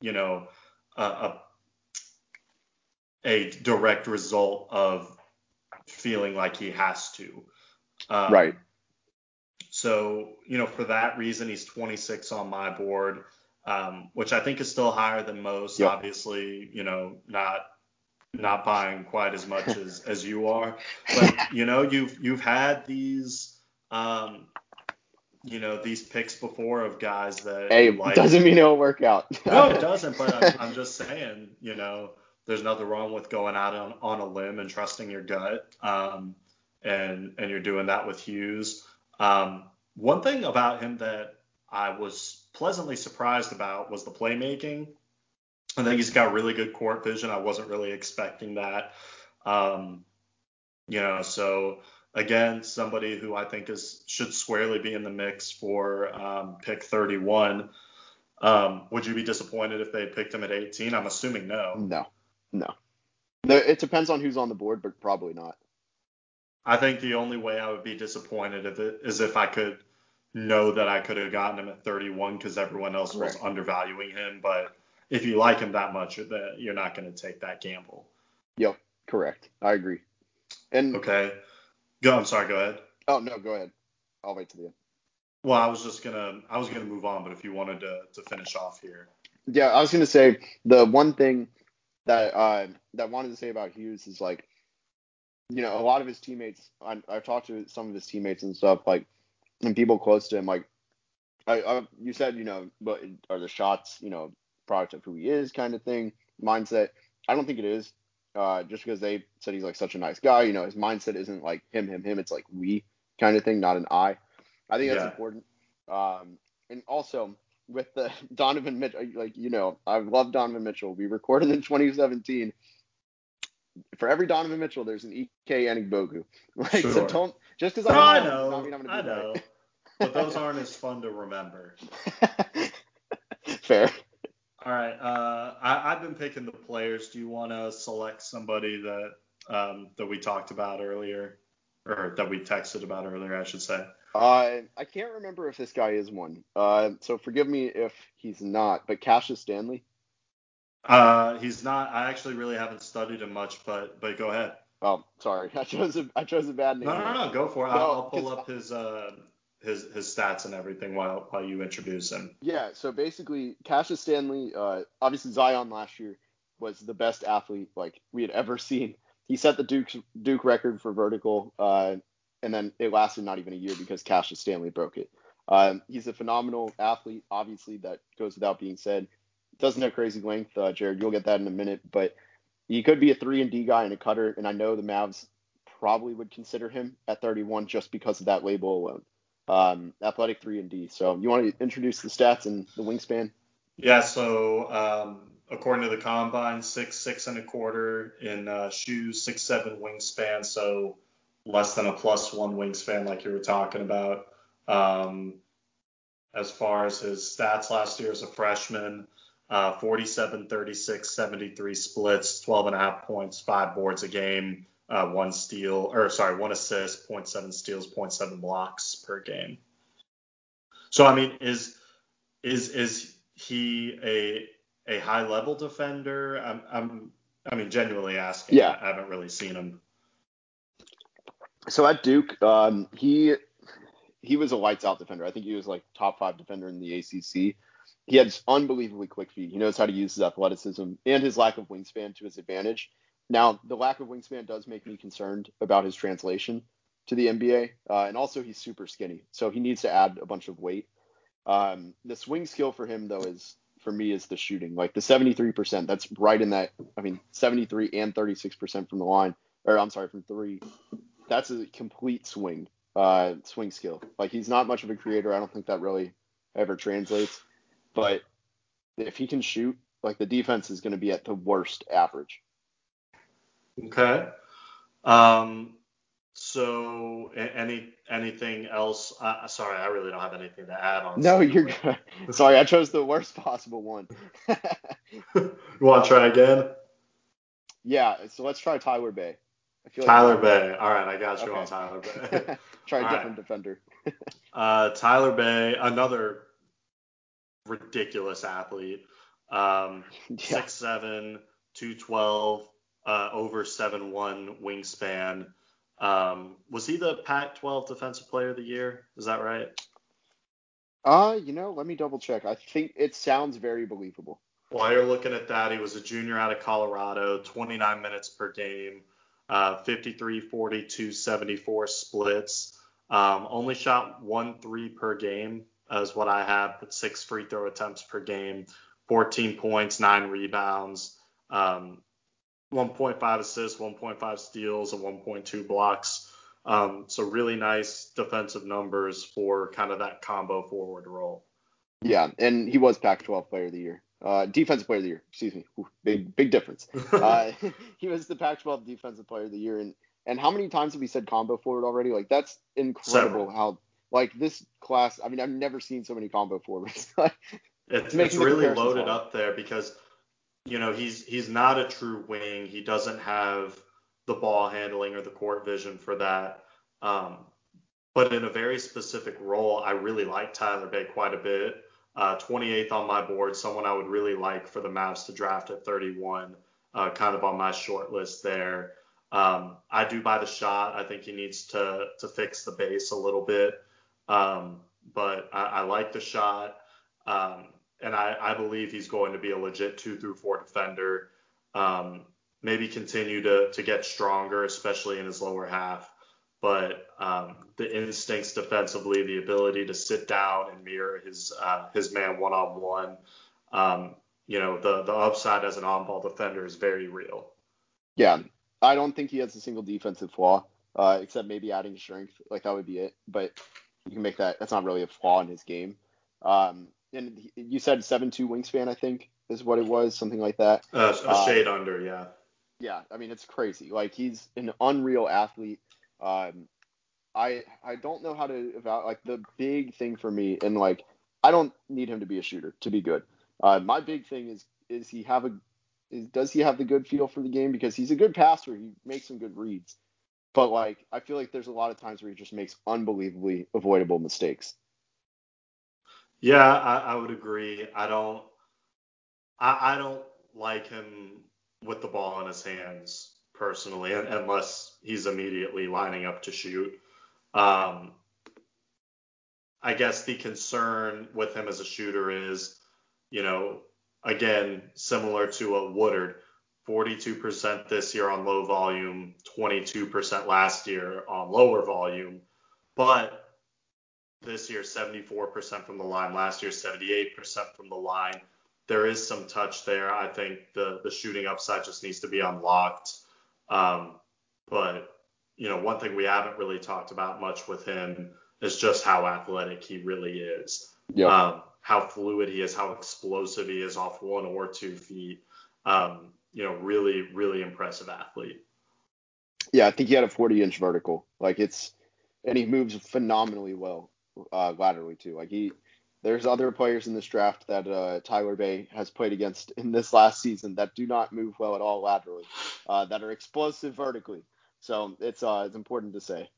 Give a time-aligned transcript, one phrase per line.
[0.00, 0.48] you know,
[0.96, 1.42] a, a
[3.26, 5.14] a direct result of
[5.88, 7.44] feeling like he has to.
[8.08, 8.54] Um, right.
[9.70, 13.24] So, you know, for that reason, he's 26 on my board,
[13.66, 15.78] um, which I think is still higher than most.
[15.78, 15.90] Yep.
[15.90, 17.60] Obviously, you know, not
[18.32, 20.78] not buying quite as much as, as you are,
[21.14, 23.58] but you know, you've you've had these,
[23.90, 24.46] um,
[25.42, 27.70] you know, these picks before of guys that.
[27.70, 28.14] Hey, like.
[28.14, 29.26] doesn't mean it'll work out.
[29.44, 30.16] no, it doesn't.
[30.16, 32.12] But I'm, I'm just saying, you know
[32.46, 35.68] there's nothing wrong with going out on, on a limb and trusting your gut.
[35.82, 36.34] Um,
[36.82, 38.84] and and you're doing that with Hughes.
[39.18, 39.64] Um,
[39.96, 41.34] one thing about him that
[41.70, 44.88] I was pleasantly surprised about was the playmaking.
[45.76, 47.30] I think he's got really good court vision.
[47.30, 48.92] I wasn't really expecting that.
[49.44, 50.04] Um,
[50.88, 51.80] you know, so
[52.14, 56.84] again, somebody who I think is should squarely be in the mix for um, pick
[56.84, 57.70] 31.
[58.40, 60.94] Um, would you be disappointed if they picked him at 18?
[60.94, 61.74] I'm assuming no.
[61.76, 62.06] No.
[62.52, 62.74] No.
[63.44, 65.56] It depends on who's on the board, but probably not.
[66.64, 69.78] I think the only way I would be disappointed if it is if I could
[70.34, 73.44] know that I could have gotten him at 31 because everyone else was right.
[73.44, 74.40] undervaluing him.
[74.42, 74.76] But
[75.08, 78.06] if you like him that much, that you're not going to take that gamble.
[78.58, 79.48] Yep, correct.
[79.62, 80.00] I agree.
[80.72, 81.32] And okay,
[82.02, 82.16] go.
[82.16, 82.48] I'm sorry.
[82.48, 82.78] Go ahead.
[83.06, 83.70] Oh no, go ahead.
[84.24, 84.74] I'll wait till the end.
[85.42, 88.00] Well, I was just gonna I was gonna move on, but if you wanted to
[88.14, 89.08] to finish off here.
[89.46, 91.48] Yeah, I was gonna say the one thing
[92.06, 94.44] that uh, that wanted to say about Hughes is like,
[95.50, 96.70] you know, a lot of his teammates.
[96.84, 99.06] I, I've talked to some of his teammates and stuff, like,
[99.62, 100.46] and people close to him.
[100.46, 100.68] Like,
[101.46, 104.32] I, I you said, you know, but are the shots, you know,
[104.66, 106.90] product of who he is, kind of thing, mindset.
[107.28, 107.92] I don't think it is.
[108.34, 111.16] Uh, just because they said he's like such a nice guy, you know, his mindset
[111.16, 112.18] isn't like him, him, him.
[112.18, 112.84] It's like we
[113.18, 114.18] kind of thing, not an I.
[114.68, 115.10] I think that's yeah.
[115.10, 115.44] important.
[115.88, 116.36] Um,
[116.68, 117.34] and also,
[117.68, 119.06] with the Donovan Mitchell.
[119.14, 120.94] Like you know, I love Donovan Mitchell.
[120.94, 122.52] We recorded in 2017.
[123.98, 126.24] For every Donovan Mitchell, there's an Ike Anigbogu.
[126.56, 126.92] Like sure.
[126.92, 129.44] so, don't just because no, I know, I, mean I know, right.
[129.98, 131.76] but those aren't as fun to remember.
[133.62, 133.90] Fair.
[134.64, 134.94] All right.
[134.94, 137.10] Uh, I, have been picking the players.
[137.10, 139.10] Do you want to select somebody that
[139.48, 141.38] um, that we talked about earlier,
[141.84, 143.86] or that we texted about earlier, I should say?
[144.16, 146.44] Uh, I can't remember if this guy is one.
[146.54, 148.86] Uh, so forgive me if he's not.
[148.86, 149.84] But Cassius Stanley.
[150.84, 151.92] Uh, he's not.
[151.92, 154.52] I actually really haven't studied him much, but but go ahead.
[154.82, 156.88] Oh, sorry, I chose a I chose a bad name.
[156.88, 157.70] No, no, no, go for it.
[157.70, 159.10] No, I'll, I'll pull up his uh
[159.62, 162.36] his his stats and everything while while you introduce him.
[162.40, 166.18] Yeah, so basically, Cassius Stanley, uh, obviously Zion last year
[166.60, 168.94] was the best athlete like we had ever seen.
[169.26, 169.88] He set the Duke
[170.20, 171.96] Duke record for vertical, uh,
[172.46, 175.10] and then it lasted not even a year because Cassius Stanley broke it.
[175.48, 177.24] Um, he's a phenomenal athlete.
[177.28, 179.08] Obviously, that goes without being said.
[179.58, 181.00] Doesn't have crazy length, uh, Jared.
[181.00, 182.14] You'll get that in a minute, but
[182.68, 184.32] he could be a three and D guy and a cutter.
[184.36, 185.26] And I know the Mavs
[185.80, 189.02] probably would consider him at 31 just because of that label alone.
[189.48, 190.86] Um, athletic three and D.
[190.86, 193.32] So you want to introduce the stats and the wingspan?
[193.76, 194.02] Yeah.
[194.02, 195.20] So um,
[195.50, 200.46] according to the combine, six six and a quarter in uh, shoes, six seven wingspan.
[200.46, 200.98] So
[201.46, 204.26] less than a plus one wingspan, like you were talking about.
[204.68, 205.34] Um,
[206.34, 209.06] as far as his stats last year as a freshman,
[209.48, 215.06] uh, 47, 36, 73 splits, 12 and a half points, five boards a game, uh,
[215.06, 219.58] one steal, or sorry, one assist, 0.7 steals, 0.7 blocks per game.
[220.90, 221.76] So I mean, is
[222.42, 224.48] is is he a
[224.88, 226.36] a high level defender?
[226.38, 227.12] I'm, I'm
[227.50, 228.58] I mean, genuinely asking.
[228.58, 228.76] Yeah.
[228.80, 229.80] I haven't really seen him.
[231.68, 233.34] So at Duke, um, he
[234.22, 235.24] he was a lights out defender.
[235.24, 237.56] I think he was like top five defender in the ACC.
[238.06, 239.50] He has unbelievably quick feet.
[239.50, 242.90] He knows how to use his athleticism and his lack of wingspan to his advantage.
[243.28, 246.62] Now, the lack of wingspan does make me concerned about his translation
[247.08, 250.26] to the NBA, uh, and also he's super skinny, so he needs to add a
[250.26, 250.88] bunch of weight.
[251.46, 254.74] Um, the swing skill for him, though, is for me is the shooting.
[254.74, 256.70] Like the 73%, that's right in that.
[256.96, 260.60] I mean, 73 and 36% from the line, or I'm sorry, from three.
[261.28, 264.02] That's a complete swing, uh, swing skill.
[264.18, 265.32] Like he's not much of a creator.
[265.32, 266.12] I don't think that really
[266.54, 267.40] ever translates.
[267.94, 268.22] But
[268.96, 272.42] if he can shoot, like the defense is going to be at the worst average.
[273.82, 274.28] Okay.
[275.04, 275.74] Um,
[276.38, 279.14] so any anything else?
[279.20, 281.20] Uh, sorry, I really don't have anything to add on.
[281.20, 281.98] No, you're good.
[282.30, 284.08] sorry, I chose the worst possible one.
[285.34, 286.68] you want to try again?
[287.84, 288.16] Yeah.
[288.30, 289.12] So let's try Tyler
[290.00, 290.76] Tyler Bey.
[290.78, 291.60] All right, I got you okay.
[291.60, 292.56] on Tyler Bey.
[292.86, 293.36] try a different right.
[293.36, 293.80] defender.
[294.52, 296.42] uh, Tyler Bey, another
[297.66, 299.04] ridiculous athlete.
[299.50, 300.62] Um, yeah.
[300.62, 301.38] 6'7",
[301.74, 302.68] 212,
[303.06, 305.46] uh, over 7'1 wingspan.
[305.98, 309.06] Um, was he the Pac-12 Defensive Player of the Year?
[309.16, 309.68] Is that right?
[311.04, 312.44] Uh, you know, let me double check.
[312.44, 314.40] I think it sounds very believable.
[314.70, 318.50] While you're looking at that, he was a junior out of Colorado, 29 minutes per
[318.50, 319.02] game,
[319.48, 322.78] uh, 53, 42, 74 splits.
[323.08, 327.66] Um, only shot one three per game is what I have, but six free throw
[327.66, 328.66] attempts per game,
[329.08, 331.16] 14 points, nine rebounds,
[331.50, 332.02] um,
[332.72, 336.28] 1.5 assists, 1.5 steals, and 1.2 blocks.
[336.64, 341.44] Um, so really nice defensive numbers for kind of that combo forward role.
[342.02, 344.02] Yeah, and he was Pac-12 Player of the Year.
[344.24, 345.22] Uh, defensive Player of the Year.
[345.28, 345.64] Excuse me.
[345.78, 346.88] Ooh, big big difference.
[347.12, 347.52] uh,
[347.98, 349.94] he was the Pac-12 Defensive Player of the Year, and
[350.26, 352.10] and how many times have we said combo forward already?
[352.10, 353.46] Like that's incredible.
[353.46, 353.50] Several.
[353.50, 353.78] How
[354.10, 355.20] like this class.
[355.24, 357.12] I mean, I've never seen so many combo forwards.
[357.88, 359.08] it's, it's really loaded hard.
[359.08, 359.94] up there because
[360.64, 362.66] you know, he's he's not a true wing.
[362.66, 363.80] He doesn't have
[364.26, 366.64] the ball handling or the court vision for that.
[367.02, 367.38] Um,
[368.14, 371.82] but in a very specific role, I really like Tyler Bey quite a bit.
[372.16, 375.68] Uh, 28th on my board, someone I would really like for the Mavs to draft
[375.68, 376.56] at 31,
[376.94, 378.92] uh, kind of on my short list there.
[379.32, 380.94] Um, I do buy the shot.
[380.94, 383.74] I think he needs to to fix the base a little bit,
[384.28, 384.80] um,
[385.14, 386.76] but I, I like the shot.
[387.26, 387.66] Um,
[388.00, 391.30] and I, I believe he's going to be a legit two through four defender.
[391.74, 392.22] Um,
[392.62, 396.10] maybe continue to to get stronger, especially in his lower half.
[396.66, 402.12] But um, the instincts defensively, the ability to sit down and mirror his uh, his
[402.12, 404.16] man one on one,
[404.48, 407.52] you know, the the upside as an on ball defender is very real.
[408.16, 408.38] Yeah,
[408.82, 410.64] I don't think he has a single defensive flaw,
[410.96, 412.34] uh, except maybe adding strength.
[412.50, 413.14] Like that would be it.
[413.28, 413.52] But
[414.06, 414.58] you can make that.
[414.58, 415.94] That's not really a flaw in his game.
[416.42, 420.56] Um, and you said seven two wingspan, I think is what it was, something like
[420.56, 420.84] that.
[420.92, 422.24] Uh, a uh, shade under, yeah.
[422.80, 423.90] Yeah, I mean it's crazy.
[423.90, 425.80] Like he's an unreal athlete.
[426.20, 426.68] Um,
[427.34, 431.04] I I don't know how to about like the big thing for me, and like
[431.42, 433.22] I don't need him to be a shooter to be good.
[433.62, 435.52] Uh, my big thing is is he have a
[436.10, 438.74] is, does he have the good feel for the game because he's a good passer.
[438.76, 439.96] He makes some good reads,
[440.54, 443.68] but like I feel like there's a lot of times where he just makes unbelievably
[443.74, 444.74] avoidable mistakes.
[446.40, 447.86] Yeah, I, I would agree.
[447.94, 448.42] I don't
[449.58, 450.22] I, I don't
[450.54, 451.42] like him
[451.84, 456.92] with the ball in his hands personally, unless he's immediately lining up to shoot.
[457.54, 458.12] Um,
[459.82, 462.80] I guess the concern with him as a shooter is,
[463.30, 463.82] you know,
[464.24, 466.36] again, similar to a Woodard,
[466.88, 472.40] 42% this year on low volume, 22% last year on lower volume.
[472.96, 473.46] But
[474.42, 476.34] this year, 74% from the line.
[476.34, 478.40] Last year, 78% from the line.
[478.88, 480.12] There is some touch there.
[480.12, 483.12] I think the the shooting upside just needs to be unlocked.
[483.68, 484.20] Um,
[484.68, 485.16] but
[485.56, 489.26] you know, one thing we haven't really talked about much with him is just how
[489.26, 490.94] athletic he really is.
[491.14, 491.28] Yep.
[491.28, 495.42] Um, how fluid he is, how explosive he is off one or two feet.
[495.84, 498.62] Um, you know, really, really impressive athlete.
[499.72, 501.26] Yeah, I think he had a 40 inch vertical.
[501.38, 501.92] Like it's,
[502.44, 504.10] and he moves phenomenally well
[504.52, 505.36] uh, laterally too.
[505.36, 505.72] Like he,
[506.22, 510.12] there's other players in this draft that uh, Tyler Bey has played against in this
[510.12, 512.44] last season that do not move well at all laterally,
[512.88, 514.42] uh, that are explosive vertically.
[514.86, 516.48] So it's uh, it's important to say.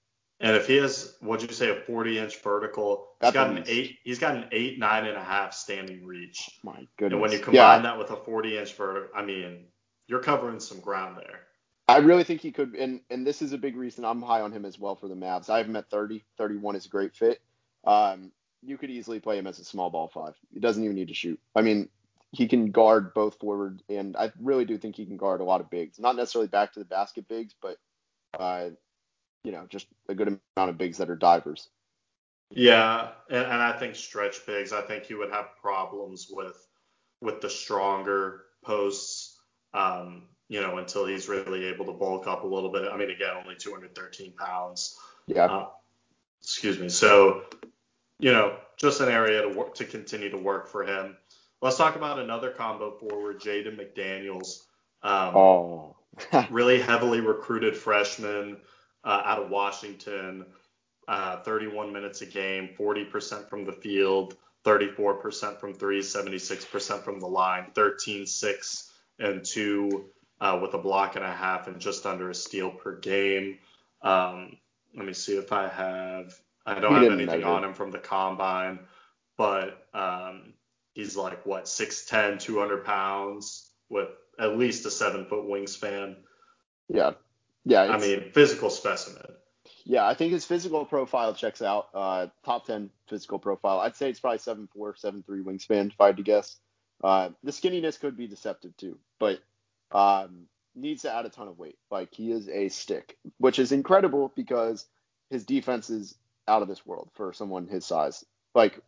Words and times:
And 0.40 0.54
if 0.54 0.68
he 0.68 0.76
has, 0.76 1.16
what'd 1.20 1.48
you 1.48 1.54
say, 1.54 1.70
a 1.70 1.74
40 1.74 2.18
inch 2.18 2.40
vertical, 2.42 3.08
he's 3.20 3.32
got 3.32 3.50
an 3.50 3.64
eight, 3.66 3.98
he's 4.04 4.20
got 4.20 4.36
an 4.36 4.44
eight, 4.52 4.78
nine 4.78 5.06
and 5.06 5.16
a 5.16 5.24
half 5.24 5.52
standing 5.52 6.04
reach. 6.04 6.48
Oh 6.48 6.70
my 6.70 6.86
goodness. 6.96 7.14
And 7.14 7.20
when 7.20 7.32
you 7.32 7.38
combine 7.38 7.54
yeah. 7.54 7.82
that 7.82 7.98
with 7.98 8.10
a 8.10 8.16
40 8.16 8.58
inch 8.58 8.74
vertical, 8.74 9.08
I 9.16 9.24
mean, 9.24 9.64
you're 10.06 10.22
covering 10.22 10.60
some 10.60 10.78
ground 10.78 11.16
there. 11.16 11.40
I 11.88 11.98
really 11.98 12.22
think 12.22 12.42
he 12.42 12.52
could, 12.52 12.74
and 12.74 13.00
and 13.08 13.26
this 13.26 13.40
is 13.40 13.52
a 13.54 13.58
big 13.58 13.76
reason 13.76 14.04
I'm 14.04 14.20
high 14.20 14.42
on 14.42 14.52
him 14.52 14.66
as 14.66 14.78
well 14.78 14.94
for 14.94 15.08
the 15.08 15.14
Mavs. 15.14 15.48
I 15.48 15.56
have 15.56 15.66
him 15.66 15.76
at 15.76 15.90
30. 15.90 16.22
31 16.36 16.76
is 16.76 16.84
a 16.84 16.90
great 16.90 17.16
fit. 17.16 17.40
Um, 17.84 18.30
you 18.62 18.76
could 18.76 18.90
easily 18.90 19.20
play 19.20 19.38
him 19.38 19.46
as 19.46 19.58
a 19.58 19.64
small 19.64 19.88
ball 19.88 20.08
five. 20.08 20.34
He 20.52 20.60
doesn't 20.60 20.84
even 20.84 20.96
need 20.96 21.08
to 21.08 21.14
shoot. 21.14 21.40
I 21.56 21.62
mean, 21.62 21.88
he 22.30 22.46
can 22.46 22.70
guard 22.72 23.14
both 23.14 23.38
forward, 23.38 23.82
and 23.88 24.16
I 24.16 24.30
really 24.38 24.66
do 24.66 24.76
think 24.76 24.96
he 24.96 25.06
can 25.06 25.16
guard 25.16 25.40
a 25.40 25.44
lot 25.44 25.62
of 25.62 25.70
bigs. 25.70 25.98
Not 25.98 26.14
necessarily 26.14 26.48
back 26.48 26.74
to 26.74 26.78
the 26.78 26.84
basket 26.84 27.26
bigs, 27.26 27.54
but 27.60 27.78
uh, 28.38 28.70
you 29.44 29.52
know, 29.52 29.66
just 29.68 29.86
a 30.08 30.14
good 30.14 30.28
amount 30.28 30.70
of 30.70 30.78
bigs 30.78 30.98
that 30.98 31.10
are 31.10 31.16
divers. 31.16 31.68
Yeah, 32.50 33.10
and, 33.28 33.44
and 33.44 33.62
I 33.62 33.72
think 33.72 33.94
stretch 33.94 34.46
bigs. 34.46 34.72
I 34.72 34.80
think 34.80 35.10
you 35.10 35.18
would 35.18 35.30
have 35.30 35.56
problems 35.60 36.28
with 36.30 36.56
with 37.20 37.40
the 37.40 37.50
stronger 37.50 38.44
posts. 38.64 39.38
Um, 39.74 40.28
you 40.48 40.62
know, 40.62 40.78
until 40.78 41.06
he's 41.06 41.28
really 41.28 41.66
able 41.66 41.84
to 41.86 41.92
bulk 41.92 42.26
up 42.26 42.42
a 42.42 42.46
little 42.46 42.72
bit. 42.72 42.88
I 42.90 42.96
mean, 42.96 43.10
again, 43.10 43.34
only 43.36 43.54
213 43.56 44.32
pounds. 44.32 44.98
Yeah. 45.26 45.44
Uh, 45.44 45.66
excuse 46.40 46.78
me. 46.78 46.88
So, 46.88 47.42
you 48.18 48.32
know, 48.32 48.56
just 48.78 49.00
an 49.00 49.10
area 49.10 49.42
to 49.42 49.48
work 49.48 49.74
to 49.76 49.84
continue 49.84 50.30
to 50.30 50.38
work 50.38 50.68
for 50.68 50.84
him. 50.84 51.16
Let's 51.60 51.76
talk 51.76 51.96
about 51.96 52.18
another 52.18 52.50
combo 52.50 52.92
forward, 52.92 53.40
Jaden 53.40 53.78
McDaniels. 53.78 54.62
Um, 55.02 55.36
oh. 55.36 55.96
really 56.50 56.80
heavily 56.80 57.20
recruited 57.20 57.76
freshman 57.76 58.58
uh, 59.04 59.22
out 59.24 59.42
of 59.42 59.50
Washington. 59.50 60.46
Uh, 61.06 61.40
31 61.42 61.90
minutes 61.90 62.20
a 62.20 62.26
game, 62.26 62.68
40% 62.78 63.48
from 63.48 63.64
the 63.64 63.72
field, 63.72 64.36
34% 64.66 65.58
from 65.58 65.72
three, 65.72 66.00
76% 66.00 67.02
from 67.02 67.18
the 67.18 67.26
line, 67.26 67.70
13, 67.74 68.26
6, 68.26 68.92
and 69.18 69.42
2 69.42 70.04
uh, 70.40 70.58
with 70.60 70.74
a 70.74 70.78
block 70.78 71.16
and 71.16 71.24
a 71.24 71.32
half 71.32 71.66
and 71.66 71.80
just 71.80 72.04
under 72.04 72.28
a 72.28 72.34
steal 72.34 72.70
per 72.70 72.96
game. 72.96 73.58
Um, 74.02 74.58
let 74.94 75.06
me 75.06 75.12
see 75.12 75.36
if 75.36 75.52
I 75.52 75.68
have. 75.68 76.34
I 76.66 76.78
don't 76.78 76.98
he 76.98 77.04
have 77.04 77.12
anything 77.12 77.44
on 77.44 77.64
him 77.64 77.72
from 77.72 77.90
the 77.90 77.98
combine, 77.98 78.80
but 79.38 79.86
um, 79.94 80.52
he's 80.92 81.16
like 81.16 81.46
what 81.46 81.64
6'10", 81.64 82.38
200 82.38 82.84
pounds 82.84 83.70
with 83.88 84.10
at 84.38 84.56
least 84.56 84.86
a 84.86 84.90
seven 84.90 85.26
foot 85.26 85.44
wingspan. 85.44 86.16
Yeah, 86.88 87.12
yeah. 87.64 87.82
I 87.82 87.98
mean, 87.98 88.30
physical 88.32 88.70
specimen. 88.70 89.26
Yeah, 89.84 90.06
I 90.06 90.14
think 90.14 90.32
his 90.32 90.44
physical 90.44 90.84
profile 90.84 91.34
checks 91.34 91.62
out. 91.62 91.88
Uh, 91.94 92.26
top 92.44 92.66
ten 92.66 92.90
physical 93.08 93.38
profile. 93.38 93.80
I'd 93.80 93.96
say 93.96 94.10
it's 94.10 94.20
probably 94.20 94.38
seven 94.38 94.68
four, 94.72 94.94
seven 94.96 95.22
three 95.22 95.42
wingspan 95.42 95.92
if 95.92 96.00
I 96.00 96.06
had 96.06 96.16
to 96.16 96.22
guess. 96.22 96.56
Uh, 97.02 97.30
the 97.44 97.52
skinniness 97.52 98.00
could 98.00 98.16
be 98.16 98.26
deceptive 98.26 98.76
too, 98.76 98.98
but 99.18 99.40
um, 99.92 100.46
needs 100.74 101.02
to 101.02 101.14
add 101.14 101.26
a 101.26 101.30
ton 101.30 101.48
of 101.48 101.58
weight. 101.58 101.78
Like 101.90 102.12
he 102.12 102.32
is 102.32 102.48
a 102.48 102.68
stick, 102.68 103.16
which 103.38 103.58
is 103.58 103.72
incredible 103.72 104.32
because 104.34 104.86
his 105.30 105.44
defense 105.44 105.90
is 105.90 106.14
out 106.46 106.62
of 106.62 106.68
this 106.68 106.86
world 106.86 107.10
for 107.14 107.32
someone 107.32 107.66
his 107.66 107.84
size. 107.84 108.24
Like 108.54 108.80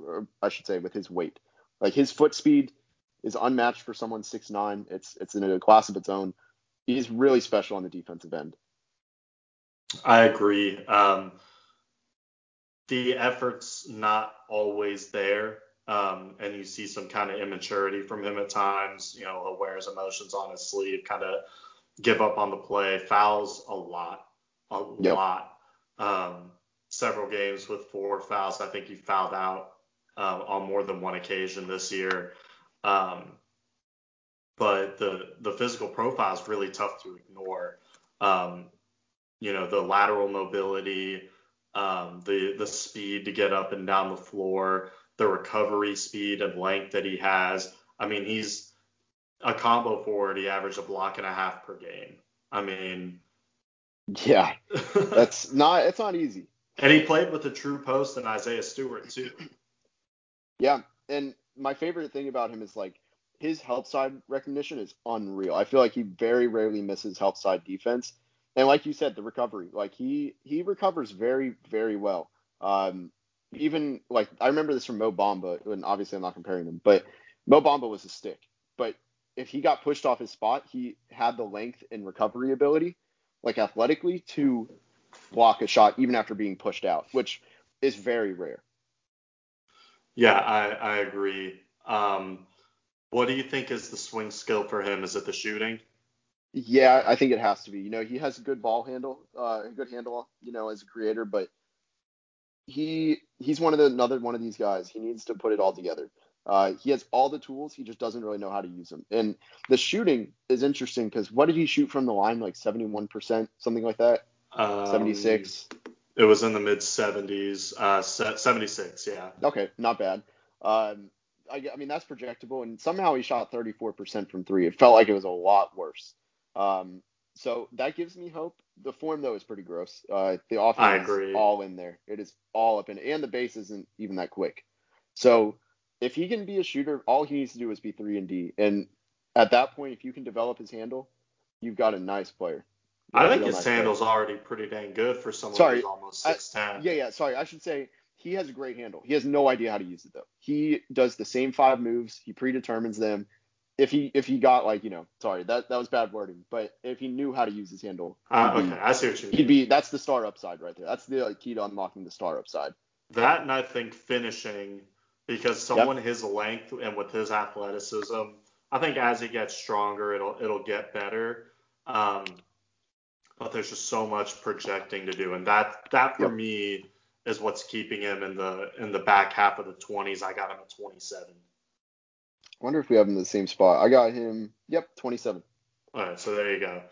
I 0.42 0.48
should 0.48 0.66
say, 0.66 0.78
with 0.78 0.92
his 0.92 1.10
weight. 1.10 1.38
Like 1.80 1.94
his 1.94 2.12
foot 2.12 2.34
speed 2.34 2.72
is 3.22 3.36
unmatched 3.40 3.82
for 3.82 3.94
someone 3.94 4.22
six 4.22 4.50
nine. 4.50 4.86
It's 4.90 5.16
it's 5.20 5.34
in 5.34 5.44
a 5.44 5.58
class 5.58 5.88
of 5.88 5.96
its 5.96 6.08
own. 6.08 6.34
He's 6.86 7.10
really 7.10 7.40
special 7.40 7.76
on 7.76 7.82
the 7.82 7.88
defensive 7.88 8.32
end. 8.34 8.56
I 10.04 10.24
agree. 10.24 10.84
Um, 10.86 11.32
the 12.88 13.16
effort's 13.16 13.88
not 13.88 14.32
always 14.48 15.08
there, 15.08 15.58
um, 15.88 16.36
and 16.40 16.54
you 16.54 16.64
see 16.64 16.86
some 16.86 17.08
kind 17.08 17.30
of 17.30 17.40
immaturity 17.40 18.02
from 18.02 18.24
him 18.24 18.38
at 18.38 18.50
times. 18.50 19.16
You 19.18 19.24
know, 19.24 19.42
he'll 19.44 19.58
wear 19.58 19.76
his 19.76 19.88
emotions 19.88 20.34
on 20.34 20.50
his 20.50 20.70
sleeve, 20.70 21.04
kind 21.04 21.22
of 21.22 21.40
give 22.00 22.20
up 22.20 22.38
on 22.38 22.50
the 22.50 22.56
play, 22.56 22.98
fouls 22.98 23.64
a 23.68 23.74
lot, 23.74 24.26
a 24.70 24.82
yep. 25.00 25.14
lot. 25.14 25.52
Um, 25.98 26.50
several 26.88 27.28
games 27.28 27.68
with 27.68 27.86
four 27.86 28.20
fouls. 28.20 28.60
I 28.60 28.66
think 28.66 28.86
he 28.86 28.96
fouled 28.96 29.34
out 29.34 29.72
uh, 30.16 30.42
on 30.46 30.66
more 30.66 30.82
than 30.82 31.00
one 31.00 31.14
occasion 31.14 31.68
this 31.68 31.92
year. 31.92 32.32
Um, 32.84 33.32
but 34.56 34.98
the 34.98 35.34
the 35.40 35.52
physical 35.52 35.88
profile 35.88 36.34
is 36.34 36.46
really 36.46 36.70
tough 36.70 37.02
to 37.02 37.16
ignore. 37.16 37.78
Um, 38.20 38.66
you 39.40 39.52
know, 39.52 39.66
the 39.66 39.80
lateral 39.80 40.28
mobility, 40.28 41.22
um, 41.74 42.22
the 42.24 42.54
the 42.58 42.66
speed 42.66 43.24
to 43.24 43.32
get 43.32 43.52
up 43.52 43.72
and 43.72 43.86
down 43.86 44.10
the 44.10 44.16
floor, 44.16 44.90
the 45.16 45.26
recovery 45.26 45.96
speed 45.96 46.42
and 46.42 46.60
length 46.60 46.92
that 46.92 47.04
he 47.04 47.16
has. 47.16 47.72
I 47.98 48.06
mean, 48.06 48.24
he's 48.24 48.72
a 49.42 49.54
combo 49.54 50.02
forward. 50.02 50.36
He 50.36 50.48
averaged 50.48 50.78
a 50.78 50.82
block 50.82 51.18
and 51.18 51.26
a 51.26 51.32
half 51.32 51.64
per 51.64 51.76
game. 51.76 52.16
I 52.52 52.62
mean, 52.62 53.20
yeah, 54.24 54.52
that's 54.94 55.52
not 55.52 55.84
it's 55.84 55.98
not 55.98 56.14
easy. 56.14 56.46
And 56.78 56.92
he 56.92 57.00
played 57.00 57.30
with 57.30 57.44
a 57.46 57.50
true 57.50 57.78
post 57.78 58.16
and 58.16 58.26
Isaiah 58.26 58.62
Stewart 58.62 59.08
too. 59.08 59.30
Yeah, 60.58 60.80
and 61.08 61.34
my 61.60 61.74
favorite 61.74 62.12
thing 62.12 62.28
about 62.28 62.50
him 62.50 62.62
is 62.62 62.74
like 62.74 62.98
his 63.38 63.60
help 63.60 63.86
side 63.86 64.14
recognition 64.28 64.78
is 64.78 64.94
unreal. 65.06 65.54
I 65.54 65.64
feel 65.64 65.80
like 65.80 65.92
he 65.92 66.02
very 66.02 66.46
rarely 66.46 66.82
misses 66.82 67.18
help 67.18 67.36
side 67.36 67.64
defense. 67.64 68.12
And 68.56 68.66
like 68.66 68.86
you 68.86 68.92
said, 68.92 69.14
the 69.14 69.22
recovery, 69.22 69.68
like 69.72 69.94
he 69.94 70.34
he 70.42 70.62
recovers 70.62 71.10
very 71.10 71.54
very 71.68 71.96
well. 71.96 72.30
Um, 72.60 73.10
even 73.52 74.00
like 74.10 74.28
I 74.40 74.48
remember 74.48 74.74
this 74.74 74.84
from 74.84 74.98
Mo 74.98 75.12
Bamba, 75.12 75.64
and 75.66 75.84
obviously 75.84 76.16
I'm 76.16 76.22
not 76.22 76.34
comparing 76.34 76.66
them, 76.66 76.80
but 76.82 77.04
Mo 77.46 77.60
Bamba 77.60 77.88
was 77.88 78.04
a 78.04 78.08
stick. 78.08 78.38
But 78.76 78.96
if 79.36 79.48
he 79.48 79.60
got 79.60 79.82
pushed 79.82 80.06
off 80.06 80.18
his 80.18 80.30
spot, 80.30 80.64
he 80.70 80.96
had 81.10 81.36
the 81.36 81.44
length 81.44 81.82
and 81.90 82.06
recovery 82.06 82.52
ability, 82.52 82.96
like 83.42 83.58
athletically, 83.58 84.20
to 84.28 84.68
block 85.32 85.62
a 85.62 85.66
shot 85.66 85.98
even 85.98 86.14
after 86.14 86.34
being 86.34 86.56
pushed 86.56 86.84
out, 86.84 87.06
which 87.12 87.40
is 87.80 87.94
very 87.96 88.32
rare. 88.32 88.62
Yeah, 90.20 90.34
I, 90.34 90.66
I 90.72 90.96
agree. 90.98 91.62
Um, 91.86 92.40
what 93.08 93.26
do 93.26 93.32
you 93.32 93.42
think 93.42 93.70
is 93.70 93.88
the 93.88 93.96
swing 93.96 94.30
skill 94.30 94.64
for 94.64 94.82
him? 94.82 95.02
Is 95.02 95.16
it 95.16 95.24
the 95.24 95.32
shooting? 95.32 95.80
Yeah, 96.52 97.02
I 97.06 97.16
think 97.16 97.32
it 97.32 97.38
has 97.38 97.64
to 97.64 97.70
be. 97.70 97.80
You 97.80 97.88
know, 97.88 98.04
he 98.04 98.18
has 98.18 98.36
a 98.36 98.42
good 98.42 98.60
ball 98.60 98.82
handle, 98.82 99.20
uh, 99.34 99.62
a 99.64 99.70
good 99.74 99.88
handle, 99.88 100.28
you 100.42 100.52
know, 100.52 100.68
as 100.68 100.82
a 100.82 100.84
creator, 100.84 101.24
but 101.24 101.48
he 102.66 103.22
he's 103.38 103.60
one 103.60 103.72
of 103.72 103.78
the 103.78 103.86
another 103.86 104.20
one 104.20 104.34
of 104.34 104.42
these 104.42 104.58
guys. 104.58 104.90
He 104.90 104.98
needs 104.98 105.24
to 105.24 105.34
put 105.34 105.54
it 105.54 105.58
all 105.58 105.72
together. 105.72 106.10
Uh, 106.44 106.74
he 106.74 106.90
has 106.90 107.06
all 107.12 107.30
the 107.30 107.38
tools, 107.38 107.72
he 107.72 107.82
just 107.82 107.98
doesn't 107.98 108.22
really 108.22 108.36
know 108.36 108.50
how 108.50 108.60
to 108.60 108.68
use 108.68 108.90
them. 108.90 109.06
And 109.10 109.36
the 109.70 109.78
shooting 109.78 110.32
is 110.50 110.62
interesting 110.62 111.08
because 111.08 111.32
what 111.32 111.46
did 111.46 111.56
he 111.56 111.64
shoot 111.64 111.90
from 111.90 112.04
the 112.04 112.12
line? 112.12 112.40
Like 112.40 112.56
71%, 112.56 113.48
something 113.56 113.84
like 113.84 113.96
that. 113.96 114.26
Um, 114.52 114.86
76. 114.86 115.66
It 116.16 116.24
was 116.24 116.42
in 116.42 116.52
the 116.52 116.60
mid 116.60 116.78
70s, 116.78 117.72
uh, 117.78 118.02
76, 118.02 119.06
yeah. 119.06 119.30
Okay, 119.42 119.70
not 119.78 119.98
bad. 119.98 120.22
Um, 120.62 121.10
I, 121.50 121.64
I, 121.72 121.76
mean, 121.76 121.88
that's 121.88 122.04
projectable. 122.04 122.62
And 122.62 122.80
somehow 122.80 123.14
he 123.14 123.22
shot 123.22 123.52
34% 123.52 124.30
from 124.30 124.44
three. 124.44 124.66
It 124.66 124.78
felt 124.78 124.94
like 124.94 125.08
it 125.08 125.14
was 125.14 125.24
a 125.24 125.28
lot 125.28 125.76
worse. 125.76 126.14
Um, 126.56 127.02
so 127.34 127.68
that 127.72 127.96
gives 127.96 128.16
me 128.16 128.28
hope. 128.28 128.60
The 128.82 128.92
form 128.92 129.22
though 129.22 129.34
is 129.34 129.44
pretty 129.44 129.62
gross. 129.62 130.04
Uh, 130.12 130.38
the 130.48 130.60
offense 130.60 131.08
is 131.08 131.34
all 131.34 131.62
in 131.62 131.76
there. 131.76 131.98
It 132.06 132.18
is 132.18 132.32
all 132.52 132.78
up 132.78 132.88
in, 132.88 132.98
and 132.98 133.22
the 133.22 133.28
base 133.28 133.56
isn't 133.56 133.86
even 133.98 134.16
that 134.16 134.30
quick. 134.30 134.64
So 135.14 135.56
if 136.00 136.14
he 136.14 136.28
can 136.28 136.46
be 136.46 136.58
a 136.58 136.62
shooter, 136.62 137.02
all 137.06 137.24
he 137.24 137.36
needs 137.36 137.52
to 137.52 137.58
do 137.58 137.70
is 137.70 137.80
be 137.80 137.92
three 137.92 138.18
and 138.18 138.26
D. 138.26 138.52
And 138.58 138.88
at 139.36 139.50
that 139.52 139.76
point, 139.76 139.92
if 139.92 140.04
you 140.04 140.12
can 140.12 140.24
develop 140.24 140.58
his 140.58 140.70
handle, 140.70 141.08
you've 141.60 141.76
got 141.76 141.94
a 141.94 141.98
nice 141.98 142.30
player. 142.30 142.64
I 143.12 143.28
think 143.28 143.44
his 143.44 143.56
player. 143.60 143.76
handle's 143.76 144.02
already 144.02 144.36
pretty 144.36 144.66
dang 144.68 144.92
good 144.92 145.16
for 145.16 145.32
someone 145.32 145.56
Sorry, 145.56 145.76
who's 145.76 145.84
almost 145.84 146.24
6'10. 146.24 146.82
Yeah, 146.84 146.92
yeah. 146.92 147.10
Sorry, 147.10 147.34
I 147.34 147.44
should 147.44 147.62
say 147.62 147.88
he 148.16 148.34
has 148.34 148.48
a 148.48 148.52
great 148.52 148.76
handle. 148.76 149.02
He 149.04 149.14
has 149.14 149.24
no 149.24 149.48
idea 149.48 149.70
how 149.70 149.78
to 149.78 149.84
use 149.84 150.04
it 150.04 150.12
though. 150.12 150.26
He 150.38 150.80
does 150.92 151.16
the 151.16 151.24
same 151.24 151.52
five 151.52 151.80
moves. 151.80 152.20
He 152.24 152.32
predetermines 152.32 152.98
them. 152.98 153.26
If 153.78 153.90
he 153.90 154.10
if 154.12 154.26
he 154.26 154.38
got 154.38 154.66
like 154.66 154.84
you 154.84 154.90
know, 154.90 155.06
sorry 155.22 155.42
that 155.44 155.70
that 155.70 155.76
was 155.78 155.88
bad 155.88 156.12
wording, 156.12 156.44
but 156.50 156.76
if 156.84 156.98
he 156.98 157.08
knew 157.08 157.32
how 157.32 157.46
to 157.46 157.50
use 157.50 157.70
his 157.70 157.80
handle, 157.80 158.18
Uh, 158.30 158.56
he'd 158.56 158.62
be- 158.62 158.72
okay, 158.72 158.80
I 158.82 158.92
see 158.92 159.08
what 159.08 159.22
you 159.22 159.28
mean. 159.28 159.36
he'd 159.38 159.48
be 159.48 159.64
that's 159.64 159.90
the 159.90 159.98
star 159.98 160.26
upside 160.26 160.60
right 160.60 160.76
there. 160.76 160.84
That's 160.86 161.06
the 161.06 161.24
like, 161.24 161.40
key 161.40 161.54
to 161.54 161.64
unlocking 161.64 162.04
the 162.04 162.10
star 162.10 162.38
upside. 162.38 162.74
That 163.12 163.40
and 163.40 163.50
I 163.50 163.62
think 163.62 163.94
finishing 163.94 164.82
because 165.26 165.58
someone 165.62 165.96
his 165.96 166.22
length 166.22 166.72
and 166.72 166.94
with 166.94 167.10
his 167.10 167.30
athleticism, 167.30 168.20
I 168.70 168.78
think 168.78 168.98
as 168.98 169.18
he 169.20 169.28
gets 169.28 169.56
stronger, 169.56 170.12
it'll 170.12 170.36
it'll 170.42 170.62
get 170.62 170.92
better. 170.92 171.46
Um, 171.86 172.26
but 173.40 173.52
there's 173.52 173.70
just 173.70 173.88
so 173.88 174.06
much 174.06 174.40
projecting 174.42 175.06
to 175.06 175.12
do, 175.12 175.34
and 175.34 175.46
that 175.46 175.88
that 175.90 176.16
for 176.16 176.24
Yep. 176.24 176.32
me 176.32 176.84
is 177.24 177.40
what's 177.40 177.64
keeping 177.64 178.02
him 178.02 178.22
in 178.22 178.36
the 178.36 178.70
in 178.78 178.92
the 178.92 178.98
back 179.00 179.32
half 179.32 179.58
of 179.58 179.66
the 179.66 179.72
20s. 179.72 180.22
I 180.22 180.34
got 180.34 180.50
him 180.50 180.58
at 180.60 180.70
27. 180.70 181.28
I 181.28 182.64
wonder 182.64 182.78
if 182.78 182.90
we 182.90 182.96
have 182.96 183.06
him 183.06 183.14
in 183.14 183.18
the 183.18 183.24
same 183.24 183.46
spot. 183.46 183.84
I 183.84 183.88
got 183.88 184.12
him. 184.12 184.52
Yep, 184.68 184.94
27. 184.96 185.42
All 185.94 186.02
right, 186.02 186.20
so 186.20 186.34
there 186.34 186.52
you 186.52 186.60
go. 186.60 186.82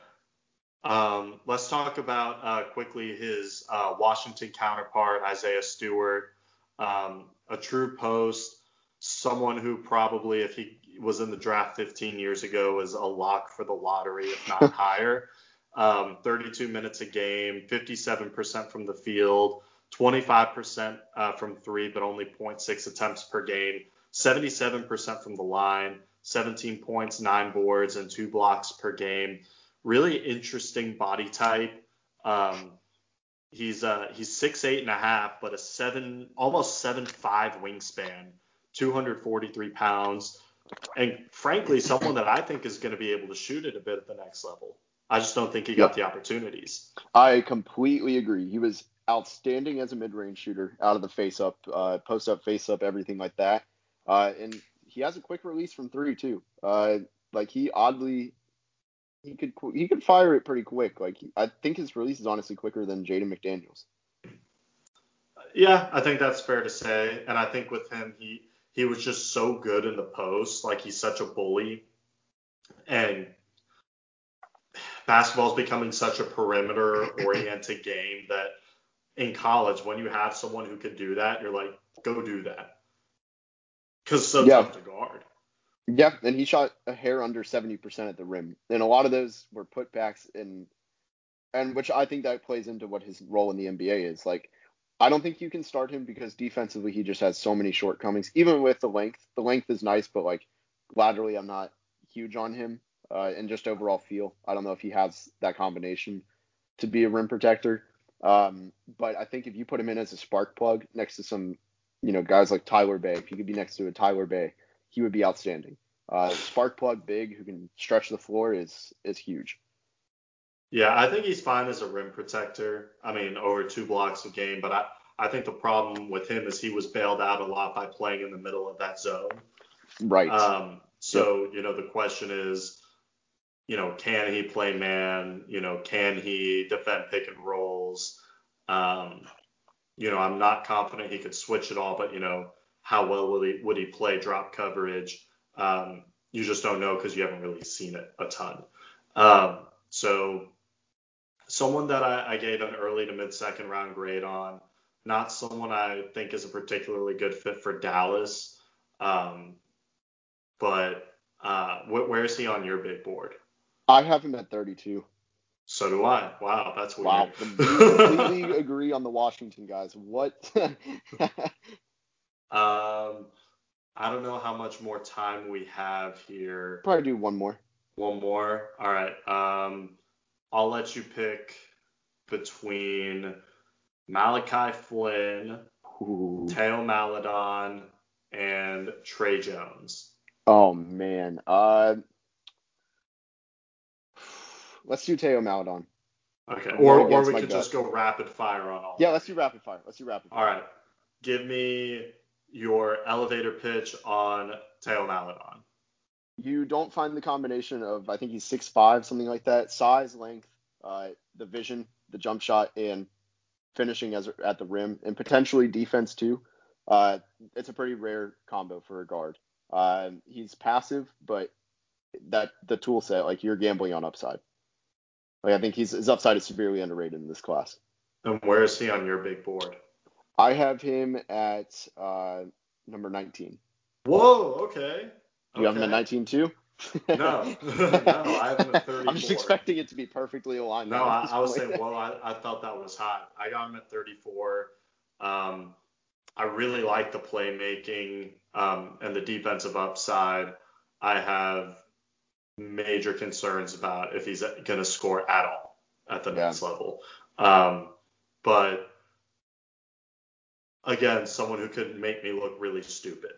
Um, 0.84 1.40
let's 1.44 1.68
talk 1.68 1.98
about 1.98 2.38
uh, 2.42 2.64
quickly 2.70 3.14
his 3.14 3.64
uh, 3.68 3.94
Washington 3.98 4.48
counterpart, 4.48 5.22
Isaiah 5.24 5.62
Stewart. 5.62 6.30
Um, 6.78 7.26
a 7.50 7.56
true 7.58 7.96
post, 7.96 8.56
someone 9.00 9.58
who 9.58 9.76
probably, 9.76 10.40
if 10.40 10.54
he 10.56 10.78
was 10.98 11.20
in 11.20 11.30
the 11.30 11.36
draft 11.36 11.76
15 11.76 12.18
years 12.18 12.42
ago, 12.42 12.76
was 12.76 12.94
a 12.94 13.04
lock 13.04 13.50
for 13.50 13.64
the 13.64 13.72
lottery, 13.72 14.26
if 14.28 14.48
not 14.48 14.72
higher. 14.72 15.28
Um, 15.76 16.18
32 16.24 16.68
minutes 16.68 17.00
a 17.02 17.06
game, 17.06 17.62
57% 17.68 18.70
from 18.70 18.86
the 18.86 18.94
field, 18.94 19.62
25% 19.96 20.98
uh, 21.16 21.32
from 21.32 21.56
three, 21.56 21.88
but 21.88 22.02
only 22.02 22.24
0.6 22.24 22.86
attempts 22.86 23.24
per 23.24 23.44
game, 23.44 23.82
77% 24.12 25.22
from 25.22 25.36
the 25.36 25.42
line, 25.42 26.00
17 26.22 26.78
points, 26.78 27.20
nine 27.20 27.52
boards, 27.52 27.96
and 27.96 28.10
two 28.10 28.28
blocks 28.28 28.72
per 28.72 28.92
game. 28.92 29.40
Really 29.84 30.16
interesting 30.16 30.96
body 30.96 31.28
type. 31.28 31.84
Um, 32.24 32.72
he's 33.50 33.84
uh, 33.84 34.08
he's 34.12 34.36
six 34.36 34.64
eight 34.64 34.80
and 34.80 34.90
a 34.90 34.94
half, 34.94 35.40
but 35.40 35.54
a 35.54 35.58
seven 35.58 36.28
almost 36.36 36.80
seven 36.80 37.06
five 37.06 37.60
wingspan, 37.62 38.32
243 38.74 39.70
pounds, 39.70 40.38
and 40.96 41.18
frankly, 41.30 41.80
someone 41.80 42.14
that 42.16 42.28
I 42.28 42.40
think 42.40 42.66
is 42.66 42.78
going 42.78 42.92
to 42.92 42.98
be 42.98 43.12
able 43.12 43.28
to 43.28 43.34
shoot 43.34 43.64
it 43.64 43.76
a 43.76 43.80
bit 43.80 43.98
at 43.98 44.06
the 44.06 44.14
next 44.14 44.44
level. 44.44 44.76
I 45.10 45.18
just 45.20 45.34
don't 45.34 45.52
think 45.52 45.66
he 45.66 45.74
got 45.74 45.88
Yep. 45.90 45.96
the 45.96 46.02
opportunities. 46.02 46.92
I 47.14 47.40
completely 47.40 48.18
agree. 48.18 48.48
He 48.50 48.58
was 48.58 48.84
outstanding 49.08 49.80
as 49.80 49.92
a 49.92 49.96
mid-range 49.96 50.38
shooter, 50.38 50.76
out 50.82 50.96
of 50.96 51.02
the 51.02 51.08
face-up, 51.08 51.56
uh, 51.72 51.98
post-up, 51.98 52.44
face-up, 52.44 52.82
everything 52.82 53.16
like 53.16 53.34
that. 53.36 53.64
Uh, 54.06 54.32
and 54.38 54.60
he 54.86 55.00
has 55.00 55.16
a 55.16 55.20
quick 55.20 55.44
release 55.44 55.72
from 55.72 55.88
three 55.88 56.14
too. 56.14 56.42
Uh, 56.62 56.98
like 57.32 57.50
he 57.50 57.70
oddly, 57.70 58.32
he 59.22 59.34
could 59.34 59.52
he 59.74 59.88
could 59.88 60.02
fire 60.04 60.34
it 60.34 60.44
pretty 60.44 60.62
quick. 60.62 61.00
Like 61.00 61.18
he- 61.18 61.32
I 61.36 61.50
think 61.62 61.76
his 61.76 61.96
release 61.96 62.20
is 62.20 62.26
honestly 62.26 62.56
quicker 62.56 62.84
than 62.86 63.04
Jaden 63.04 63.32
McDaniels. 63.32 63.84
Yeah, 65.54 65.88
I 65.92 66.00
think 66.00 66.20
that's 66.20 66.40
fair 66.40 66.62
to 66.62 66.70
say. 66.70 67.24
And 67.26 67.36
I 67.38 67.46
think 67.46 67.70
with 67.70 67.90
him, 67.90 68.14
he 68.18 68.48
he 68.72 68.84
was 68.84 69.02
just 69.02 69.32
so 69.32 69.58
good 69.58 69.84
in 69.84 69.96
the 69.96 70.02
post. 70.02 70.64
Like 70.64 70.80
he's 70.80 70.98
such 70.98 71.20
a 71.20 71.24
bully, 71.24 71.84
and 72.86 73.26
basketball's 75.08 75.54
becoming 75.54 75.90
such 75.90 76.20
a 76.20 76.24
perimeter-oriented 76.24 77.82
game 77.82 78.26
that 78.28 78.48
in 79.16 79.34
college, 79.34 79.84
when 79.84 79.98
you 79.98 80.08
have 80.08 80.36
someone 80.36 80.66
who 80.66 80.76
could 80.76 80.96
do 80.96 81.16
that, 81.16 81.42
you're 81.42 81.52
like, 81.52 81.76
go 82.04 82.22
do 82.22 82.42
that, 82.42 82.76
because 84.04 84.28
so 84.28 84.44
Yeah. 84.44 84.62
tough 84.62 84.72
to 84.72 84.80
guard. 84.80 85.24
Yeah, 85.88 86.14
and 86.22 86.36
he 86.36 86.44
shot 86.44 86.72
a 86.86 86.92
hair 86.92 87.22
under 87.22 87.42
70% 87.42 88.10
at 88.10 88.18
the 88.18 88.24
rim. 88.24 88.56
And 88.68 88.82
a 88.82 88.86
lot 88.86 89.06
of 89.06 89.10
those 89.10 89.46
were 89.50 89.64
putbacks 89.64 90.28
and 90.34 90.66
and 91.54 91.74
which 91.74 91.90
I 91.90 92.04
think 92.04 92.24
that 92.24 92.44
plays 92.44 92.68
into 92.68 92.86
what 92.86 93.02
his 93.02 93.22
role 93.22 93.50
in 93.50 93.56
the 93.56 93.66
NBA 93.66 94.04
is. 94.12 94.26
Like 94.26 94.50
I 95.00 95.08
don't 95.08 95.22
think 95.22 95.40
you 95.40 95.48
can 95.48 95.62
start 95.62 95.90
him 95.90 96.04
because 96.04 96.34
defensively 96.34 96.92
he 96.92 97.02
just 97.02 97.22
has 97.22 97.38
so 97.38 97.54
many 97.54 97.72
shortcomings. 97.72 98.30
Even 98.34 98.62
with 98.62 98.80
the 98.80 98.88
length, 98.88 99.26
the 99.34 99.42
length 99.42 99.70
is 99.70 99.82
nice, 99.82 100.08
but 100.08 100.24
like 100.24 100.46
laterally 100.94 101.36
I'm 101.36 101.46
not 101.46 101.72
huge 102.12 102.36
on 102.36 102.52
him. 102.52 102.82
Uh, 103.10 103.32
and 103.36 103.48
just 103.48 103.66
overall 103.66 103.98
feel, 103.98 104.34
I 104.46 104.54
don't 104.54 104.64
know 104.64 104.72
if 104.72 104.80
he 104.80 104.90
has 104.90 105.30
that 105.40 105.56
combination 105.56 106.22
to 106.78 106.86
be 106.86 107.04
a 107.04 107.08
rim 107.08 107.28
protector. 107.28 107.84
Um, 108.22 108.72
but 108.98 109.16
I 109.16 109.24
think 109.24 109.46
if 109.46 109.56
you 109.56 109.64
put 109.64 109.80
him 109.80 109.88
in 109.88 109.98
as 109.98 110.12
a 110.12 110.16
spark 110.16 110.56
plug 110.56 110.84
next 110.94 111.16
to 111.16 111.22
some, 111.22 111.56
you 112.02 112.12
know, 112.12 112.22
guys 112.22 112.50
like 112.50 112.64
Tyler 112.64 112.98
Bey, 112.98 113.14
if 113.14 113.28
he 113.28 113.36
could 113.36 113.46
be 113.46 113.54
next 113.54 113.76
to 113.76 113.86
a 113.86 113.92
Tyler 113.92 114.26
Bey, 114.26 114.54
he 114.90 115.02
would 115.02 115.12
be 115.12 115.24
outstanding. 115.24 115.76
Uh, 116.10 116.30
spark 116.30 116.78
plug 116.78 117.06
big 117.06 117.36
who 117.36 117.44
can 117.44 117.68
stretch 117.76 118.08
the 118.08 118.18
floor 118.18 118.54
is 118.54 118.94
is 119.04 119.18
huge. 119.18 119.58
Yeah, 120.70 120.94
I 120.94 121.08
think 121.10 121.24
he's 121.24 121.40
fine 121.40 121.68
as 121.68 121.80
a 121.80 121.86
rim 121.86 122.10
protector. 122.10 122.92
I 123.02 123.12
mean, 123.12 123.36
over 123.36 123.64
two 123.64 123.86
blocks 123.86 124.24
a 124.24 124.30
game, 124.30 124.60
but 124.60 124.72
I, 124.72 124.84
I 125.18 125.28
think 125.28 125.44
the 125.44 125.52
problem 125.52 126.10
with 126.10 126.28
him 126.28 126.46
is 126.46 126.60
he 126.60 126.70
was 126.70 126.86
bailed 126.86 127.20
out 127.20 127.40
a 127.40 127.46
lot 127.46 127.74
by 127.74 127.86
playing 127.86 128.22
in 128.22 128.30
the 128.30 128.38
middle 128.38 128.68
of 128.68 128.78
that 128.78 129.00
zone. 129.00 129.30
Right. 130.00 130.28
Um, 130.28 130.80
so, 130.98 131.48
you 131.52 131.62
know, 131.62 131.74
the 131.74 131.88
question 131.90 132.30
is, 132.30 132.82
you 133.68 133.76
know, 133.76 133.94
can 133.96 134.32
he 134.32 134.42
play 134.42 134.76
man? 134.76 135.44
You 135.46 135.60
know, 135.60 135.80
can 135.84 136.16
he 136.16 136.66
defend 136.68 137.04
pick 137.10 137.28
and 137.28 137.38
rolls? 137.44 138.18
Um, 138.66 139.20
you 139.96 140.10
know, 140.10 140.18
I'm 140.18 140.38
not 140.38 140.66
confident 140.66 141.12
he 141.12 141.18
could 141.18 141.34
switch 141.34 141.70
it 141.70 141.78
all, 141.78 141.96
but 141.96 142.12
you 142.12 142.18
know, 142.18 142.50
how 142.82 143.06
well 143.06 143.30
would 143.30 143.46
he 143.46 143.60
would 143.62 143.76
he 143.76 143.86
play 143.86 144.18
drop 144.18 144.56
coverage? 144.56 145.24
Um, 145.56 146.04
you 146.32 146.44
just 146.44 146.62
don't 146.62 146.80
know 146.80 146.96
because 146.96 147.14
you 147.14 147.22
haven't 147.22 147.42
really 147.42 147.62
seen 147.62 147.94
it 147.94 148.10
a 148.18 148.24
ton. 148.26 148.64
Um, 149.14 149.66
so, 149.90 150.48
someone 151.48 151.88
that 151.88 152.02
I, 152.02 152.34
I 152.34 152.36
gave 152.38 152.62
an 152.62 152.74
early 152.74 153.06
to 153.06 153.12
mid 153.12 153.34
second 153.34 153.68
round 153.68 153.94
grade 153.94 154.24
on, 154.24 154.60
not 155.04 155.30
someone 155.30 155.72
I 155.72 156.04
think 156.14 156.32
is 156.32 156.44
a 156.46 156.48
particularly 156.48 157.14
good 157.14 157.34
fit 157.34 157.60
for 157.62 157.78
Dallas. 157.78 158.58
Um, 158.98 159.56
but 160.58 161.14
uh, 161.42 161.80
wh- 161.80 162.08
where 162.08 162.24
is 162.24 162.36
he 162.36 162.46
on 162.46 162.64
your 162.64 162.78
big 162.78 163.04
board? 163.04 163.34
I 163.88 164.02
have 164.02 164.24
him 164.24 164.34
at 164.34 164.50
32. 164.50 165.04
So 165.64 165.90
do 165.90 166.04
I. 166.04 166.32
Wow, 166.40 166.72
that's 166.76 166.96
weird. 166.96 167.06
Wow. 167.06 167.30
We 167.38 167.46
completely 167.46 168.42
agree 168.58 168.92
on 168.92 169.02
the 169.02 169.10
Washington 169.10 169.66
guys. 169.66 169.94
What? 169.94 170.50
um, 170.56 170.70
I 172.50 174.10
don't 174.10 174.22
know 174.22 174.38
how 174.38 174.56
much 174.56 174.80
more 174.80 174.98
time 174.98 175.50
we 175.50 175.66
have 175.74 176.18
here. 176.26 176.80
Probably 176.84 177.02
do 177.02 177.16
one 177.16 177.36
more. 177.36 177.58
One 177.96 178.20
more. 178.20 178.70
All 178.78 178.92
right. 178.92 179.14
Um, 179.26 179.96
I'll 180.52 180.70
let 180.70 180.96
you 180.96 181.02
pick 181.02 181.54
between 182.30 183.34
Malachi 184.06 184.72
Flynn, 184.72 185.58
Ooh. 186.00 186.46
Theo 186.50 186.82
Maledon, 186.82 187.82
and 188.32 188.90
Tre 189.04 189.40
Jones. 189.40 190.12
Oh 190.46 190.72
man. 190.72 191.40
Uh, 191.46 191.96
let's 194.88 195.04
do 195.04 195.16
Theo 195.16 195.40
Maledon. 195.40 195.86
Okay. 196.50 196.70
Or, 196.78 197.00
or 197.00 197.26
we 197.26 197.34
could 197.34 197.42
gut. 197.42 197.50
just 197.50 197.72
go 197.72 197.90
rapid 197.90 198.28
fire 198.30 198.62
on 198.70 198.84
all. 198.84 198.96
Yeah, 198.98 199.10
let's 199.10 199.26
do 199.26 199.34
rapid 199.34 199.62
fire. 199.62 199.80
Let's 199.84 199.98
do 199.98 200.04
rapid 200.04 200.30
fire. 200.30 200.38
All 200.38 200.44
right. 200.46 200.62
Give 201.22 201.44
me 201.44 202.06
your 202.50 202.98
elevator 203.06 203.52
pitch 203.52 203.94
on 204.04 204.52
Theo 204.82 205.06
Maledon. 205.06 205.62
You 206.38 206.64
don't 206.64 206.92
find 206.92 207.16
the 207.16 207.20
combination 207.20 207.82
of 207.82 208.08
I 208.08 208.16
think 208.16 208.30
he's 208.30 208.44
six 208.44 208.68
five, 208.68 209.04
something 209.04 209.26
like 209.26 209.44
that. 209.44 209.72
Size, 209.72 210.14
length, 210.14 210.48
uh, 210.82 211.08
the 211.36 211.44
vision, 211.46 211.86
the 212.10 212.18
jump 212.18 212.40
shot, 212.40 212.70
and 212.76 213.06
finishing 213.74 214.14
as 214.14 214.28
at 214.44 214.58
the 214.58 214.64
rim, 214.64 215.00
and 215.04 215.16
potentially 215.16 215.68
defense 215.68 216.14
too. 216.14 216.40
Uh, 216.86 217.18
it's 217.56 217.68
a 217.68 217.72
pretty 217.72 217.94
rare 217.94 218.34
combo 218.48 218.80
for 218.86 219.00
a 219.00 219.06
guard. 219.06 219.36
Uh, 219.70 220.10
he's 220.26 220.54
passive, 220.54 221.12
but 221.24 221.50
that 222.28 222.52
the 222.66 222.76
tool 222.76 223.00
set, 223.00 223.26
like 223.26 223.42
you're 223.42 223.56
gambling 223.56 223.92
on 223.92 224.04
upside. 224.04 224.38
Like 225.42 225.54
I 225.54 225.58
think 225.58 225.74
he's 225.74 225.92
his 225.92 226.08
upside 226.08 226.36
is 226.36 226.44
severely 226.44 226.80
underrated 226.80 227.20
in 227.20 227.28
this 227.28 227.40
class. 227.40 227.76
And 228.24 228.40
where 228.44 228.62
is 228.62 228.78
he 228.78 228.90
on 228.90 229.06
your 229.06 229.18
big 229.18 229.44
board? 229.44 229.76
I 230.36 230.52
have 230.52 230.80
him 230.80 231.16
at 231.28 231.86
uh, 231.96 232.42
number 232.86 233.10
19. 233.10 233.58
Whoa, 234.04 234.52
okay. 234.62 235.10
You 235.56 235.64
have 235.64 235.76
him 235.76 235.82
at 235.82 235.90
19 235.90 236.24
too? 236.24 236.52
no, 237.08 237.16
no, 237.16 237.56
I 237.62 238.54
have 238.56 238.60
him 238.60 238.74
at 238.74 238.86
34. 238.86 239.08
I'm 239.08 239.16
just 239.16 239.32
expecting 239.32 239.78
it 239.78 239.88
to 239.88 239.94
be 239.96 240.06
perfectly 240.06 240.58
aligned. 240.58 240.90
No, 240.90 240.96
I, 241.04 241.28
I 241.30 241.38
was 241.40 241.54
saying, 241.54 241.72
well, 241.78 241.94
I, 241.94 242.16
I 242.22 242.34
felt 242.34 242.62
that 242.62 242.76
was 242.76 242.96
hot. 242.96 243.30
I 243.38 243.50
got 243.50 243.68
him 243.68 243.76
at 243.76 243.90
34. 243.90 244.68
Um, 245.20 245.74
I 246.36 246.44
really 246.44 246.82
like 246.82 247.10
the 247.10 247.18
playmaking 247.18 248.30
um, 248.54 248.98
and 249.00 249.14
the 249.14 249.20
defensive 249.20 249.76
upside. 249.76 250.54
I 251.02 251.20
have 251.20 251.78
major 252.58 253.12
concerns 253.12 253.74
about 253.74 254.14
if 254.14 254.26
he's 254.26 254.42
going 254.42 254.78
to 254.78 254.84
score 254.84 255.28
at 255.30 255.46
all 255.46 255.76
at 256.10 256.24
the 256.24 256.30
yeah. 256.30 256.46
next 256.46 256.62
level. 256.62 257.00
Um, 257.38 257.88
but 258.42 258.90
again, 260.84 261.26
someone 261.26 261.58
who 261.58 261.68
could 261.68 261.98
make 261.98 262.24
me 262.24 262.32
look 262.32 262.56
really 262.58 262.82
stupid 262.82 263.32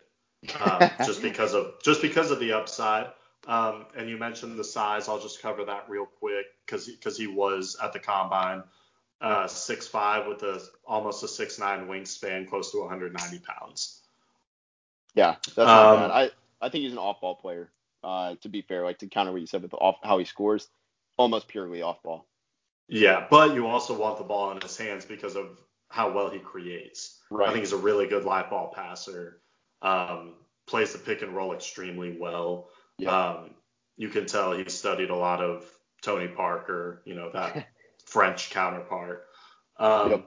um, 0.59 0.89
just 1.05 1.21
because 1.21 1.53
of 1.53 1.73
just 1.83 2.01
because 2.01 2.31
of 2.31 2.39
the 2.39 2.53
upside. 2.53 3.07
Um, 3.47 3.87
and 3.97 4.07
you 4.07 4.17
mentioned 4.17 4.57
the 4.57 4.63
size. 4.63 5.07
I'll 5.07 5.19
just 5.19 5.41
cover 5.41 5.65
that 5.65 5.89
real 5.89 6.05
quick 6.05 6.45
because 6.65 6.87
because 6.87 7.17
he 7.17 7.27
was 7.27 7.75
at 7.81 7.91
the 7.91 7.99
combine, 7.99 8.63
uh, 9.19 9.47
six 9.47 9.87
five 9.87 10.27
with 10.27 10.43
a 10.43 10.61
almost 10.85 11.23
a 11.23 11.27
six 11.27 11.57
nine 11.57 11.87
wingspan, 11.87 12.47
close 12.47 12.71
to 12.71 12.79
190 12.79 13.39
pounds. 13.39 14.01
Yeah, 15.15 15.35
that's 15.43 15.57
not 15.57 15.85
um, 15.85 15.99
bad. 16.01 16.11
I 16.11 16.31
I 16.61 16.69
think 16.69 16.83
he's 16.83 16.93
an 16.93 16.99
off 16.99 17.21
ball 17.21 17.35
player. 17.35 17.69
Uh, 18.03 18.35
to 18.41 18.49
be 18.49 18.61
fair, 18.61 18.83
like 18.83 18.99
to 18.99 19.07
counter 19.07 19.31
what 19.31 19.41
you 19.41 19.47
said 19.47 19.61
with 19.61 19.73
off 19.75 19.97
how 20.03 20.17
he 20.17 20.25
scores, 20.25 20.67
almost 21.17 21.47
purely 21.47 21.81
off 21.81 22.01
ball. 22.03 22.27
Yeah, 22.87 23.27
but 23.29 23.53
you 23.53 23.67
also 23.67 23.97
want 23.97 24.17
the 24.17 24.23
ball 24.23 24.51
in 24.51 24.59
his 24.59 24.75
hands 24.75 25.05
because 25.05 25.35
of 25.35 25.61
how 25.89 26.11
well 26.11 26.29
he 26.29 26.39
creates. 26.39 27.19
Right. 27.29 27.47
I 27.47 27.51
think 27.51 27.63
he's 27.63 27.73
a 27.73 27.77
really 27.77 28.07
good 28.07 28.25
live 28.25 28.49
ball 28.49 28.71
passer. 28.75 29.41
Um, 29.81 30.35
plays 30.67 30.93
the 30.93 30.99
pick 30.99 31.21
and 31.21 31.35
roll 31.35 31.53
extremely 31.53 32.17
well. 32.19 32.69
Yeah. 32.97 33.11
Um, 33.11 33.51
you 33.97 34.09
can 34.09 34.25
tell 34.25 34.53
he 34.53 34.67
studied 34.69 35.09
a 35.09 35.15
lot 35.15 35.41
of 35.41 35.65
Tony 36.01 36.27
Parker, 36.27 37.01
you 37.05 37.13
know, 37.13 37.29
that 37.33 37.67
French 38.05 38.49
counterpart. 38.49 39.25
Um, 39.77 40.11
yep. 40.11 40.25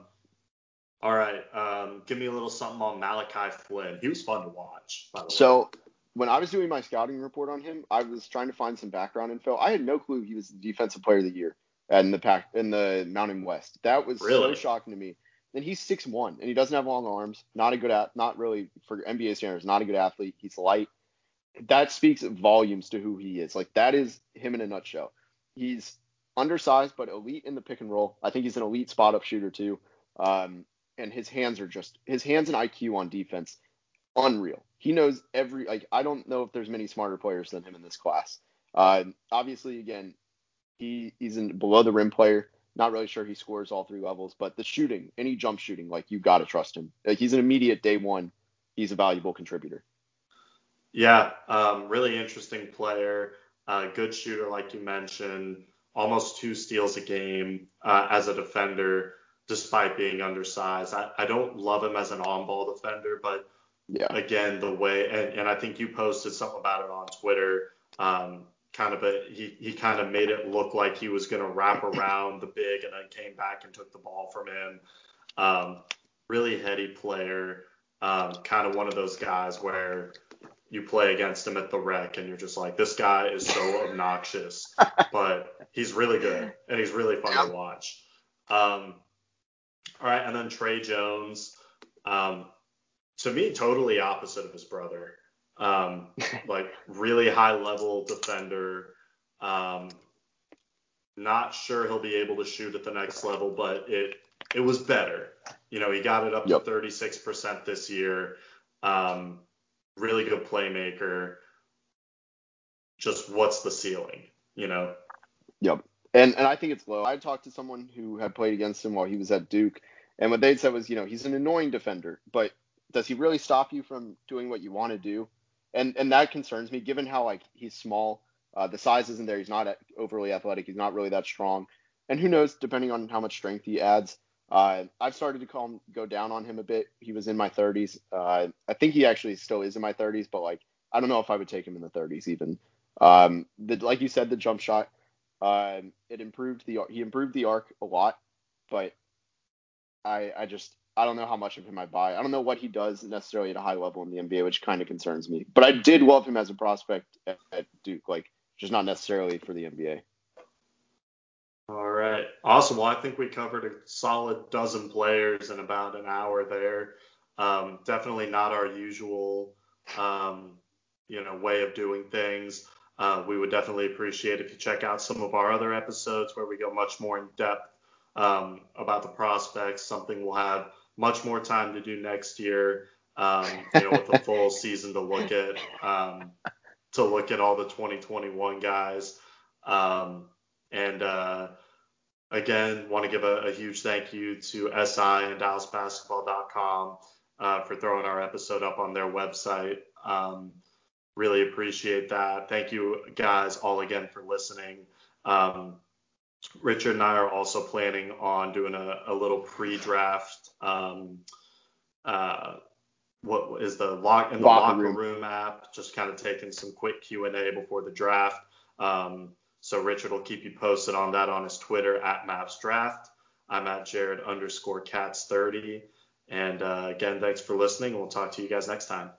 All 1.01 1.15
right. 1.15 1.43
Um, 1.53 2.03
give 2.05 2.17
me 2.17 2.27
a 2.27 2.31
little 2.31 2.49
something 2.49 2.81
on 2.81 2.99
Malachi 2.99 3.51
Flynn. 3.51 3.99
He 4.01 4.07
was 4.07 4.21
fun 4.21 4.43
to 4.43 4.49
watch, 4.49 5.09
So 5.29 5.69
when 6.15 6.29
I 6.29 6.39
was 6.39 6.49
doing 6.49 6.69
my 6.69 6.81
scouting 6.81 7.19
report 7.19 7.49
on 7.49 7.61
him, 7.61 7.83
I 7.91 8.03
was 8.03 8.27
trying 8.27 8.47
to 8.47 8.53
find 8.53 8.79
some 8.79 8.89
background 8.89 9.31
info. 9.31 9.57
I 9.57 9.71
had 9.71 9.85
no 9.85 9.99
clue 9.99 10.21
he 10.21 10.33
was 10.33 10.47
the 10.47 10.57
defensive 10.57 11.03
player 11.03 11.17
of 11.17 11.25
the 11.25 11.29
year 11.29 11.55
in 11.89 12.11
the 12.11 12.19
pack 12.19 12.47
in 12.53 12.71
the 12.71 13.05
Mountain 13.07 13.43
West. 13.43 13.77
That 13.83 14.07
was 14.07 14.21
really? 14.21 14.55
so 14.55 14.59
shocking 14.59 14.93
to 14.93 14.99
me. 14.99 15.15
And 15.53 15.63
he's 15.63 15.79
six 15.79 16.05
one, 16.07 16.37
and 16.39 16.47
he 16.47 16.53
doesn't 16.53 16.75
have 16.75 16.85
long 16.85 17.05
arms. 17.05 17.43
Not 17.53 17.73
a 17.73 17.77
good 17.77 17.91
at, 17.91 18.15
not 18.15 18.37
really 18.37 18.69
for 18.87 19.01
NBA 19.03 19.37
standards. 19.37 19.65
Not 19.65 19.81
a 19.81 19.85
good 19.85 19.95
athlete. 19.95 20.35
He's 20.37 20.57
light. 20.57 20.89
That 21.67 21.91
speaks 21.91 22.21
volumes 22.23 22.89
to 22.89 22.99
who 22.99 23.17
he 23.17 23.39
is. 23.39 23.55
Like 23.55 23.73
that 23.73 23.95
is 23.95 24.19
him 24.33 24.55
in 24.55 24.61
a 24.61 24.67
nutshell. 24.67 25.13
He's 25.53 25.95
undersized 26.37 26.95
but 26.97 27.07
elite 27.07 27.45
in 27.45 27.55
the 27.55 27.61
pick 27.61 27.79
and 27.79 27.89
roll. 27.89 28.17
I 28.21 28.29
think 28.29 28.43
he's 28.43 28.57
an 28.57 28.63
elite 28.63 28.89
spot 28.89 29.15
up 29.15 29.23
shooter 29.23 29.49
too. 29.49 29.79
Um, 30.19 30.65
and 30.97 31.11
his 31.11 31.29
hands 31.29 31.59
are 31.59 31.67
just 31.67 31.99
his 32.05 32.23
hands 32.23 32.49
and 32.49 32.57
IQ 32.57 32.95
on 32.95 33.09
defense, 33.09 33.57
unreal. 34.15 34.63
He 34.85 34.91
knows 34.91 35.19
every 35.33 35.65
like 35.65 35.87
I 35.91 36.03
don't 36.03 36.29
know 36.29 36.43
if 36.43 36.51
there's 36.51 36.69
many 36.69 36.85
smarter 36.85 37.17
players 37.17 37.49
than 37.49 37.63
him 37.63 37.73
in 37.73 37.81
this 37.81 37.97
class. 37.97 38.37
Uh, 38.75 39.05
obviously, 39.31 39.79
again, 39.79 40.13
he 40.77 41.11
he's 41.17 41.37
a 41.37 41.45
below 41.45 41.81
the 41.81 41.91
rim 41.91 42.11
player. 42.11 42.51
Not 42.75 42.91
really 42.91 43.07
sure 43.07 43.25
he 43.25 43.33
scores 43.33 43.71
all 43.71 43.85
three 43.85 44.01
levels, 44.01 44.35
but 44.37 44.55
the 44.55 44.63
shooting, 44.63 45.11
any 45.17 45.37
jump 45.37 45.57
shooting, 45.57 45.89
like 45.89 46.11
you 46.11 46.19
got 46.19 46.37
to 46.37 46.45
trust 46.45 46.77
him. 46.77 46.91
Like 47.03 47.17
he's 47.17 47.33
an 47.33 47.39
immediate 47.39 47.81
day 47.81 47.97
one. 47.97 48.31
He's 48.75 48.91
a 48.91 48.95
valuable 48.95 49.33
contributor. 49.33 49.83
Yeah, 50.93 51.31
um, 51.47 51.89
really 51.89 52.15
interesting 52.15 52.67
player. 52.67 53.31
Uh, 53.67 53.87
good 53.95 54.13
shooter, 54.13 54.49
like 54.49 54.75
you 54.75 54.81
mentioned. 54.81 55.63
Almost 55.95 56.37
two 56.37 56.53
steals 56.53 56.95
a 56.95 57.01
game 57.01 57.69
uh, 57.81 58.05
as 58.11 58.27
a 58.27 58.35
defender, 58.35 59.15
despite 59.47 59.97
being 59.97 60.21
undersized. 60.21 60.93
I, 60.93 61.09
I 61.17 61.25
don't 61.25 61.57
love 61.57 61.83
him 61.83 61.95
as 61.95 62.11
an 62.11 62.21
on-ball 62.21 62.71
defender, 62.71 63.19
but 63.23 63.49
yeah. 63.87 64.07
again, 64.09 64.59
the 64.59 64.73
way 64.73 65.09
and, 65.09 65.39
and 65.39 65.47
I 65.47 65.55
think 65.55 65.79
you 65.79 65.89
posted 65.89 66.33
something 66.33 66.59
about 66.59 66.85
it 66.85 66.91
on 66.91 67.07
Twitter. 67.07 67.69
Um, 67.99 68.43
kind 68.73 68.93
of 68.93 69.03
a 69.03 69.23
he, 69.29 69.55
he 69.59 69.73
kind 69.73 69.99
of 69.99 70.11
made 70.11 70.29
it 70.29 70.49
look 70.49 70.73
like 70.73 70.97
he 70.97 71.07
was 71.07 71.27
going 71.27 71.41
to 71.41 71.47
wrap 71.47 71.83
around 71.83 72.41
the 72.41 72.47
big 72.47 72.83
and 72.83 72.93
then 72.93 73.09
came 73.09 73.35
back 73.35 73.63
and 73.63 73.73
took 73.73 73.91
the 73.91 73.99
ball 73.99 74.29
from 74.31 74.47
him. 74.47 74.79
Um, 75.37 75.83
really 76.27 76.59
heady 76.59 76.87
player, 76.87 77.63
um, 78.01 78.33
kind 78.43 78.67
of 78.67 78.75
one 78.75 78.87
of 78.87 78.95
those 78.95 79.17
guys 79.17 79.61
where 79.61 80.13
you 80.69 80.81
play 80.81 81.13
against 81.13 81.45
him 81.45 81.57
at 81.57 81.69
the 81.69 81.79
rec 81.79 82.17
and 82.17 82.27
you're 82.27 82.37
just 82.37 82.57
like, 82.57 82.75
this 82.77 82.95
guy 82.95 83.27
is 83.27 83.45
so 83.45 83.87
obnoxious, 83.89 84.73
but 85.11 85.67
he's 85.71 85.93
really 85.93 86.19
good 86.19 86.53
and 86.67 86.79
he's 86.79 86.91
really 86.91 87.17
fun 87.21 87.47
to 87.47 87.53
watch. 87.53 88.03
Um, 88.49 88.95
all 90.01 90.09
right, 90.09 90.25
and 90.25 90.35
then 90.35 90.49
Tre 90.49 90.81
Jones, 90.81 91.55
um, 92.05 92.45
to 93.25 93.31
me, 93.31 93.51
totally 93.51 93.99
opposite 93.99 94.45
of 94.45 94.53
his 94.53 94.63
brother. 94.63 95.15
Um, 95.57 96.09
like 96.47 96.67
really 96.87 97.29
high 97.29 97.55
level 97.55 98.05
defender. 98.05 98.93
Um, 99.41 99.89
not 101.17 101.53
sure 101.53 101.87
he'll 101.87 101.99
be 101.99 102.15
able 102.15 102.37
to 102.37 102.45
shoot 102.45 102.75
at 102.75 102.83
the 102.83 102.91
next 102.91 103.23
level, 103.23 103.49
but 103.49 103.85
it 103.89 104.15
it 104.53 104.59
was 104.59 104.77
better. 104.77 105.29
You 105.71 105.79
know, 105.79 105.91
he 105.91 106.01
got 106.01 106.27
it 106.27 106.33
up 106.33 106.47
yep. 106.47 106.63
to 106.63 106.71
36% 106.71 107.65
this 107.65 107.89
year. 107.89 108.37
Um, 108.83 109.39
really 109.97 110.23
good 110.23 110.45
playmaker. 110.45 111.35
Just 112.97 113.29
what's 113.31 113.63
the 113.63 113.71
ceiling? 113.71 114.23
You 114.55 114.67
know. 114.67 114.93
Yep. 115.61 115.83
And 116.13 116.35
and 116.35 116.45
I 116.45 116.55
think 116.55 116.73
it's 116.73 116.87
low. 116.87 117.03
I 117.03 117.17
talked 117.17 117.45
to 117.45 117.51
someone 117.51 117.89
who 117.95 118.17
had 118.17 118.35
played 118.35 118.53
against 118.53 118.85
him 118.85 118.93
while 118.93 119.05
he 119.05 119.17
was 119.17 119.31
at 119.31 119.49
Duke, 119.49 119.81
and 120.19 120.29
what 120.29 120.41
they 120.41 120.55
said 120.57 120.73
was, 120.73 120.89
you 120.89 120.95
know, 120.95 121.05
he's 121.05 121.25
an 121.25 121.33
annoying 121.33 121.71
defender, 121.71 122.21
but 122.31 122.51
does 122.95 123.05
he 123.05 123.13
really 123.13 123.37
stop 123.37 123.71
you 123.71 123.83
from 123.83 124.17
doing 124.27 124.49
what 124.49 124.61
you 124.61 124.71
want 124.71 124.91
to 124.91 124.97
do? 124.97 125.27
and 125.75 125.95
and 125.97 126.11
that 126.11 126.31
concerns 126.31 126.71
me 126.71 126.79
given 126.79 127.05
how 127.05 127.23
like 127.23 127.41
he's 127.53 127.75
small. 127.75 128.23
Uh, 128.55 128.67
the 128.67 128.77
size 128.77 129.09
isn't 129.09 129.27
there. 129.27 129.37
He's 129.37 129.49
not 129.49 129.67
overly 129.97 130.31
athletic. 130.31 130.65
He's 130.65 130.77
not 130.77 130.93
really 130.93 131.09
that 131.09 131.25
strong. 131.25 131.67
And 132.07 132.19
who 132.19 132.29
knows, 132.29 132.55
depending 132.55 132.89
on 132.89 133.09
how 133.09 133.19
much 133.19 133.35
strength 133.35 133.65
he 133.65 133.81
adds. 133.81 134.17
Uh, 134.49 134.85
I've 135.01 135.15
started 135.15 135.39
to 135.39 135.47
call 135.47 135.65
him, 135.65 135.81
go 135.91 136.05
down 136.05 136.31
on 136.31 136.45
him 136.45 136.59
a 136.59 136.63
bit. 136.63 136.87
He 137.01 137.11
was 137.11 137.27
in 137.27 137.35
my 137.35 137.49
30s. 137.49 137.97
Uh, 138.13 138.47
I 138.67 138.73
think 138.73 138.93
he 138.93 139.05
actually 139.05 139.35
still 139.35 139.63
is 139.63 139.75
in 139.75 139.81
my 139.81 139.91
30s, 139.91 140.27
but 140.31 140.41
like 140.41 140.61
I 140.93 141.01
don't 141.01 141.09
know 141.09 141.19
if 141.19 141.29
I 141.29 141.35
would 141.35 141.49
take 141.49 141.67
him 141.67 141.75
in 141.75 141.81
the 141.81 141.89
30s 141.89 142.29
even. 142.29 142.57
Um, 143.01 143.45
the, 143.59 143.75
like 143.75 143.99
you 143.99 144.07
said, 144.07 144.29
the 144.29 144.37
jump 144.37 144.61
shot, 144.61 144.87
uh, 145.41 145.81
it 146.09 146.21
improved 146.21 146.63
the 146.65 146.79
he 146.89 147.01
improved 147.01 147.33
the 147.33 147.45
arc 147.45 147.73
a 147.81 147.85
lot, 147.85 148.17
but 148.71 148.93
I 150.05 150.31
I 150.37 150.45
just 150.45 150.73
I 150.97 151.03
don't 151.03 151.17
know 151.17 151.25
how 151.25 151.35
much 151.35 151.57
of 151.57 151.65
him 151.65 151.77
I 151.77 151.85
buy. 151.85 152.15
I 152.15 152.21
don't 152.21 152.31
know 152.31 152.41
what 152.41 152.57
he 152.57 152.67
does 152.67 153.03
necessarily 153.03 153.49
at 153.49 153.57
a 153.57 153.61
high 153.61 153.73
level 153.73 154.03
in 154.03 154.11
the 154.11 154.17
NBA, 154.17 154.45
which 154.45 154.61
kind 154.61 154.81
of 154.81 154.87
concerns 154.87 155.29
me. 155.29 155.45
But 155.53 155.65
I 155.65 155.73
did 155.73 156.01
love 156.01 156.25
him 156.25 156.37
as 156.37 156.49
a 156.49 156.53
prospect 156.53 157.17
at, 157.27 157.37
at 157.51 157.65
Duke, 157.83 158.07
like 158.07 158.31
just 158.57 158.71
not 158.71 158.85
necessarily 158.85 159.37
for 159.37 159.53
the 159.53 159.65
NBA. 159.65 160.01
All 161.67 161.89
right, 161.89 162.25
awesome. 162.43 162.77
Well, 162.77 162.85
I 162.85 163.01
think 163.01 163.17
we 163.17 163.27
covered 163.27 163.65
a 163.65 163.71
solid 163.85 164.49
dozen 164.51 164.89
players 164.89 165.49
in 165.49 165.59
about 165.59 165.99
an 165.99 166.05
hour 166.05 166.45
there. 166.45 166.93
Um, 167.37 167.79
definitely 167.85 168.29
not 168.29 168.53
our 168.53 168.67
usual, 168.67 169.55
um, 169.97 170.51
you 171.07 171.23
know, 171.23 171.35
way 171.35 171.63
of 171.63 171.73
doing 171.73 172.05
things. 172.11 172.67
Uh, 172.97 173.25
we 173.27 173.37
would 173.37 173.51
definitely 173.51 173.87
appreciate 173.87 174.39
if 174.39 174.51
you 174.51 174.57
check 174.57 174.83
out 174.83 175.01
some 175.01 175.21
of 175.21 175.33
our 175.33 175.51
other 175.51 175.73
episodes 175.73 176.33
where 176.35 176.45
we 176.45 176.57
go 176.57 176.73
much 176.73 177.01
more 177.01 177.17
in 177.17 177.27
depth 177.35 177.67
um, 178.15 178.61
about 178.77 179.01
the 179.01 179.09
prospects. 179.09 179.81
Something 179.81 180.23
we'll 180.23 180.35
have 180.35 180.69
much 180.97 181.25
more 181.25 181.39
time 181.39 181.73
to 181.73 181.81
do 181.81 182.01
next 182.01 182.39
year. 182.39 182.87
Um, 183.17 183.47
you 183.73 183.81
know, 183.81 183.91
with 183.91 184.09
a 184.13 184.19
full 184.25 184.49
season 184.49 184.93
to 184.93 184.99
look 184.99 185.31
at 185.31 185.55
um, 185.81 186.31
to 186.93 187.03
look 187.03 187.31
at 187.31 187.39
all 187.39 187.55
the 187.55 187.65
2021 187.65 188.59
guys. 188.59 189.17
Um, 189.65 190.25
and 190.71 191.01
uh, 191.01 191.49
again, 192.31 192.89
want 192.89 193.05
to 193.05 193.11
give 193.11 193.23
a, 193.23 193.37
a, 193.37 193.51
huge 193.51 193.81
thank 193.81 194.13
you 194.13 194.39
to 194.41 194.69
SI 194.85 195.01
and 195.01 195.39
DallasBasketball.com 195.39 196.97
uh, 197.39 197.61
for 197.61 197.75
throwing 197.75 198.05
our 198.05 198.21
episode 198.21 198.63
up 198.63 198.79
on 198.79 198.93
their 198.93 199.07
website. 199.07 199.77
Um, 200.03 200.51
really 201.15 201.43
appreciate 201.43 202.09
that. 202.09 202.49
Thank 202.49 202.71
you 202.71 203.01
guys 203.15 203.57
all 203.57 203.81
again 203.81 204.07
for 204.11 204.23
listening. 204.23 204.85
Um, 205.23 205.77
Richard 206.61 206.93
and 206.93 207.03
I 207.03 207.15
are 207.15 207.29
also 207.29 207.61
planning 207.61 208.11
on 208.19 208.53
doing 208.53 208.75
a, 208.75 208.99
a 209.07 209.13
little 209.13 209.39
pre-draft. 209.39 210.49
Um, 210.61 211.19
uh, 212.03 212.55
what 213.21 213.61
is 213.61 213.77
the 213.77 213.91
lock 213.91 214.31
in 214.31 214.41
the 214.41 214.45
locker, 214.45 214.77
locker 214.77 214.83
room. 214.83 214.95
room. 214.95 215.23
app? 215.23 215.73
Just 215.73 215.95
kind 215.95 216.09
of 216.09 216.15
taking 216.15 216.51
some 216.51 216.73
quick 216.73 217.01
Q 217.01 217.25
and 217.25 217.35
A 217.35 217.51
before 217.51 217.81
the 217.81 217.91
draft. 217.91 218.39
Um, 218.79 219.29
so 219.61 219.81
Richard 219.81 220.11
will 220.11 220.21
keep 220.21 220.43
you 220.43 220.51
posted 220.59 220.93
on 220.93 221.11
that 221.13 221.29
on 221.29 221.43
his 221.43 221.57
Twitter 221.57 221.99
at 221.99 222.27
Mavs 222.27 222.59
Draft. 222.61 223.09
I'm 223.49 223.67
at 223.67 223.85
Jared 223.85 224.21
underscore 224.21 224.81
Cats 224.81 225.25
30. 225.27 225.83
And 226.27 226.61
uh, 226.61 226.91
again, 226.95 227.19
thanks 227.19 227.41
for 227.41 227.55
listening. 227.55 227.95
We'll 227.95 228.07
talk 228.07 228.31
to 228.33 228.41
you 228.41 228.49
guys 228.49 228.67
next 228.67 228.87
time. 228.87 229.11